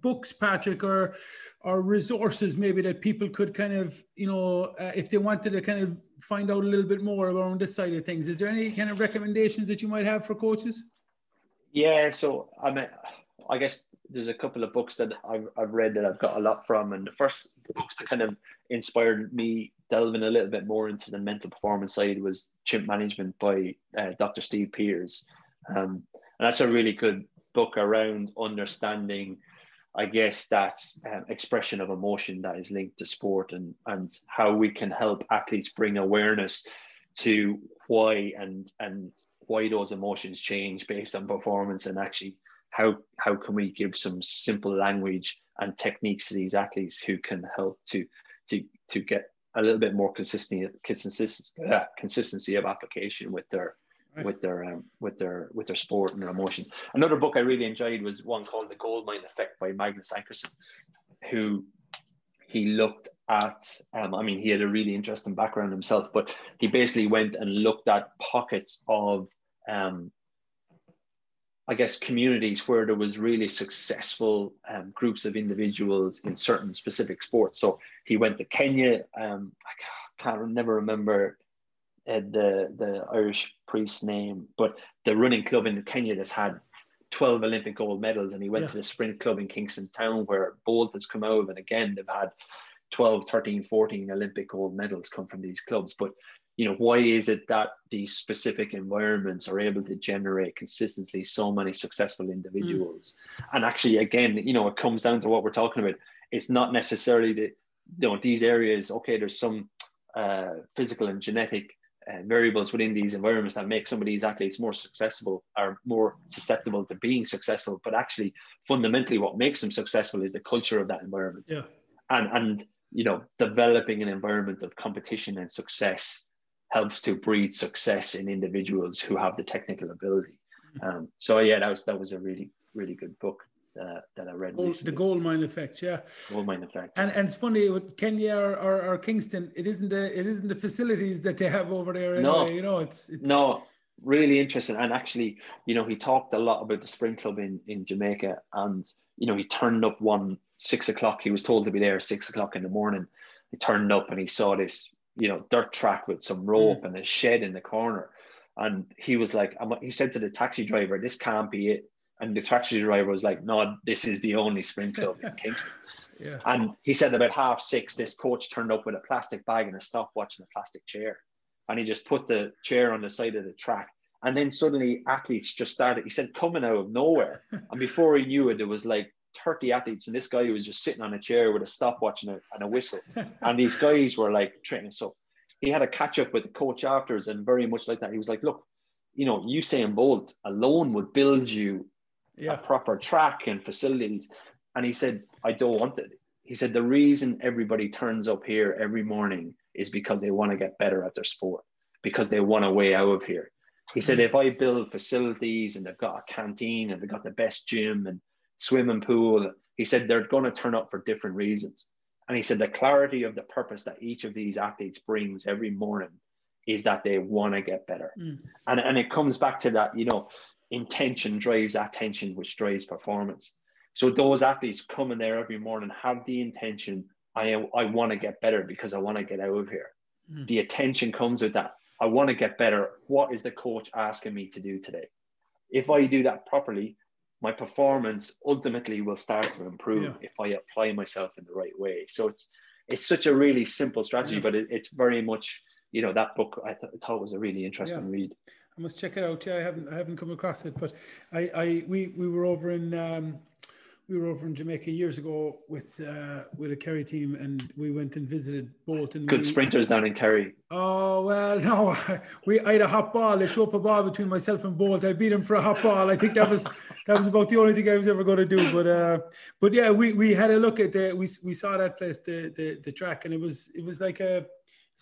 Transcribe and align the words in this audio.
books 0.00 0.32
patrick 0.32 0.84
or 0.84 1.14
or 1.60 1.82
resources 1.82 2.56
maybe 2.56 2.82
that 2.82 3.00
people 3.00 3.28
could 3.28 3.52
kind 3.54 3.72
of 3.72 4.02
you 4.16 4.26
know 4.26 4.64
uh, 4.78 4.92
if 4.94 5.10
they 5.10 5.18
wanted 5.18 5.52
to 5.52 5.60
kind 5.60 5.80
of 5.80 6.00
find 6.20 6.50
out 6.50 6.64
a 6.64 6.66
little 6.66 6.86
bit 6.86 7.02
more 7.02 7.30
around 7.30 7.60
this 7.60 7.74
side 7.74 7.92
of 7.92 8.04
things 8.04 8.28
is 8.28 8.38
there 8.38 8.48
any 8.48 8.70
kind 8.70 8.90
of 8.90 9.00
recommendations 9.00 9.66
that 9.66 9.82
you 9.82 9.88
might 9.88 10.06
have 10.06 10.24
for 10.24 10.34
coaches 10.34 10.84
Yeah, 11.72 12.10
so 12.10 12.50
I 12.62 12.70
mean, 12.70 12.86
I 13.48 13.58
guess 13.58 13.86
there's 14.10 14.28
a 14.28 14.34
couple 14.34 14.62
of 14.62 14.74
books 14.74 14.96
that 14.96 15.14
I've, 15.28 15.48
I've 15.56 15.72
read 15.72 15.94
that 15.94 16.04
I've 16.04 16.18
got 16.18 16.36
a 16.36 16.40
lot 16.40 16.66
from, 16.66 16.92
and 16.92 17.06
the 17.06 17.12
first 17.12 17.48
books 17.74 17.96
that 17.96 18.08
kind 18.08 18.20
of 18.22 18.36
inspired 18.68 19.32
me 19.32 19.72
delving 19.88 20.22
a 20.22 20.30
little 20.30 20.50
bit 20.50 20.66
more 20.66 20.90
into 20.90 21.10
the 21.10 21.18
mental 21.18 21.50
performance 21.50 21.94
side 21.94 22.22
was 22.22 22.50
Chimp 22.64 22.86
Management 22.86 23.38
by 23.38 23.74
uh, 23.96 24.10
Dr. 24.18 24.42
Steve 24.42 24.70
Peters, 24.72 25.24
um, 25.74 26.02
and 26.12 26.46
that's 26.46 26.60
a 26.60 26.68
really 26.68 26.92
good 26.92 27.24
book 27.54 27.78
around 27.78 28.30
understanding, 28.38 29.38
I 29.94 30.06
guess, 30.06 30.46
that 30.48 30.74
um, 31.06 31.26
expression 31.28 31.80
of 31.80 31.90
emotion 31.90 32.42
that 32.42 32.58
is 32.58 32.70
linked 32.70 32.98
to 32.98 33.06
sport 33.06 33.52
and 33.52 33.74
and 33.86 34.10
how 34.26 34.54
we 34.54 34.70
can 34.70 34.90
help 34.90 35.24
athletes 35.30 35.70
bring 35.70 35.98
awareness 35.98 36.66
to 37.18 37.58
why 37.88 38.32
and 38.38 38.70
and 38.80 39.12
why 39.46 39.68
those 39.68 39.92
emotions 39.92 40.40
change 40.40 40.86
based 40.86 41.14
on 41.14 41.26
performance 41.26 41.86
and 41.86 41.98
actually 41.98 42.36
how 42.70 42.96
how 43.18 43.36
can 43.36 43.54
we 43.54 43.70
give 43.70 43.94
some 43.94 44.22
simple 44.22 44.74
language 44.74 45.40
and 45.58 45.76
techniques 45.76 46.28
to 46.28 46.34
these 46.34 46.54
athletes 46.54 47.02
who 47.02 47.18
can 47.18 47.44
help 47.54 47.78
to 47.86 48.06
to 48.48 48.64
to 48.88 49.00
get 49.00 49.24
a 49.56 49.62
little 49.62 49.78
bit 49.78 49.94
more 49.94 50.12
consistency 50.12 50.66
consistency, 50.82 51.52
uh, 51.70 51.84
consistency 51.98 52.54
of 52.54 52.64
application 52.64 53.30
with 53.30 53.46
their 53.50 53.76
Right. 54.14 54.26
with 54.26 54.42
their 54.42 54.62
um, 54.64 54.84
with 55.00 55.16
their 55.16 55.48
with 55.54 55.66
their 55.68 55.76
sport 55.76 56.12
and 56.12 56.20
their 56.20 56.28
emotions. 56.28 56.68
Another 56.92 57.16
book 57.16 57.34
I 57.34 57.40
really 57.40 57.64
enjoyed 57.64 58.02
was 58.02 58.22
one 58.22 58.44
called 58.44 58.68
The 58.68 58.74
Gold 58.74 59.06
Mine 59.06 59.24
Effect 59.24 59.58
by 59.58 59.72
Magnus 59.72 60.12
Ankersen, 60.12 60.50
who 61.30 61.64
he 62.52 62.66
looked 62.66 63.08
at 63.28 63.64
um, 63.94 64.14
i 64.14 64.22
mean 64.22 64.38
he 64.38 64.50
had 64.50 64.60
a 64.60 64.68
really 64.68 64.94
interesting 64.94 65.34
background 65.34 65.72
himself 65.72 66.12
but 66.12 66.36
he 66.58 66.66
basically 66.66 67.06
went 67.06 67.36
and 67.36 67.62
looked 67.62 67.88
at 67.88 68.16
pockets 68.18 68.82
of 68.88 69.28
um, 69.68 70.10
i 71.66 71.74
guess 71.74 71.98
communities 71.98 72.68
where 72.68 72.84
there 72.84 72.94
was 72.94 73.18
really 73.18 73.48
successful 73.48 74.52
um, 74.68 74.90
groups 74.94 75.24
of 75.24 75.34
individuals 75.34 76.20
in 76.24 76.36
certain 76.36 76.74
specific 76.74 77.22
sports 77.22 77.58
so 77.58 77.78
he 78.04 78.16
went 78.16 78.36
to 78.36 78.44
kenya 78.44 79.02
um, 79.18 79.52
i 79.66 80.22
can't 80.22 80.50
never 80.50 80.74
remember 80.74 81.38
uh, 82.08 82.20
the 82.30 82.72
the 82.76 83.04
irish 83.12 83.54
priest's 83.68 84.02
name 84.02 84.46
but 84.58 84.76
the 85.04 85.16
running 85.16 85.42
club 85.42 85.66
in 85.66 85.82
kenya 85.82 86.14
that's 86.16 86.32
had 86.32 86.60
12 87.12 87.42
Olympic 87.42 87.76
gold 87.76 88.00
medals, 88.00 88.32
and 88.32 88.42
he 88.42 88.48
went 88.48 88.62
Yeah. 88.62 88.68
to 88.68 88.76
the 88.78 88.82
sprint 88.82 89.20
club 89.20 89.38
in 89.38 89.46
Kingston 89.46 89.88
Town 89.88 90.24
where 90.24 90.54
Bolt 90.64 90.94
has 90.94 91.06
come 91.06 91.22
out. 91.22 91.48
And 91.50 91.58
again, 91.58 91.94
they've 91.94 92.08
had 92.08 92.30
12, 92.90 93.28
13, 93.28 93.62
14 93.62 94.10
Olympic 94.10 94.48
gold 94.48 94.74
medals 94.74 95.10
come 95.10 95.26
from 95.26 95.42
these 95.42 95.60
clubs. 95.60 95.94
But, 95.94 96.12
you 96.56 96.64
know, 96.64 96.74
why 96.78 96.98
is 96.98 97.28
it 97.28 97.46
that 97.48 97.72
these 97.90 98.16
specific 98.16 98.72
environments 98.72 99.46
are 99.46 99.60
able 99.60 99.82
to 99.84 99.94
generate 99.94 100.56
consistently 100.56 101.22
so 101.22 101.52
many 101.52 101.72
successful 101.74 102.30
individuals? 102.30 103.16
And 103.52 103.64
actually, 103.64 103.98
again, 103.98 104.38
you 104.38 104.54
know, 104.54 104.66
it 104.68 104.76
comes 104.76 105.02
down 105.02 105.20
to 105.20 105.28
what 105.28 105.44
we're 105.44 105.50
talking 105.50 105.82
about. 105.82 105.98
It's 106.32 106.48
not 106.48 106.72
necessarily 106.72 107.34
that 107.34 107.52
you 107.98 108.08
know, 108.08 108.16
these 108.16 108.42
areas, 108.42 108.90
okay, 108.90 109.18
there's 109.18 109.38
some 109.38 109.68
uh, 110.14 110.54
physical 110.76 111.08
and 111.08 111.20
genetic 111.20 111.76
uh, 112.10 112.22
variables 112.24 112.72
within 112.72 112.94
these 112.94 113.14
environments 113.14 113.54
that 113.54 113.68
make 113.68 113.86
some 113.86 114.00
of 114.00 114.06
these 114.06 114.24
athletes 114.24 114.60
more 114.60 114.72
successful 114.72 115.44
are 115.56 115.78
more 115.84 116.16
susceptible 116.26 116.84
to 116.86 116.94
being 116.96 117.24
successful. 117.24 117.80
But 117.84 117.94
actually, 117.94 118.32
fundamentally, 118.66 119.18
what 119.18 119.38
makes 119.38 119.60
them 119.60 119.70
successful 119.70 120.22
is 120.22 120.32
the 120.32 120.40
culture 120.40 120.80
of 120.80 120.88
that 120.88 121.02
environment, 121.02 121.46
yeah 121.48 121.62
and 122.10 122.28
and 122.32 122.66
you 122.92 123.04
know, 123.04 123.22
developing 123.38 124.02
an 124.02 124.08
environment 124.08 124.62
of 124.62 124.76
competition 124.76 125.38
and 125.38 125.50
success 125.50 126.24
helps 126.70 127.00
to 127.02 127.16
breed 127.16 127.52
success 127.52 128.14
in 128.14 128.28
individuals 128.28 129.00
who 129.00 129.16
have 129.16 129.36
the 129.36 129.42
technical 129.42 129.90
ability. 129.90 130.34
Um, 130.82 131.08
so 131.18 131.38
yeah, 131.38 131.58
that 131.58 131.70
was 131.70 131.84
that 131.84 131.98
was 131.98 132.12
a 132.12 132.20
really 132.20 132.50
really 132.74 132.94
good 132.94 133.18
book 133.18 133.42
uh, 133.80 134.00
that 134.16 134.28
I 134.28 134.32
read 134.32 134.56
Gold- 134.56 134.76
the 134.76 134.92
gold 134.92 135.22
mine 135.22 135.42
effect 135.42 135.82
yeah 135.82 136.00
Gold 136.30 136.46
Mine 136.46 136.62
Effect. 136.62 136.98
and 136.98 137.10
and 137.10 137.26
it's 137.26 137.36
funny 137.36 137.68
with 137.70 137.96
kenya 137.96 138.36
or, 138.36 138.56
or, 138.58 138.82
or 138.82 138.98
kingston 138.98 139.50
it 139.56 139.66
isn't 139.66 139.88
the 139.88 140.18
it 140.18 140.26
isn't 140.26 140.48
the 140.48 140.54
facilities 140.54 141.22
that 141.22 141.38
they 141.38 141.48
have 141.48 141.72
over 141.72 141.92
there 141.92 142.16
anyway 142.16 142.22
No. 142.22 142.48
you 142.48 142.62
know 142.62 142.78
it's 142.80 143.08
it's 143.08 143.26
No, 143.28 143.62
really 144.04 144.38
interesting. 144.40 144.76
And 144.76 144.92
actually, 144.92 145.38
you 145.66 145.74
know, 145.76 145.84
he 145.84 145.94
talked 145.96 146.32
a 146.34 146.38
lot 146.38 146.60
about 146.62 146.80
the 146.80 146.88
spring 146.88 147.14
club 147.14 147.38
in, 147.38 147.60
in 147.68 147.84
Jamaica. 147.84 148.38
And, 148.52 148.84
you 149.16 149.26
know, 149.28 149.36
he 149.36 149.44
turned 149.44 149.84
up 149.84 150.00
one 150.00 150.38
six 150.58 150.88
o'clock. 150.88 151.20
He 151.22 151.30
was 151.30 151.44
told 151.44 151.64
to 151.66 151.70
be 151.70 151.78
there 151.78 152.00
six 152.00 152.28
o'clock 152.28 152.56
in 152.56 152.62
the 152.64 152.68
morning. 152.68 153.06
He 153.52 153.58
turned 153.58 153.92
up 153.92 154.10
and 154.10 154.18
he 154.18 154.26
saw 154.26 154.56
this, 154.56 154.88
you 155.16 155.28
know, 155.28 155.44
dirt 155.50 155.72
track 155.72 156.08
with 156.08 156.20
some 156.22 156.44
rope 156.44 156.84
and 156.84 156.96
a 156.96 157.04
shed 157.04 157.42
in 157.44 157.52
the 157.52 157.60
corner. 157.60 158.10
And 158.56 158.86
he 158.98 159.16
was 159.16 159.34
like, 159.34 159.54
I'm- 159.60 159.72
he 159.80 159.92
said 159.92 160.10
to 160.12 160.18
the 160.18 160.30
taxi 160.30 160.64
driver, 160.64 160.98
this 160.98 161.16
can't 161.16 161.50
be 161.50 161.68
it. 161.70 161.88
And 162.22 162.36
the 162.36 162.40
taxi 162.40 162.80
driver 162.80 163.10
was 163.10 163.24
like, 163.24 163.42
no, 163.42 163.76
this 163.84 164.04
is 164.04 164.20
the 164.20 164.36
only 164.36 164.62
sprint 164.62 164.94
club 164.94 165.16
in 165.24 165.32
Kingston. 165.42 165.72
yeah 166.20 166.38
And 166.46 166.70
he 166.84 166.94
said 166.94 167.12
about 167.12 167.32
half 167.32 167.60
six, 167.60 167.96
this 167.96 168.14
coach 168.14 168.48
turned 168.48 168.70
up 168.70 168.86
with 168.86 168.94
a 168.94 169.02
plastic 169.08 169.44
bag 169.44 169.66
and 169.66 169.76
a 169.76 169.80
stopwatch 169.80 170.38
and 170.38 170.46
a 170.46 170.52
plastic 170.54 170.86
chair. 170.86 171.18
And 171.68 171.80
he 171.80 171.84
just 171.84 172.06
put 172.06 172.28
the 172.28 172.52
chair 172.62 172.94
on 172.94 173.00
the 173.00 173.10
side 173.10 173.34
of 173.34 173.44
the 173.44 173.52
track. 173.52 173.88
And 174.22 174.36
then 174.36 174.52
suddenly 174.52 175.02
athletes 175.08 175.52
just 175.52 175.74
started, 175.74 176.04
he 176.04 176.10
said, 176.10 176.32
coming 176.32 176.64
out 176.64 176.76
of 176.76 176.92
nowhere. 176.92 177.42
and 177.50 177.80
before 177.80 178.16
he 178.16 178.24
knew 178.24 178.50
it, 178.50 178.58
there 178.58 178.68
was 178.68 178.86
like 178.86 179.12
30 179.44 179.72
athletes. 179.72 180.06
And 180.06 180.14
this 180.14 180.28
guy 180.28 180.48
was 180.50 180.64
just 180.64 180.84
sitting 180.84 181.02
on 181.02 181.14
a 181.14 181.18
chair 181.18 181.50
with 181.50 181.64
a 181.64 181.66
stopwatch 181.66 182.22
and 182.22 182.36
a, 182.36 182.40
and 182.54 182.62
a 182.62 182.68
whistle. 182.68 183.00
And 183.42 183.58
these 183.58 183.76
guys 183.78 184.16
were 184.16 184.30
like 184.30 184.62
training. 184.62 184.92
So 184.92 185.16
he 185.60 185.70
had 185.70 185.82
a 185.82 185.88
catch 185.88 186.20
up 186.20 186.32
with 186.32 186.44
the 186.44 186.50
coach 186.50 186.84
afterwards 186.84 187.26
and 187.26 187.44
very 187.44 187.66
much 187.66 187.88
like 187.88 187.98
that. 187.98 188.12
He 188.12 188.18
was 188.18 188.28
like, 188.28 188.44
look, 188.44 188.64
you 189.14 189.26
know, 189.26 189.40
Usain 189.40 189.96
Bolt 189.96 190.32
alone 190.44 190.92
would 190.92 191.12
build 191.12 191.48
you 191.48 191.86
yeah 192.36 192.54
a 192.54 192.56
proper 192.58 192.96
track 192.96 193.46
and 193.46 193.64
facilities. 193.64 194.30
And 194.74 194.86
he 194.86 194.92
said, 194.92 195.24
I 195.44 195.52
don't 195.52 195.78
want 195.78 195.98
it. 195.98 196.12
He 196.44 196.54
said, 196.54 196.72
the 196.72 196.82
reason 196.82 197.38
everybody 197.42 197.88
turns 197.88 198.26
up 198.26 198.44
here 198.44 198.76
every 198.80 199.02
morning 199.02 199.54
is 199.74 199.90
because 199.90 200.20
they 200.20 200.30
want 200.30 200.50
to 200.50 200.56
get 200.56 200.78
better 200.78 201.04
at 201.04 201.14
their 201.14 201.24
sport, 201.24 201.64
because 202.02 202.30
they 202.30 202.40
want 202.40 202.64
a 202.64 202.70
way 202.70 202.94
out 202.94 203.08
of 203.08 203.22
here. 203.24 203.50
He 203.94 204.00
said, 204.00 204.18
if 204.18 204.34
I 204.34 204.50
build 204.50 204.90
facilities 204.90 205.76
and 205.76 205.84
they've 205.84 205.98
got 205.98 206.18
a 206.18 206.32
canteen 206.32 206.90
and 206.90 207.00
they've 207.00 207.08
got 207.08 207.24
the 207.24 207.30
best 207.30 207.68
gym 207.68 208.06
and 208.06 208.20
swimming 208.56 209.02
pool, 209.02 209.52
he 209.76 209.84
said, 209.84 210.08
they're 210.08 210.26
going 210.26 210.44
to 210.44 210.50
turn 210.50 210.74
up 210.74 210.90
for 210.90 211.02
different 211.04 211.36
reasons. 211.36 211.88
And 212.28 212.36
he 212.36 212.42
said, 212.42 212.58
the 212.58 212.68
clarity 212.68 213.24
of 213.24 213.34
the 213.34 213.42
purpose 213.42 213.84
that 213.84 214.02
each 214.02 214.24
of 214.24 214.32
these 214.32 214.56
athletes 214.56 214.98
brings 214.98 215.46
every 215.46 215.70
morning 215.70 216.10
is 216.66 216.84
that 216.84 217.02
they 217.04 217.18
want 217.18 217.54
to 217.54 217.62
get 217.62 217.86
better. 217.86 218.12
Mm. 218.18 218.38
And, 218.66 218.80
and 218.80 218.98
it 218.98 219.10
comes 219.10 219.36
back 219.36 219.60
to 219.60 219.72
that, 219.72 219.98
you 219.98 220.04
know, 220.04 220.28
intention 220.72 221.38
drives 221.38 221.76
attention, 221.76 222.34
which 222.34 222.56
drives 222.56 222.86
performance. 222.86 223.54
So 223.92 224.10
those 224.10 224.42
athletes 224.42 224.80
coming 224.80 225.18
there 225.18 225.36
every 225.36 225.58
morning 225.58 225.90
have 226.02 226.24
the 226.24 226.40
intention, 226.40 227.04
I, 227.36 227.52
I 227.74 227.84
want 227.84 228.10
to 228.10 228.16
get 228.16 228.40
better 228.40 228.62
because 228.62 228.94
I 228.94 228.98
want 228.98 229.18
to 229.18 229.24
get 229.24 229.40
out 229.40 229.54
of 229.54 229.68
here. 229.68 229.90
mm. 230.30 230.46
the 230.48 230.60
attention 230.60 231.12
comes 231.12 231.42
with 231.42 231.52
that. 231.52 231.74
I 232.00 232.06
want 232.06 232.30
to 232.30 232.34
get 232.34 232.58
better. 232.58 232.90
What 233.06 233.32
is 233.34 233.42
the 233.42 233.50
coach 233.50 233.90
asking 233.94 234.34
me 234.34 234.48
to 234.48 234.60
do 234.60 234.78
today? 234.80 235.08
If 235.70 235.90
I 235.90 236.06
do 236.06 236.22
that 236.24 236.46
properly, 236.46 236.96
my 237.42 237.52
performance 237.52 238.38
ultimately 238.46 239.02
will 239.02 239.16
start 239.16 239.44
to 239.44 239.66
improve 239.66 240.16
yeah. 240.20 240.28
if 240.28 240.32
I 240.40 240.58
apply 240.60 240.92
myself 240.92 241.34
in 241.38 241.44
the 241.44 241.52
right 241.52 241.78
way. 241.78 242.06
So 242.08 242.28
it's 242.28 242.50
it's 242.88 243.06
such 243.06 243.26
a 243.26 243.34
really 243.34 243.64
simple 243.64 244.02
strategy, 244.04 244.36
yeah. 244.36 244.40
but 244.42 244.54
it, 244.54 244.66
it's 244.70 244.92
very 244.92 245.22
much 245.22 245.62
you 245.92 246.02
know 246.02 246.12
that 246.12 246.34
book 246.34 246.60
I, 246.64 246.72
th- 246.72 246.92
I 246.94 247.06
thought 247.06 247.20
was 247.20 247.34
a 247.34 247.38
really 247.38 247.64
interesting 247.64 248.06
yeah. 248.06 248.16
read. 248.16 248.32
I 248.76 248.80
must 248.80 248.98
check 248.98 249.16
it 249.16 249.24
out. 249.24 249.44
Yeah, 249.44 249.56
I 249.56 249.60
haven't 249.60 249.88
I 249.88 249.96
haven't 249.96 250.16
come 250.16 250.30
across 250.30 250.64
it, 250.64 250.74
but 250.78 250.92
I, 251.32 251.50
I 251.54 251.84
we 251.86 252.14
we 252.16 252.28
were 252.28 252.46
over 252.46 252.70
in 252.70 252.94
um, 252.94 253.38
we 254.08 254.18
were 254.18 254.26
over 254.26 254.46
in 254.46 254.54
Jamaica 254.54 254.90
years 254.90 255.18
ago 255.18 255.58
with 255.68 256.00
uh, 256.00 256.44
with 256.56 256.72
a 256.72 256.76
Kerry 256.76 257.04
team, 257.04 257.34
and 257.34 257.70
we 257.76 257.92
went 257.92 258.16
and 258.16 258.26
visited 258.26 258.70
Bolton. 258.86 259.26
Good 259.26 259.40
we, 259.40 259.44
sprinters 259.44 259.86
down 259.86 260.06
in 260.06 260.14
Kerry. 260.14 260.54
Oh 260.70 261.26
well, 261.26 261.60
no, 261.70 261.96
we 262.46 262.60
I 262.60 262.72
had 262.72 262.80
a 262.80 262.88
hop 262.88 263.12
ball. 263.12 263.36
They 263.36 263.46
threw 263.46 263.64
up 263.64 263.74
a 263.74 263.78
ball 263.78 264.02
between 264.02 264.28
myself 264.28 264.64
and 264.64 264.76
Bolt. 264.76 265.04
I 265.04 265.12
beat 265.12 265.32
him 265.32 265.42
for 265.42 265.56
a 265.56 265.62
hop 265.62 265.82
ball. 265.82 266.10
I 266.10 266.16
think 266.16 266.34
that 266.34 266.48
was 266.48 266.64
that 267.06 267.16
was 267.16 267.26
about 267.26 267.50
the 267.50 267.58
only 267.58 267.74
thing 267.74 267.88
I 267.90 267.96
was 267.96 268.08
ever 268.08 268.24
going 268.24 268.38
to 268.38 268.46
do. 268.46 268.72
But 268.72 268.86
uh, 268.86 269.18
but 269.60 269.72
yeah, 269.72 269.90
we, 269.90 270.14
we 270.14 270.34
had 270.34 270.50
a 270.50 270.58
look 270.58 270.80
at 270.80 270.92
the 270.92 271.14
we 271.14 271.28
we 271.44 271.54
saw 271.54 271.76
that 271.76 271.98
place 271.98 272.18
the, 272.18 272.52
the 272.56 272.80
the 272.82 272.92
track, 272.92 273.26
and 273.26 273.34
it 273.34 273.40
was 273.40 273.70
it 273.74 273.84
was 273.84 274.00
like 274.00 274.20
a 274.20 274.46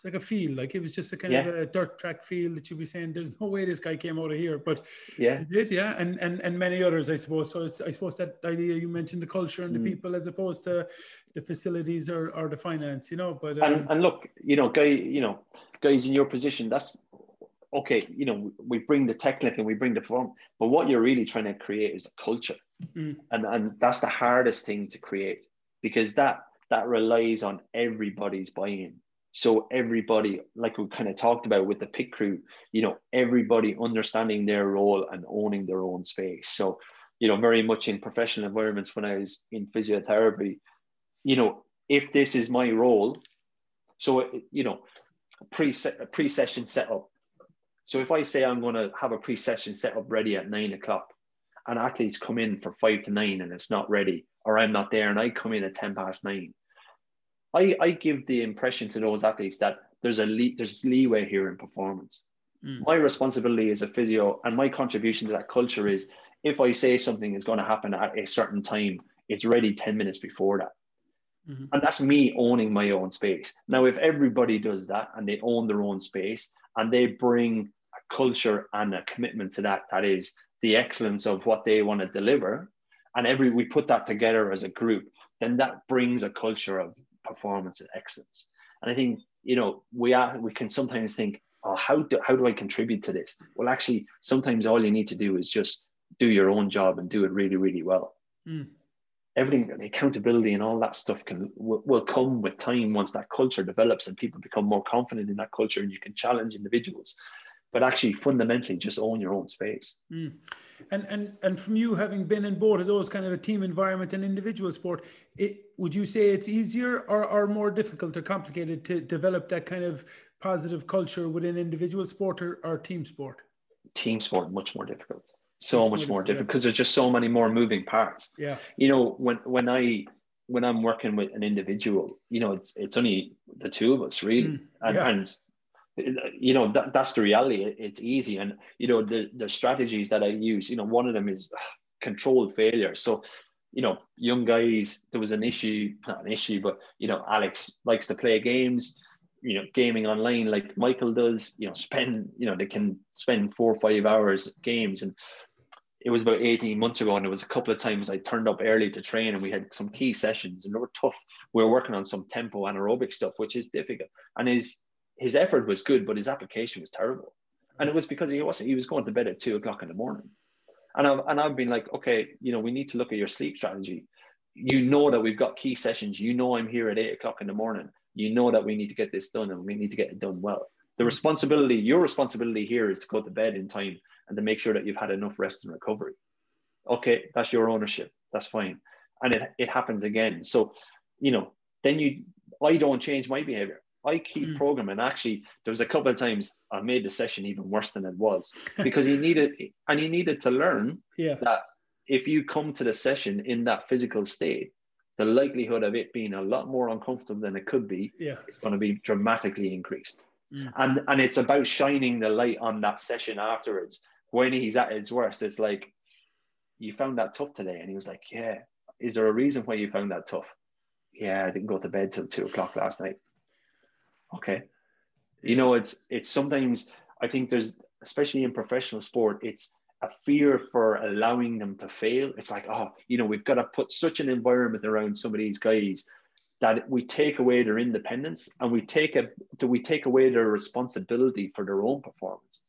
it's 0.01 0.05
like 0.07 0.15
a 0.15 0.25
field, 0.25 0.57
like 0.57 0.75
it 0.75 0.81
was 0.81 0.95
just 0.95 1.13
a 1.13 1.17
kind 1.17 1.35
yeah. 1.35 1.41
of 1.41 1.55
a 1.55 1.67
dirt 1.67 1.99
track 1.99 2.25
field 2.25 2.57
that 2.57 2.71
you'd 2.71 2.79
be 2.79 2.87
saying, 2.87 3.13
"There's 3.13 3.39
no 3.39 3.49
way 3.49 3.67
this 3.67 3.81
guy 3.81 3.97
came 3.99 4.19
out 4.19 4.31
of 4.31 4.39
here," 4.39 4.57
but 4.57 4.87
yeah, 5.19 5.41
he 5.41 5.45
did, 5.45 5.71
yeah, 5.71 5.95
and 5.99 6.19
and 6.21 6.41
and 6.41 6.59
many 6.59 6.83
others, 6.83 7.11
I 7.11 7.17
suppose. 7.17 7.51
So 7.51 7.65
it's 7.65 7.83
I 7.83 7.91
suppose 7.91 8.15
that 8.15 8.37
idea 8.43 8.77
you 8.77 8.89
mentioned 8.89 9.21
the 9.21 9.27
culture 9.27 9.63
and 9.63 9.75
the 9.75 9.79
mm. 9.79 9.85
people 9.85 10.17
as 10.17 10.27
opposed 10.27 10.65
to 10.65 10.89
the 11.35 11.43
facilities 11.43 12.09
or, 12.09 12.31
or 12.31 12.49
the 12.49 12.57
finance, 12.57 13.11
you 13.11 13.19
know. 13.19 13.35
But 13.35 13.63
um, 13.63 13.73
and, 13.73 13.91
and 13.91 14.03
look, 14.03 14.27
you 14.43 14.57
know, 14.57 14.71
guy, 14.71 14.85
you 14.85 15.21
know, 15.21 15.41
guys 15.83 16.07
in 16.07 16.15
your 16.15 16.25
position, 16.25 16.71
that's 16.71 16.97
okay. 17.75 18.03
You 18.09 18.25
know, 18.25 18.53
we 18.67 18.79
bring 18.79 19.05
the 19.05 19.15
technique 19.15 19.59
and 19.59 19.67
we 19.67 19.75
bring 19.75 19.93
the 19.93 20.01
form, 20.01 20.33
but 20.59 20.69
what 20.69 20.89
you're 20.89 21.03
really 21.03 21.27
trying 21.27 21.45
to 21.45 21.53
create 21.55 21.95
is 21.95 22.07
a 22.07 22.23
culture, 22.23 22.57
mm. 22.97 23.17
and 23.33 23.45
and 23.45 23.75
that's 23.81 24.01
the 24.01 24.09
hardest 24.09 24.65
thing 24.65 24.89
to 24.89 24.99
create 24.99 25.43
because 25.83 26.15
that 26.15 26.45
that 26.71 26.87
relies 26.87 27.43
on 27.43 27.61
everybody's 27.75 28.49
buy-in 28.49 28.95
so 29.33 29.69
everybody, 29.71 30.41
like 30.57 30.77
we 30.77 30.89
kind 30.89 31.09
of 31.09 31.17
talked 31.17 31.47
about 31.47 31.67
with 31.67 31.79
the 31.79 31.87
pit 31.87 32.13
crew, 32.13 32.41
you 32.73 32.83
know, 32.83 32.97
everybody 33.13 33.77
understanding 33.81 34.45
their 34.45 34.67
role 34.67 35.07
and 35.11 35.25
owning 35.29 35.67
their 35.67 35.83
own 35.83 36.05
space. 36.05 36.49
So, 36.49 36.81
you 37.21 37.29
know, 37.29 37.37
very 37.37 37.63
much 37.63 37.87
in 37.87 38.01
professional 38.01 38.49
environments 38.49 38.97
when 38.97 39.05
I 39.05 39.19
was 39.19 39.45
in 39.53 39.67
physiotherapy, 39.67 40.59
you 41.23 41.37
know, 41.37 41.63
if 41.89 42.13
this 42.13 42.35
is 42.35 42.51
my 42.51 42.71
role, 42.71 43.17
so 43.99 44.31
you 44.51 44.65
know, 44.65 44.81
pre 45.51 45.75
pre 46.13 46.29
session 46.29 46.67
setup. 46.67 47.09
So 47.85 47.99
if 47.99 48.11
I 48.11 48.23
say 48.23 48.45
I'm 48.45 48.61
going 48.61 48.75
to 48.75 48.91
have 48.99 49.13
a 49.13 49.19
pre 49.19 49.37
session 49.37 49.75
setup 49.75 50.05
ready 50.09 50.37
at 50.37 50.51
nine 50.51 50.73
o'clock, 50.73 51.07
and 51.67 51.79
athletes 51.79 52.19
come 52.19 52.39
in 52.39 52.61
for 52.61 52.75
five 52.81 53.03
to 53.03 53.11
nine 53.11 53.43
and 53.43 53.53
it's 53.53 53.71
not 53.71 53.91
ready, 53.91 54.27
or 54.45 54.59
I'm 54.59 54.73
not 54.73 54.91
there 54.91 55.11
and 55.11 55.21
I 55.21 55.31
come 55.31 55.53
in 55.53 55.65
at 55.65 55.75
ten 55.75 55.95
past 55.95 56.25
nine, 56.25 56.55
I, 57.55 57.77
I 57.81 57.91
give 57.93 58.27
the 58.27 58.43
impression 58.43 58.89
to 58.91 59.01
those 59.01 59.25
athletes 59.25 59.59
that 59.59 59.79
there's 60.03 60.19
a 60.19 60.27
le- 60.27 60.55
there's 60.57 60.85
leeway 60.85 61.29
here 61.29 61.49
in 61.49 61.57
performance. 61.57 62.23
Mm. 62.65 62.81
My 62.87 62.95
responsibility 62.95 63.71
as 63.71 63.83
a 63.83 63.89
physio 63.89 64.41
and 64.45 64.57
my 64.57 64.69
contribution 64.69 65.27
to 65.29 65.33
that 65.35 65.49
culture 65.49 65.89
is 65.89 66.09
if 66.45 66.61
I 66.61 66.71
say 66.71 66.97
something 66.97 67.35
is 67.35 67.45
going 67.45 67.59
to 67.59 67.65
happen 67.65 67.95
at 67.95 68.19
a 68.19 68.27
certain 68.27 68.63
time, 68.63 69.01
it's 69.29 69.45
ready 69.45 69.75
10 69.75 69.97
minutes 69.97 70.19
before 70.19 70.59
that. 70.59 70.73
Mm-hmm. 71.49 71.67
And 71.73 71.83
that's 71.83 72.01
me 72.01 72.35
owning 72.37 72.73
my 72.73 72.91
own 72.91 73.11
space. 73.11 73.53
Now, 73.69 73.85
if 73.87 73.97
everybody 73.99 74.59
does 74.59 74.87
that 74.89 75.09
and 75.17 75.29
they 75.29 75.41
own 75.43 75.67
their 75.67 75.83
own 75.83 76.01
space 76.01 76.53
and 76.77 76.93
they 76.93 77.07
bring 77.07 77.71
a 77.95 78.15
culture 78.15 78.69
and 78.73 78.95
a 78.95 79.03
commitment 79.03 79.53
to 79.53 79.63
that, 79.63 79.83
that 79.91 80.05
is 80.05 80.35
the 80.63 80.77
excellence 80.77 81.27
of 81.27 81.47
what 81.47 81.65
they 81.65 81.83
want 81.83 82.01
to 82.01 82.07
deliver, 82.07 82.71
and 83.17 83.27
every 83.27 83.51
we 83.51 83.65
put 83.65 83.89
that 83.89 84.07
together 84.07 84.53
as 84.53 84.63
a 84.63 84.69
group, 84.69 85.05
then 85.41 85.57
that 85.57 85.87
brings 85.89 86.23
a 86.23 86.31
culture 86.31 86.79
of 86.79 86.95
performance 87.31 87.81
and 87.81 87.91
excellence. 87.95 88.49
And 88.83 88.91
I 88.91 88.95
think 88.95 89.21
you 89.43 89.57
know 89.57 89.71
we 90.03 90.13
are 90.21 90.39
we 90.39 90.53
can 90.53 90.69
sometimes 90.69 91.15
think, 91.15 91.41
oh, 91.65 91.77
how 91.77 91.97
do 92.03 92.19
how 92.27 92.35
do 92.37 92.47
I 92.47 92.53
contribute 92.53 93.03
to 93.05 93.13
this? 93.13 93.37
Well, 93.57 93.69
actually, 93.75 94.07
sometimes 94.21 94.67
all 94.67 94.85
you 94.85 94.91
need 94.91 95.09
to 95.09 95.19
do 95.27 95.37
is 95.37 95.51
just 95.51 95.85
do 96.19 96.27
your 96.27 96.51
own 96.51 96.71
job 96.71 96.99
and 96.99 97.09
do 97.09 97.25
it 97.25 97.31
really 97.41 97.57
really 97.57 97.83
well. 97.83 98.15
Mm. 98.49 98.69
Everything, 99.37 99.69
the 99.79 99.87
accountability 99.87 100.55
and 100.55 100.63
all 100.63 100.79
that 100.81 100.97
stuff 100.97 101.25
can 101.25 101.53
will, 101.57 101.83
will 101.87 102.07
come 102.15 102.43
with 102.43 102.59
time 102.59 102.93
once 102.93 103.13
that 103.13 103.31
culture 103.31 103.63
develops 103.63 104.09
and 104.09 104.17
people 104.17 104.41
become 104.41 104.65
more 104.65 104.83
confident 104.83 105.31
in 105.31 105.37
that 105.37 105.53
culture, 105.53 105.83
and 105.83 105.93
you 105.93 106.01
can 106.01 106.15
challenge 106.15 106.55
individuals 106.55 107.15
but 107.73 107.83
actually 107.83 108.13
fundamentally 108.13 108.77
just 108.77 108.99
own 108.99 109.21
your 109.21 109.35
own 109.35 109.49
space. 109.49 109.97
Mm. 110.13 110.33
And 110.91 111.07
and 111.09 111.33
and 111.43 111.61
from 111.61 111.77
you 111.77 111.95
having 111.95 112.25
been 112.25 112.45
in 112.45 112.59
both 112.59 112.81
of 112.81 112.87
those 112.87 113.09
kind 113.09 113.25
of 113.25 113.33
a 113.33 113.39
team 113.39 113.63
environment 113.63 114.13
and 114.13 114.25
individual 114.25 114.73
sport, 114.73 115.05
it, 115.37 115.59
would 115.77 115.95
you 115.95 116.05
say 116.05 116.31
it's 116.31 116.49
easier 116.49 117.01
or, 117.01 117.27
or 117.27 117.47
more 117.47 117.71
difficult 117.71 118.17
or 118.17 118.23
complicated 118.23 118.85
to 118.87 119.01
develop 119.01 119.49
that 119.51 119.67
kind 119.67 119.85
of 119.85 120.05
positive 120.41 120.87
culture 120.87 121.29
within 121.29 121.57
individual 121.57 122.07
sport 122.07 122.43
or, 122.43 122.59
or 122.65 122.79
team 122.79 123.05
sport? 123.05 123.37
Team 123.95 124.21
sport 124.21 124.53
much 124.53 124.75
more 124.75 124.87
difficult. 124.87 125.33
So 125.59 125.83
much, 125.83 126.01
much 126.01 126.09
more, 126.09 126.23
difficult 126.23 126.49
because 126.49 126.65
yeah. 126.65 126.69
there's 126.69 126.77
just 126.77 126.95
so 126.95 127.11
many 127.11 127.29
more 127.29 127.51
moving 127.51 127.85
parts. 127.85 128.33
Yeah. 128.39 128.57
You 128.79 128.89
know, 128.89 129.11
when 129.19 129.37
when 129.45 129.69
I 129.69 130.07
when 130.47 130.65
I'm 130.65 130.83
working 130.83 131.15
with 131.15 131.35
an 131.35 131.43
individual, 131.43 132.19
you 132.31 132.41
know, 132.41 132.53
it's 132.53 132.73
it's 132.77 132.97
only 132.97 133.35
the 133.59 133.69
two 133.69 133.93
of 133.93 134.03
us 134.03 134.23
really, 134.23 134.49
mm, 134.49 134.61
and, 134.81 134.95
yeah. 134.95 135.09
and 135.09 135.37
you 135.97 136.55
know 136.55 136.73
that, 136.73 136.93
that's 136.93 137.13
the 137.13 137.23
reality. 137.23 137.65
It's 137.79 138.01
easy. 138.01 138.39
And 138.39 138.55
you 138.79 138.89
know 138.89 139.03
the 139.03 139.31
the 139.37 139.49
strategies 139.49 140.09
that 140.11 140.23
i 140.23 140.29
use 140.29 140.71
you 140.71 140.77
know 140.77 140.85
one 140.85 141.07
of 141.07 141.15
them 141.15 141.29
is 141.29 141.51
controlled 142.01 142.55
failure. 142.55 142.95
So 142.95 143.23
you 143.73 143.83
know 143.83 143.99
young 144.17 144.45
guys 144.45 145.01
there 145.13 145.21
was 145.21 145.31
an 145.31 145.45
issue 145.45 145.93
not 146.09 146.25
an 146.25 146.33
issue 146.33 146.61
but 146.61 146.79
you 146.99 147.07
know 147.07 147.25
alex 147.29 147.71
likes 147.85 148.09
to 148.09 148.17
play 148.17 148.41
games 148.41 148.97
you 149.43 149.55
know 149.55 149.65
gaming 149.75 150.07
online 150.07 150.47
like 150.47 150.77
michael 150.77 151.13
does 151.13 151.55
you 151.57 151.67
know 151.67 151.75
spend 151.75 152.29
you 152.37 152.47
know 152.47 152.57
they 152.57 152.67
can 152.67 152.99
spend 153.15 153.55
four 153.55 153.73
or 153.73 153.81
five 153.81 154.07
hours 154.07 154.53
games. 154.63 155.03
And 155.03 155.15
it 156.03 156.11
was 156.11 156.23
about 156.23 156.41
18 156.41 156.79
months 156.79 157.03
ago 157.03 157.17
and 157.17 157.25
there 157.25 157.31
was 157.31 157.43
a 157.43 157.49
couple 157.49 157.73
of 157.73 157.79
times 157.79 158.09
i 158.09 158.17
turned 158.17 158.49
up 158.49 158.61
early 158.63 158.91
to 158.91 159.03
train 159.03 159.35
and 159.35 159.43
we 159.43 159.51
had 159.51 159.73
some 159.73 159.91
key 159.91 160.13
sessions 160.15 160.65
and 160.65 160.75
they 160.75 160.79
were 160.79 160.91
tough. 160.99 161.17
We 161.53 161.63
were 161.63 161.71
working 161.71 161.95
on 161.95 162.05
some 162.05 162.27
tempo 162.31 162.65
anaerobic 162.65 163.13
stuff 163.13 163.35
which 163.37 163.57
is 163.57 163.69
difficult 163.69 164.09
and 164.39 164.49
his 164.49 164.79
his 165.21 165.37
effort 165.37 165.69
was 165.69 165.83
good, 165.83 166.07
but 166.07 166.17
his 166.17 166.29
application 166.29 166.81
was 166.81 166.91
terrible. 166.91 167.35
And 167.79 167.89
it 167.89 167.95
was 167.95 168.07
because 168.07 168.31
he 168.31 168.43
wasn't, 168.43 168.71
he 168.71 168.75
was 168.75 168.87
going 168.87 169.05
to 169.05 169.13
bed 169.13 169.29
at 169.29 169.39
two 169.39 169.57
o'clock 169.57 169.83
in 169.83 169.89
the 169.89 169.95
morning. 169.95 170.31
And 170.97 171.07
I've, 171.07 171.21
and 171.29 171.39
I've 171.39 171.57
been 171.57 171.69
like, 171.69 171.93
okay, 171.93 172.31
you 172.41 172.53
know, 172.53 172.59
we 172.59 172.71
need 172.71 172.89
to 172.89 172.99
look 172.99 173.13
at 173.13 173.19
your 173.19 173.29
sleep 173.29 173.59
strategy. 173.59 174.07
You 174.55 174.83
know 174.83 175.11
that 175.11 175.21
we've 175.21 175.39
got 175.39 175.57
key 175.57 175.75
sessions. 175.75 176.19
You 176.19 176.33
know, 176.33 176.57
I'm 176.57 176.67
here 176.67 176.89
at 176.89 176.99
eight 176.99 177.13
o'clock 177.13 177.43
in 177.43 177.47
the 177.47 177.53
morning. 177.53 177.91
You 178.15 178.35
know 178.35 178.51
that 178.51 178.65
we 178.65 178.77
need 178.77 178.89
to 178.89 178.95
get 178.95 179.13
this 179.13 179.29
done 179.29 179.51
and 179.51 179.63
we 179.63 179.75
need 179.75 179.91
to 179.91 179.97
get 179.97 180.09
it 180.09 180.19
done 180.19 180.41
well. 180.41 180.67
The 180.97 181.05
responsibility, 181.05 181.77
your 181.77 182.01
responsibility 182.01 182.65
here 182.65 182.91
is 182.91 183.01
to 183.01 183.07
go 183.07 183.21
to 183.21 183.31
bed 183.31 183.55
in 183.55 183.69
time 183.69 184.01
and 184.29 184.37
to 184.37 184.43
make 184.43 184.59
sure 184.59 184.73
that 184.73 184.87
you've 184.87 184.97
had 184.97 185.11
enough 185.11 185.39
rest 185.39 185.65
and 185.65 185.73
recovery. 185.73 186.15
Okay, 186.89 187.25
that's 187.35 187.53
your 187.53 187.69
ownership. 187.69 188.11
That's 188.33 188.47
fine. 188.47 188.81
And 189.23 189.35
it, 189.35 189.43
it 189.59 189.69
happens 189.69 190.05
again. 190.05 190.45
So, 190.45 190.73
you 191.19 191.31
know, 191.31 191.53
then 191.85 191.99
you, 191.99 192.23
I 192.65 192.79
don't 192.79 193.01
change 193.01 193.29
my 193.29 193.43
behavior. 193.43 193.83
I 194.05 194.19
keep 194.19 194.49
mm. 194.49 194.57
programming. 194.57 194.99
Actually, 194.99 195.43
there 195.65 195.73
was 195.73 195.81
a 195.81 195.87
couple 195.87 196.11
of 196.11 196.17
times 196.17 196.53
I 196.73 196.81
made 196.81 197.05
the 197.05 197.11
session 197.11 197.47
even 197.47 197.69
worse 197.69 197.91
than 197.91 198.07
it 198.07 198.15
was 198.15 198.53
because 198.83 199.07
he 199.07 199.17
needed 199.17 199.55
and 199.89 200.01
he 200.01 200.09
needed 200.09 200.41
to 200.43 200.51
learn 200.51 200.99
yeah. 201.19 201.35
that 201.35 201.63
if 202.07 202.27
you 202.27 202.45
come 202.45 202.73
to 202.75 202.85
the 202.85 202.93
session 202.93 203.41
in 203.45 203.65
that 203.65 203.89
physical 203.89 204.25
state, 204.25 204.73
the 205.19 205.25
likelihood 205.25 205.83
of 205.83 205.95
it 205.95 206.13
being 206.13 206.35
a 206.35 206.43
lot 206.43 206.69
more 206.69 206.89
uncomfortable 206.89 207.41
than 207.41 207.57
it 207.57 207.67
could 207.67 207.87
be 207.87 208.11
yeah. 208.19 208.37
is 208.49 208.57
going 208.57 208.73
to 208.73 208.79
be 208.79 208.95
dramatically 209.05 209.75
increased. 209.75 210.21
Mm. 210.53 210.73
And 210.77 211.01
and 211.07 211.21
it's 211.21 211.37
about 211.37 211.67
shining 211.67 212.19
the 212.19 212.31
light 212.31 212.59
on 212.61 212.81
that 212.81 213.01
session 213.01 213.39
afterwards 213.39 214.01
when 214.31 214.53
he's 214.53 214.77
at 214.77 214.93
his 214.93 215.13
worst. 215.13 215.43
It's 215.43 215.59
like 215.59 215.93
you 216.79 216.95
found 216.95 217.19
that 217.19 217.35
tough 217.35 217.53
today, 217.55 217.79
and 217.81 217.89
he 217.89 217.95
was 217.95 218.09
like, 218.09 218.23
"Yeah." 218.33 218.59
Is 218.99 219.15
there 219.15 219.29
a 219.29 219.33
reason 219.33 219.63
why 219.63 219.75
you 219.75 219.91
found 219.91 220.11
that 220.11 220.27
tough? 220.27 220.47
Yeah, 221.13 221.47
I 221.47 221.51
didn't 221.51 221.69
go 221.69 221.79
to 221.79 221.89
bed 221.89 222.13
till 222.13 222.27
two 222.27 222.47
o'clock 222.47 222.77
last 222.77 223.01
night 223.01 223.17
okay. 224.35 224.65
You 225.43 225.57
know 225.57 225.75
it's 225.75 225.97
it's 226.11 226.29
sometimes 226.29 226.91
i 227.23 227.27
think 227.27 227.49
there's 227.49 227.77
especially 228.03 228.45
in 228.45 228.53
professional 228.53 229.01
sport 229.01 229.39
it's 229.43 229.73
a 230.03 230.09
fear 230.25 230.61
for 230.73 230.97
allowing 230.97 231.59
them 231.59 231.77
to 231.77 231.89
fail. 231.89 232.33
It's 232.37 232.51
like 232.51 232.67
oh 232.69 232.93
you 233.09 233.19
know 233.19 233.27
we've 233.27 233.45
got 233.45 233.55
to 233.55 233.65
put 233.65 233.93
such 233.93 234.21
an 234.21 234.29
environment 234.29 234.85
around 234.85 235.17
some 235.17 235.35
of 235.35 235.39
these 235.39 235.59
guys 235.59 236.05
that 236.61 236.89
we 236.91 237.05
take 237.05 237.39
away 237.39 237.63
their 237.63 237.79
independence 237.79 238.49
and 238.61 238.71
we 238.71 238.83
take 238.83 239.17
a 239.17 239.29
do 239.59 239.67
we 239.67 239.83
take 239.83 240.07
away 240.07 240.31
their 240.31 240.49
responsibility 240.49 241.53
for 241.55 241.65
their 241.65 241.83
own 241.83 242.01
performance. 242.03 242.63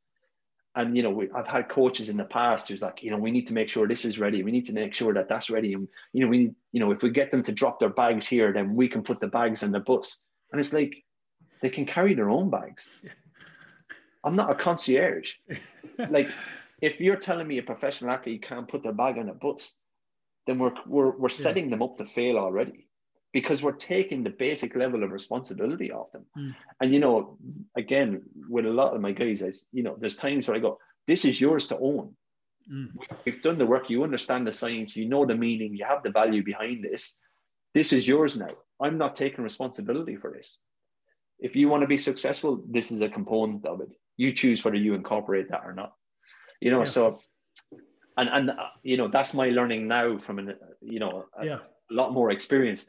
And 0.75 0.95
you 0.95 1.03
know 1.03 1.09
we, 1.09 1.29
i've 1.31 1.47
had 1.47 1.69
coaches 1.69 2.09
in 2.09 2.17
the 2.17 2.25
past 2.25 2.67
who's 2.67 2.81
like 2.81 3.03
you 3.03 3.11
know 3.11 3.17
we 3.17 3.31
need 3.31 3.47
to 3.47 3.53
make 3.53 3.69
sure 3.69 3.87
this 3.87 4.05
is 4.05 4.19
ready. 4.19 4.43
We 4.43 4.51
need 4.51 4.65
to 4.65 4.73
make 4.73 4.93
sure 4.93 5.13
that 5.13 5.29
that's 5.29 5.49
ready. 5.49 5.73
And 5.73 5.87
you 6.11 6.23
know 6.23 6.29
we 6.29 6.51
you 6.73 6.79
know 6.79 6.91
if 6.91 7.01
we 7.01 7.11
get 7.11 7.31
them 7.31 7.43
to 7.43 7.51
drop 7.51 7.79
their 7.79 7.89
bags 7.89 8.27
here 8.27 8.51
then 8.51 8.75
we 8.75 8.89
can 8.89 9.03
put 9.03 9.19
the 9.21 9.27
bags 9.27 9.63
on 9.63 9.71
the 9.71 9.79
bus. 9.79 10.21
And 10.51 10.59
it's 10.59 10.73
like 10.73 11.03
they 11.61 11.69
can 11.69 11.85
carry 11.85 12.13
their 12.13 12.29
own 12.29 12.49
bags. 12.49 12.89
I'm 14.23 14.35
not 14.35 14.51
a 14.51 14.55
concierge. 14.55 15.35
like, 16.09 16.29
if 16.81 16.99
you're 16.99 17.15
telling 17.15 17.47
me 17.47 17.57
a 17.57 17.63
professional 17.63 18.11
athlete 18.11 18.43
can't 18.43 18.67
put 18.67 18.83
their 18.83 18.93
bag 18.93 19.17
on 19.17 19.29
a 19.29 19.33
bus, 19.33 19.75
then 20.47 20.59
we're 20.59 20.73
we're 20.87 21.11
we're 21.11 21.29
setting 21.29 21.65
yeah. 21.65 21.71
them 21.71 21.83
up 21.83 21.97
to 21.97 22.05
fail 22.05 22.37
already 22.37 22.87
because 23.31 23.63
we're 23.63 23.71
taking 23.71 24.23
the 24.23 24.29
basic 24.29 24.75
level 24.75 25.03
of 25.03 25.11
responsibility 25.11 25.91
off 25.91 26.11
them. 26.11 26.25
Mm. 26.37 26.55
And 26.81 26.93
you 26.93 26.99
know, 26.99 27.37
again, 27.75 28.23
with 28.49 28.65
a 28.65 28.69
lot 28.69 28.95
of 28.95 29.01
my 29.01 29.11
guys, 29.11 29.43
I, 29.43 29.51
you 29.71 29.83
know, 29.83 29.95
there's 29.99 30.15
times 30.15 30.47
where 30.47 30.57
I 30.57 30.59
go, 30.59 30.79
"This 31.07 31.25
is 31.25 31.39
yours 31.39 31.67
to 31.67 31.77
own. 31.77 32.15
Mm. 32.71 32.91
We've 33.25 33.41
done 33.41 33.57
the 33.57 33.65
work. 33.65 33.89
You 33.89 34.03
understand 34.03 34.47
the 34.47 34.51
science. 34.51 34.95
You 34.95 35.07
know 35.07 35.25
the 35.25 35.35
meaning. 35.35 35.75
You 35.75 35.85
have 35.85 36.03
the 36.03 36.11
value 36.11 36.43
behind 36.43 36.83
this. 36.83 37.15
This 37.73 37.93
is 37.93 38.07
yours 38.07 38.37
now. 38.37 38.53
I'm 38.79 38.97
not 38.97 39.15
taking 39.15 39.43
responsibility 39.43 40.15
for 40.15 40.31
this. 40.31 40.57
If 41.41 41.55
you 41.55 41.67
want 41.67 41.81
to 41.81 41.87
be 41.87 41.97
successful, 41.97 42.63
this 42.69 42.91
is 42.91 43.01
a 43.01 43.09
component 43.09 43.65
of 43.65 43.81
it. 43.81 43.89
You 44.17 44.31
choose 44.31 44.63
whether 44.63 44.77
you 44.77 44.93
incorporate 44.93 45.49
that 45.49 45.63
or 45.65 45.73
not. 45.73 45.93
You 46.59 46.71
know, 46.71 46.79
yeah. 46.79 46.85
so." 46.85 47.19
And, 48.17 48.29
and 48.29 48.49
uh, 48.51 48.67
you 48.83 48.97
know 48.97 49.07
that's 49.07 49.33
my 49.33 49.49
learning 49.49 49.87
now 49.87 50.17
from 50.17 50.37
an 50.37 50.55
you 50.81 50.99
know 50.99 51.25
a, 51.39 51.45
yeah. 51.45 51.59
a 51.89 51.93
lot 51.93 52.11
more 52.11 52.29
experience 52.29 52.85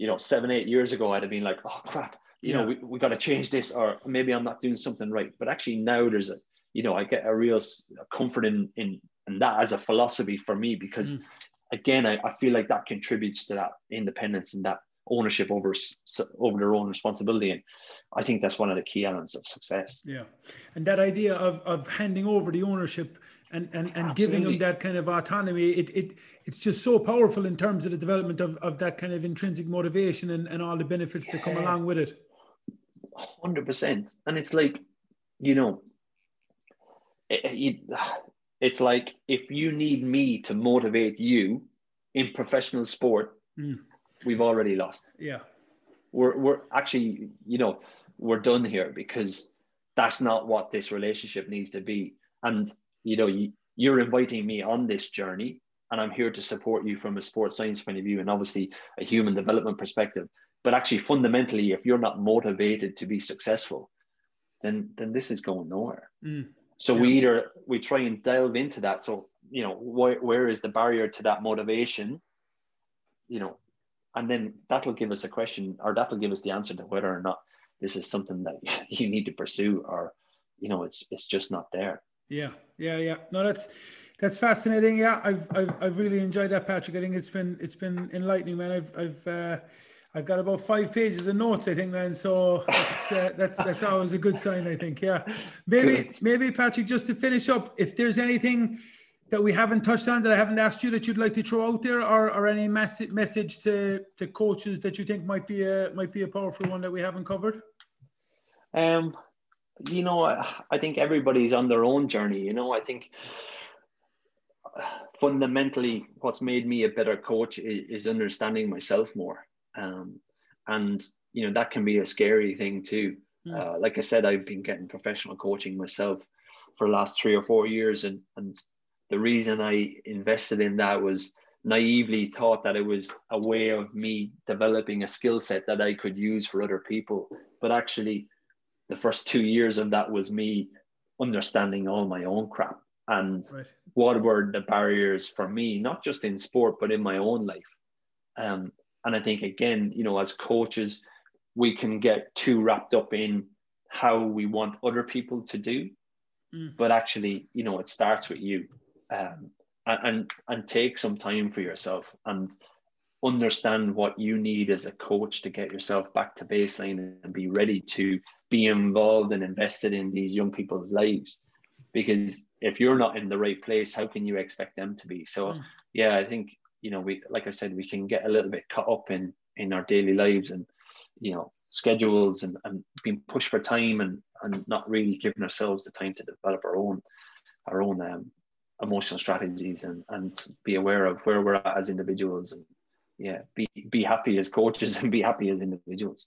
you 0.00 0.06
know, 0.06 0.16
seven, 0.16 0.50
eight 0.50 0.66
years 0.66 0.92
ago, 0.92 1.12
I'd 1.12 1.22
have 1.22 1.28
been 1.30 1.44
like, 1.44 1.58
oh 1.62 1.82
crap, 1.84 2.16
you 2.40 2.52
yeah. 2.52 2.62
know, 2.62 2.68
we, 2.68 2.78
we 2.82 2.98
got 2.98 3.10
to 3.10 3.18
change 3.18 3.50
this, 3.50 3.70
or 3.70 3.98
maybe 4.06 4.32
I'm 4.32 4.44
not 4.44 4.62
doing 4.62 4.74
something 4.74 5.10
right. 5.10 5.30
But 5.38 5.48
actually 5.48 5.76
now 5.76 6.08
there's 6.08 6.30
a, 6.30 6.36
you 6.72 6.82
know, 6.82 6.94
I 6.94 7.04
get 7.04 7.26
a 7.26 7.36
real 7.36 7.60
comfort 8.10 8.46
in, 8.46 8.70
in, 8.76 8.98
in 9.28 9.38
that 9.40 9.60
as 9.60 9.72
a 9.72 9.78
philosophy 9.78 10.38
for 10.38 10.56
me, 10.56 10.74
because 10.74 11.16
mm. 11.16 11.22
again, 11.70 12.06
I, 12.06 12.18
I 12.24 12.32
feel 12.32 12.54
like 12.54 12.68
that 12.68 12.86
contributes 12.86 13.46
to 13.48 13.56
that 13.56 13.72
independence 13.90 14.54
and 14.54 14.64
that 14.64 14.78
ownership 15.08 15.50
over, 15.50 15.72
over 16.38 16.58
their 16.58 16.74
own 16.74 16.88
responsibility. 16.88 17.50
And 17.50 17.62
I 18.16 18.22
think 18.22 18.42
that's 18.42 18.58
one 18.58 18.70
of 18.70 18.76
the 18.76 18.82
key 18.82 19.04
elements 19.04 19.34
of 19.34 19.46
success. 19.46 20.02
Yeah. 20.04 20.24
And 20.74 20.86
that 20.86 20.98
idea 20.98 21.34
of, 21.34 21.60
of 21.60 21.86
handing 21.88 22.26
over 22.26 22.50
the 22.50 22.62
ownership 22.62 23.18
and, 23.52 23.68
and, 23.72 23.90
and 23.94 24.14
giving 24.14 24.44
them 24.44 24.58
that 24.58 24.80
kind 24.80 24.96
of 24.96 25.08
autonomy, 25.08 25.70
it, 25.70 25.90
it 25.90 26.14
it's 26.44 26.58
just 26.58 26.82
so 26.82 26.98
powerful 26.98 27.46
in 27.46 27.56
terms 27.56 27.84
of 27.84 27.92
the 27.92 27.98
development 27.98 28.40
of, 28.40 28.56
of 28.58 28.78
that 28.78 28.98
kind 28.98 29.12
of 29.12 29.24
intrinsic 29.24 29.66
motivation 29.66 30.30
and, 30.30 30.48
and 30.48 30.62
all 30.62 30.76
the 30.76 30.84
benefits 30.84 31.28
yeah. 31.28 31.36
that 31.36 31.42
come 31.42 31.56
along 31.56 31.84
with 31.84 31.98
it. 31.98 32.20
100%. 33.44 34.14
And 34.26 34.38
it's 34.38 34.54
like, 34.54 34.78
you 35.38 35.54
know, 35.54 35.82
it, 37.28 37.80
it's 38.60 38.80
like 38.80 39.14
if 39.28 39.50
you 39.50 39.72
need 39.72 40.04
me 40.04 40.42
to 40.42 40.54
motivate 40.54 41.18
you 41.18 41.62
in 42.14 42.32
professional 42.34 42.84
sport, 42.84 43.38
mm. 43.58 43.78
We've 44.24 44.40
already 44.40 44.76
lost. 44.76 45.10
Yeah. 45.18 45.38
We're, 46.12 46.36
we're 46.36 46.60
actually, 46.72 47.28
you 47.46 47.58
know, 47.58 47.80
we're 48.18 48.40
done 48.40 48.64
here 48.64 48.92
because 48.94 49.48
that's 49.96 50.20
not 50.20 50.46
what 50.46 50.70
this 50.70 50.92
relationship 50.92 51.48
needs 51.48 51.70
to 51.70 51.80
be. 51.80 52.14
And 52.42 52.70
you 53.04 53.16
know, 53.16 53.26
you, 53.26 53.52
you're 53.76 54.00
inviting 54.00 54.46
me 54.46 54.62
on 54.62 54.86
this 54.86 55.10
journey 55.10 55.60
and 55.90 56.00
I'm 56.00 56.10
here 56.10 56.30
to 56.30 56.42
support 56.42 56.86
you 56.86 56.96
from 56.96 57.16
a 57.16 57.22
sports 57.22 57.56
science 57.56 57.82
point 57.82 57.98
of 57.98 58.04
view 58.04 58.20
and 58.20 58.30
obviously 58.30 58.70
a 58.98 59.04
human 59.04 59.34
development 59.34 59.78
perspective. 59.78 60.28
But 60.62 60.74
actually, 60.74 60.98
fundamentally, 60.98 61.72
if 61.72 61.86
you're 61.86 61.98
not 61.98 62.20
motivated 62.20 62.96
to 62.98 63.06
be 63.06 63.18
successful, 63.18 63.90
then 64.62 64.90
then 64.96 65.12
this 65.12 65.30
is 65.30 65.40
going 65.40 65.68
nowhere. 65.68 66.10
Mm. 66.24 66.48
So 66.76 66.94
yeah. 66.94 67.00
we 67.00 67.08
either 67.12 67.50
we 67.66 67.78
try 67.78 68.00
and 68.00 68.22
delve 68.22 68.56
into 68.56 68.82
that. 68.82 69.02
So 69.02 69.28
you 69.50 69.62
know, 69.62 69.74
wh- 69.74 70.22
where 70.22 70.48
is 70.48 70.60
the 70.60 70.68
barrier 70.68 71.08
to 71.08 71.22
that 71.24 71.42
motivation? 71.42 72.20
You 73.28 73.40
know, 73.40 73.56
and 74.14 74.28
then 74.28 74.54
that'll 74.68 74.92
give 74.92 75.10
us 75.10 75.24
a 75.24 75.28
question, 75.28 75.76
or 75.82 75.94
that'll 75.94 76.18
give 76.18 76.32
us 76.32 76.40
the 76.40 76.50
answer 76.50 76.74
to 76.74 76.82
whether 76.84 77.12
or 77.12 77.22
not 77.22 77.40
this 77.80 77.96
is 77.96 78.10
something 78.10 78.44
that 78.44 78.86
you 78.88 79.08
need 79.08 79.24
to 79.24 79.32
pursue, 79.32 79.84
or 79.86 80.12
you 80.58 80.68
know, 80.68 80.84
it's 80.84 81.04
it's 81.10 81.26
just 81.26 81.50
not 81.50 81.66
there. 81.72 82.02
Yeah, 82.28 82.50
yeah, 82.78 82.98
yeah. 82.98 83.16
No, 83.32 83.44
that's 83.44 83.68
that's 84.18 84.38
fascinating. 84.38 84.98
Yeah, 84.98 85.20
I've 85.24 85.46
I've, 85.54 85.82
I've 85.82 85.98
really 85.98 86.20
enjoyed 86.20 86.50
that, 86.50 86.66
Patrick. 86.66 86.96
I 86.96 87.00
think 87.00 87.14
it's 87.14 87.30
been 87.30 87.56
it's 87.60 87.74
been 87.74 88.10
enlightening, 88.12 88.56
man. 88.56 88.72
I've 88.72 88.98
I've 88.98 89.26
uh, 89.26 89.56
I've 90.14 90.24
got 90.24 90.40
about 90.40 90.60
five 90.60 90.92
pages 90.92 91.26
of 91.28 91.36
notes, 91.36 91.68
I 91.68 91.74
think, 91.74 91.92
man. 91.92 92.14
So 92.14 92.64
that's 92.66 93.12
uh, 93.12 93.30
that's 93.36 93.56
that's 93.58 93.82
always 93.82 94.12
a 94.12 94.18
good 94.18 94.36
sign, 94.36 94.66
I 94.66 94.76
think. 94.76 95.00
Yeah, 95.00 95.22
maybe 95.66 96.10
maybe 96.20 96.50
Patrick, 96.50 96.86
just 96.86 97.06
to 97.06 97.14
finish 97.14 97.48
up, 97.48 97.74
if 97.78 97.96
there's 97.96 98.18
anything 98.18 98.78
that 99.30 99.42
we 99.42 99.52
haven't 99.52 99.82
touched 99.82 100.08
on 100.08 100.22
that 100.22 100.32
I 100.32 100.36
haven't 100.36 100.58
asked 100.58 100.82
you 100.82 100.90
that 100.90 101.06
you'd 101.06 101.18
like 101.18 101.34
to 101.34 101.42
throw 101.42 101.72
out 101.72 101.82
there, 101.82 102.02
or, 102.02 102.32
or 102.32 102.46
any 102.46 102.68
message 102.68 103.10
message 103.10 103.62
to 103.64 104.00
to 104.16 104.26
coaches 104.26 104.80
that 104.80 104.98
you 104.98 105.04
think 105.04 105.24
might 105.24 105.46
be 105.46 105.62
a 105.64 105.90
might 105.94 106.12
be 106.12 106.22
a 106.22 106.28
powerful 106.28 106.70
one 106.70 106.80
that 106.82 106.92
we 106.92 107.00
haven't 107.00 107.24
covered. 107.24 107.62
Um, 108.74 109.16
you 109.88 110.04
know, 110.04 110.24
I 110.70 110.78
think 110.78 110.98
everybody's 110.98 111.52
on 111.52 111.68
their 111.68 111.84
own 111.84 112.08
journey. 112.08 112.40
You 112.40 112.52
know, 112.52 112.72
I 112.72 112.80
think 112.80 113.10
fundamentally 115.20 116.06
what's 116.20 116.40
made 116.40 116.66
me 116.66 116.84
a 116.84 116.88
better 116.88 117.16
coach 117.16 117.58
is, 117.58 117.88
is 117.88 118.06
understanding 118.06 118.70
myself 118.70 119.16
more. 119.16 119.46
Um, 119.76 120.20
and, 120.66 121.02
you 121.32 121.46
know, 121.46 121.52
that 121.54 121.70
can 121.70 121.84
be 121.84 121.98
a 121.98 122.06
scary 122.06 122.54
thing 122.54 122.82
too. 122.82 123.16
Mm. 123.46 123.58
Uh, 123.58 123.78
like 123.78 123.98
I 123.98 124.02
said, 124.02 124.24
I've 124.24 124.46
been 124.46 124.62
getting 124.62 124.86
professional 124.86 125.36
coaching 125.36 125.76
myself 125.76 126.24
for 126.76 126.86
the 126.86 126.92
last 126.92 127.20
three 127.20 127.34
or 127.34 127.42
four 127.42 127.66
years. 127.66 128.04
And, 128.04 128.20
and 128.36 128.54
the 129.10 129.18
reason 129.18 129.60
I 129.60 129.96
invested 130.04 130.60
in 130.60 130.76
that 130.76 131.02
was 131.02 131.32
naively 131.64 132.26
thought 132.26 132.64
that 132.64 132.76
it 132.76 132.84
was 132.84 133.12
a 133.30 133.38
way 133.38 133.68
of 133.68 133.92
me 133.94 134.32
developing 134.46 135.02
a 135.02 135.08
skill 135.08 135.40
set 135.40 135.66
that 135.66 135.80
I 135.80 135.94
could 135.94 136.16
use 136.16 136.46
for 136.46 136.62
other 136.62 136.78
people. 136.78 137.28
But 137.60 137.72
actually, 137.72 138.28
the 138.88 138.96
first 138.96 139.26
two 139.26 139.44
years 139.44 139.78
of 139.78 139.90
that 139.90 140.10
was 140.10 140.30
me 140.30 140.68
understanding 141.20 141.86
all 141.86 142.06
my 142.06 142.24
own 142.24 142.48
crap 142.48 142.78
and 143.08 143.44
right. 143.52 143.72
what 143.94 144.22
were 144.22 144.50
the 144.50 144.60
barriers 144.60 145.28
for 145.28 145.48
me, 145.48 145.78
not 145.80 146.02
just 146.02 146.24
in 146.24 146.38
sport, 146.38 146.76
but 146.80 146.92
in 146.92 147.02
my 147.02 147.18
own 147.18 147.44
life. 147.46 147.62
Um, 148.38 148.72
and 149.04 149.16
I 149.16 149.20
think, 149.20 149.42
again, 149.42 149.92
you 149.94 150.04
know, 150.04 150.18
as 150.18 150.32
coaches, 150.32 151.02
we 151.54 151.74
can 151.74 151.98
get 151.98 152.34
too 152.34 152.62
wrapped 152.62 152.94
up 152.94 153.12
in 153.12 153.46
how 153.88 154.24
we 154.24 154.46
want 154.46 154.78
other 154.84 155.02
people 155.02 155.42
to 155.42 155.58
do. 155.58 155.90
Mm. 156.54 156.76
But 156.76 156.92
actually, 156.92 157.48
you 157.52 157.64
know, 157.64 157.80
it 157.80 157.88
starts 157.88 158.28
with 158.28 158.40
you. 158.40 158.68
Um, 159.10 159.50
and, 159.86 160.30
and 160.48 160.66
take 160.66 160.98
some 160.98 161.16
time 161.16 161.50
for 161.50 161.60
yourself 161.62 162.14
and 162.26 162.50
understand 163.24 163.94
what 163.94 164.18
you 164.18 164.38
need 164.38 164.70
as 164.70 164.86
a 164.86 164.92
coach 164.92 165.42
to 165.42 165.50
get 165.50 165.72
yourself 165.72 166.12
back 166.14 166.34
to 166.36 166.44
baseline 166.44 167.14
and 167.22 167.32
be 167.32 167.48
ready 167.48 167.80
to 167.80 168.18
be 168.50 168.66
involved 168.66 169.32
and 169.32 169.42
invested 169.42 169.92
in 169.92 170.12
these 170.12 170.32
young 170.32 170.50
people's 170.50 170.92
lives 170.92 171.40
because 171.92 172.44
if 172.60 172.80
you're 172.80 172.98
not 172.98 173.16
in 173.16 173.28
the 173.28 173.36
right 173.36 173.62
place 173.62 173.94
how 173.94 174.06
can 174.06 174.26
you 174.26 174.36
expect 174.36 174.76
them 174.76 174.96
to 174.96 175.06
be 175.06 175.24
so 175.26 175.48
mm. 175.48 175.60
yeah 175.92 176.16
i 176.16 176.24
think 176.24 176.56
you 176.82 176.90
know 176.90 177.00
we 177.00 177.22
like 177.28 177.46
i 177.46 177.50
said 177.50 177.76
we 177.76 177.88
can 177.88 178.06
get 178.06 178.24
a 178.24 178.28
little 178.28 178.50
bit 178.50 178.64
caught 178.72 178.88
up 178.88 179.10
in 179.10 179.32
in 179.56 179.72
our 179.72 179.84
daily 179.84 180.14
lives 180.14 180.50
and 180.50 180.64
you 181.20 181.34
know 181.34 181.52
schedules 181.68 182.42
and, 182.42 182.56
and 182.64 182.82
being 183.04 183.20
pushed 183.28 183.48
for 183.48 183.60
time 183.60 184.00
and 184.00 184.20
and 184.42 184.66
not 184.66 184.88
really 184.88 185.16
giving 185.16 185.42
ourselves 185.42 185.84
the 185.84 185.90
time 185.90 186.14
to 186.14 186.24
develop 186.24 186.64
our 186.64 186.76
own 186.76 187.02
our 187.66 187.82
own 187.82 188.00
um, 188.00 188.30
emotional 188.82 189.18
strategies 189.18 189.84
and 189.84 190.04
and 190.08 190.44
be 190.64 190.76
aware 190.76 191.06
of 191.06 191.20
where 191.20 191.42
we're 191.42 191.54
at 191.54 191.76
as 191.76 191.88
individuals 191.88 192.52
and 192.52 192.64
yeah, 193.18 193.40
be 193.54 193.68
be 193.90 194.02
happy 194.02 194.38
as 194.38 194.48
coaches 194.48 194.96
and 195.02 195.12
be 195.12 195.22
happy 195.22 195.50
as 195.50 195.60
individuals. 195.60 196.26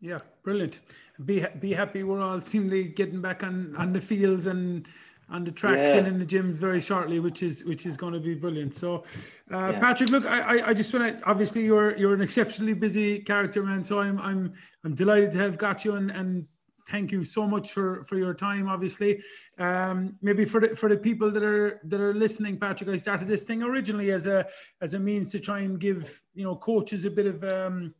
Yeah, 0.00 0.20
brilliant. 0.44 0.80
Be 1.24 1.44
be 1.58 1.72
happy. 1.72 2.04
We're 2.04 2.20
all 2.20 2.40
seemingly 2.40 2.84
getting 2.84 3.20
back 3.20 3.42
on 3.42 3.74
on 3.76 3.92
the 3.92 4.00
fields 4.00 4.46
and 4.46 4.86
on 5.30 5.44
the 5.44 5.50
tracks 5.50 5.92
yeah. 5.92 5.98
and 5.98 6.06
in 6.06 6.18
the 6.18 6.24
gyms 6.24 6.54
very 6.54 6.80
shortly, 6.80 7.18
which 7.18 7.42
is 7.42 7.64
which 7.64 7.84
is 7.86 7.96
going 7.96 8.12
to 8.12 8.20
be 8.20 8.34
brilliant. 8.34 8.74
So, 8.74 9.04
uh, 9.52 9.72
yeah. 9.72 9.80
Patrick, 9.80 10.10
look, 10.10 10.24
I 10.24 10.68
I 10.68 10.74
just 10.74 10.94
want 10.94 11.18
to 11.18 11.28
obviously 11.28 11.64
you're 11.64 11.96
you're 11.96 12.14
an 12.14 12.20
exceptionally 12.20 12.74
busy 12.74 13.20
character, 13.20 13.62
man. 13.62 13.82
So 13.82 13.98
I'm 13.98 14.18
I'm 14.20 14.52
I'm 14.84 14.94
delighted 14.94 15.32
to 15.32 15.38
have 15.38 15.58
got 15.58 15.84
you 15.84 15.96
and 15.96 16.10
and 16.10 16.46
thank 16.88 17.12
you 17.12 17.24
so 17.24 17.46
much 17.46 17.72
for 17.72 18.02
for 18.04 18.16
your 18.16 18.34
time. 18.34 18.68
Obviously, 18.68 19.22
um, 19.58 20.16
maybe 20.22 20.44
for 20.44 20.60
the 20.60 20.74
for 20.74 20.88
the 20.88 20.96
people 20.96 21.30
that 21.30 21.42
are 21.42 21.80
that 21.84 22.00
are 22.00 22.14
listening, 22.14 22.58
Patrick, 22.58 22.90
I 22.90 22.96
started 22.96 23.28
this 23.28 23.44
thing 23.44 23.62
originally 23.62 24.10
as 24.10 24.26
a 24.26 24.46
as 24.80 24.94
a 24.94 24.98
means 24.98 25.30
to 25.32 25.40
try 25.40 25.60
and 25.60 25.78
give 25.78 26.22
you 26.34 26.44
know 26.44 26.56
coaches 26.56 27.04
a 27.04 27.10
bit 27.10 27.26
of 27.26 27.44
um, 27.44 27.94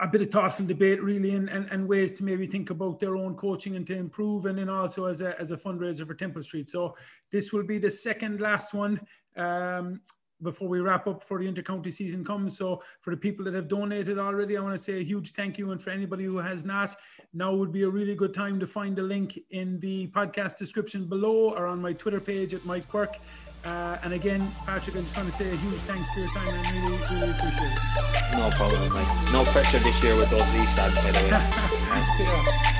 a 0.00 0.08
bit 0.08 0.22
of 0.22 0.30
thoughtful 0.30 0.66
debate 0.66 1.02
really 1.02 1.34
and, 1.34 1.48
and, 1.50 1.66
and 1.70 1.86
ways 1.86 2.10
to 2.12 2.24
maybe 2.24 2.46
think 2.46 2.70
about 2.70 2.98
their 3.00 3.16
own 3.16 3.34
coaching 3.36 3.76
and 3.76 3.86
to 3.86 3.94
improve 3.94 4.46
and 4.46 4.58
then 4.58 4.70
also 4.70 5.04
as 5.04 5.20
a, 5.20 5.38
as 5.38 5.52
a 5.52 5.56
fundraiser 5.56 6.06
for 6.06 6.14
Temple 6.14 6.42
Street. 6.42 6.70
So 6.70 6.96
this 7.30 7.52
will 7.52 7.64
be 7.64 7.76
the 7.76 7.90
second 7.90 8.40
last 8.40 8.72
one. 8.72 8.98
Um, 9.36 10.00
before 10.42 10.68
we 10.68 10.80
wrap 10.80 11.06
up 11.06 11.24
for 11.24 11.38
the 11.38 11.50
intercounty 11.50 11.92
season 11.92 12.24
comes. 12.24 12.56
So 12.56 12.82
for 13.00 13.10
the 13.10 13.16
people 13.16 13.44
that 13.44 13.54
have 13.54 13.68
donated 13.68 14.18
already, 14.18 14.56
I 14.56 14.60
want 14.60 14.74
to 14.74 14.78
say 14.78 15.00
a 15.00 15.04
huge 15.04 15.32
thank 15.32 15.58
you. 15.58 15.72
And 15.72 15.82
for 15.82 15.90
anybody 15.90 16.24
who 16.24 16.38
has 16.38 16.64
not, 16.64 16.94
now 17.32 17.54
would 17.54 17.72
be 17.72 17.82
a 17.82 17.88
really 17.88 18.14
good 18.14 18.34
time 18.34 18.58
to 18.60 18.66
find 18.66 18.96
the 18.96 19.02
link 19.02 19.38
in 19.50 19.78
the 19.80 20.08
podcast 20.08 20.58
description 20.58 21.08
below 21.08 21.50
or 21.50 21.66
on 21.66 21.80
my 21.80 21.92
Twitter 21.92 22.20
page 22.20 22.54
at 22.54 22.64
Mike 22.64 22.88
Quirke. 22.88 23.18
Uh, 23.64 23.98
and 24.02 24.12
again, 24.14 24.40
Patrick, 24.64 24.96
I 24.96 25.00
just 25.00 25.16
want 25.16 25.28
to 25.28 25.34
say 25.34 25.48
a 25.48 25.56
huge 25.56 25.80
thanks 25.82 26.12
for 26.12 26.20
your 26.20 26.28
time 26.28 26.48
and 26.48 26.84
really, 26.84 26.98
really 27.12 27.30
appreciate 27.30 27.72
it. 27.72 28.38
No 28.38 28.50
problem, 28.50 28.80
mate. 28.94 29.32
No 29.32 29.44
pressure 29.52 29.78
this 29.78 30.02
year 30.02 30.16
with 30.16 30.30
those 30.30 30.42
ads, 30.42 30.96
by 31.04 31.10
the 31.10 31.24
way. 31.24 31.30
yeah. 31.30 32.76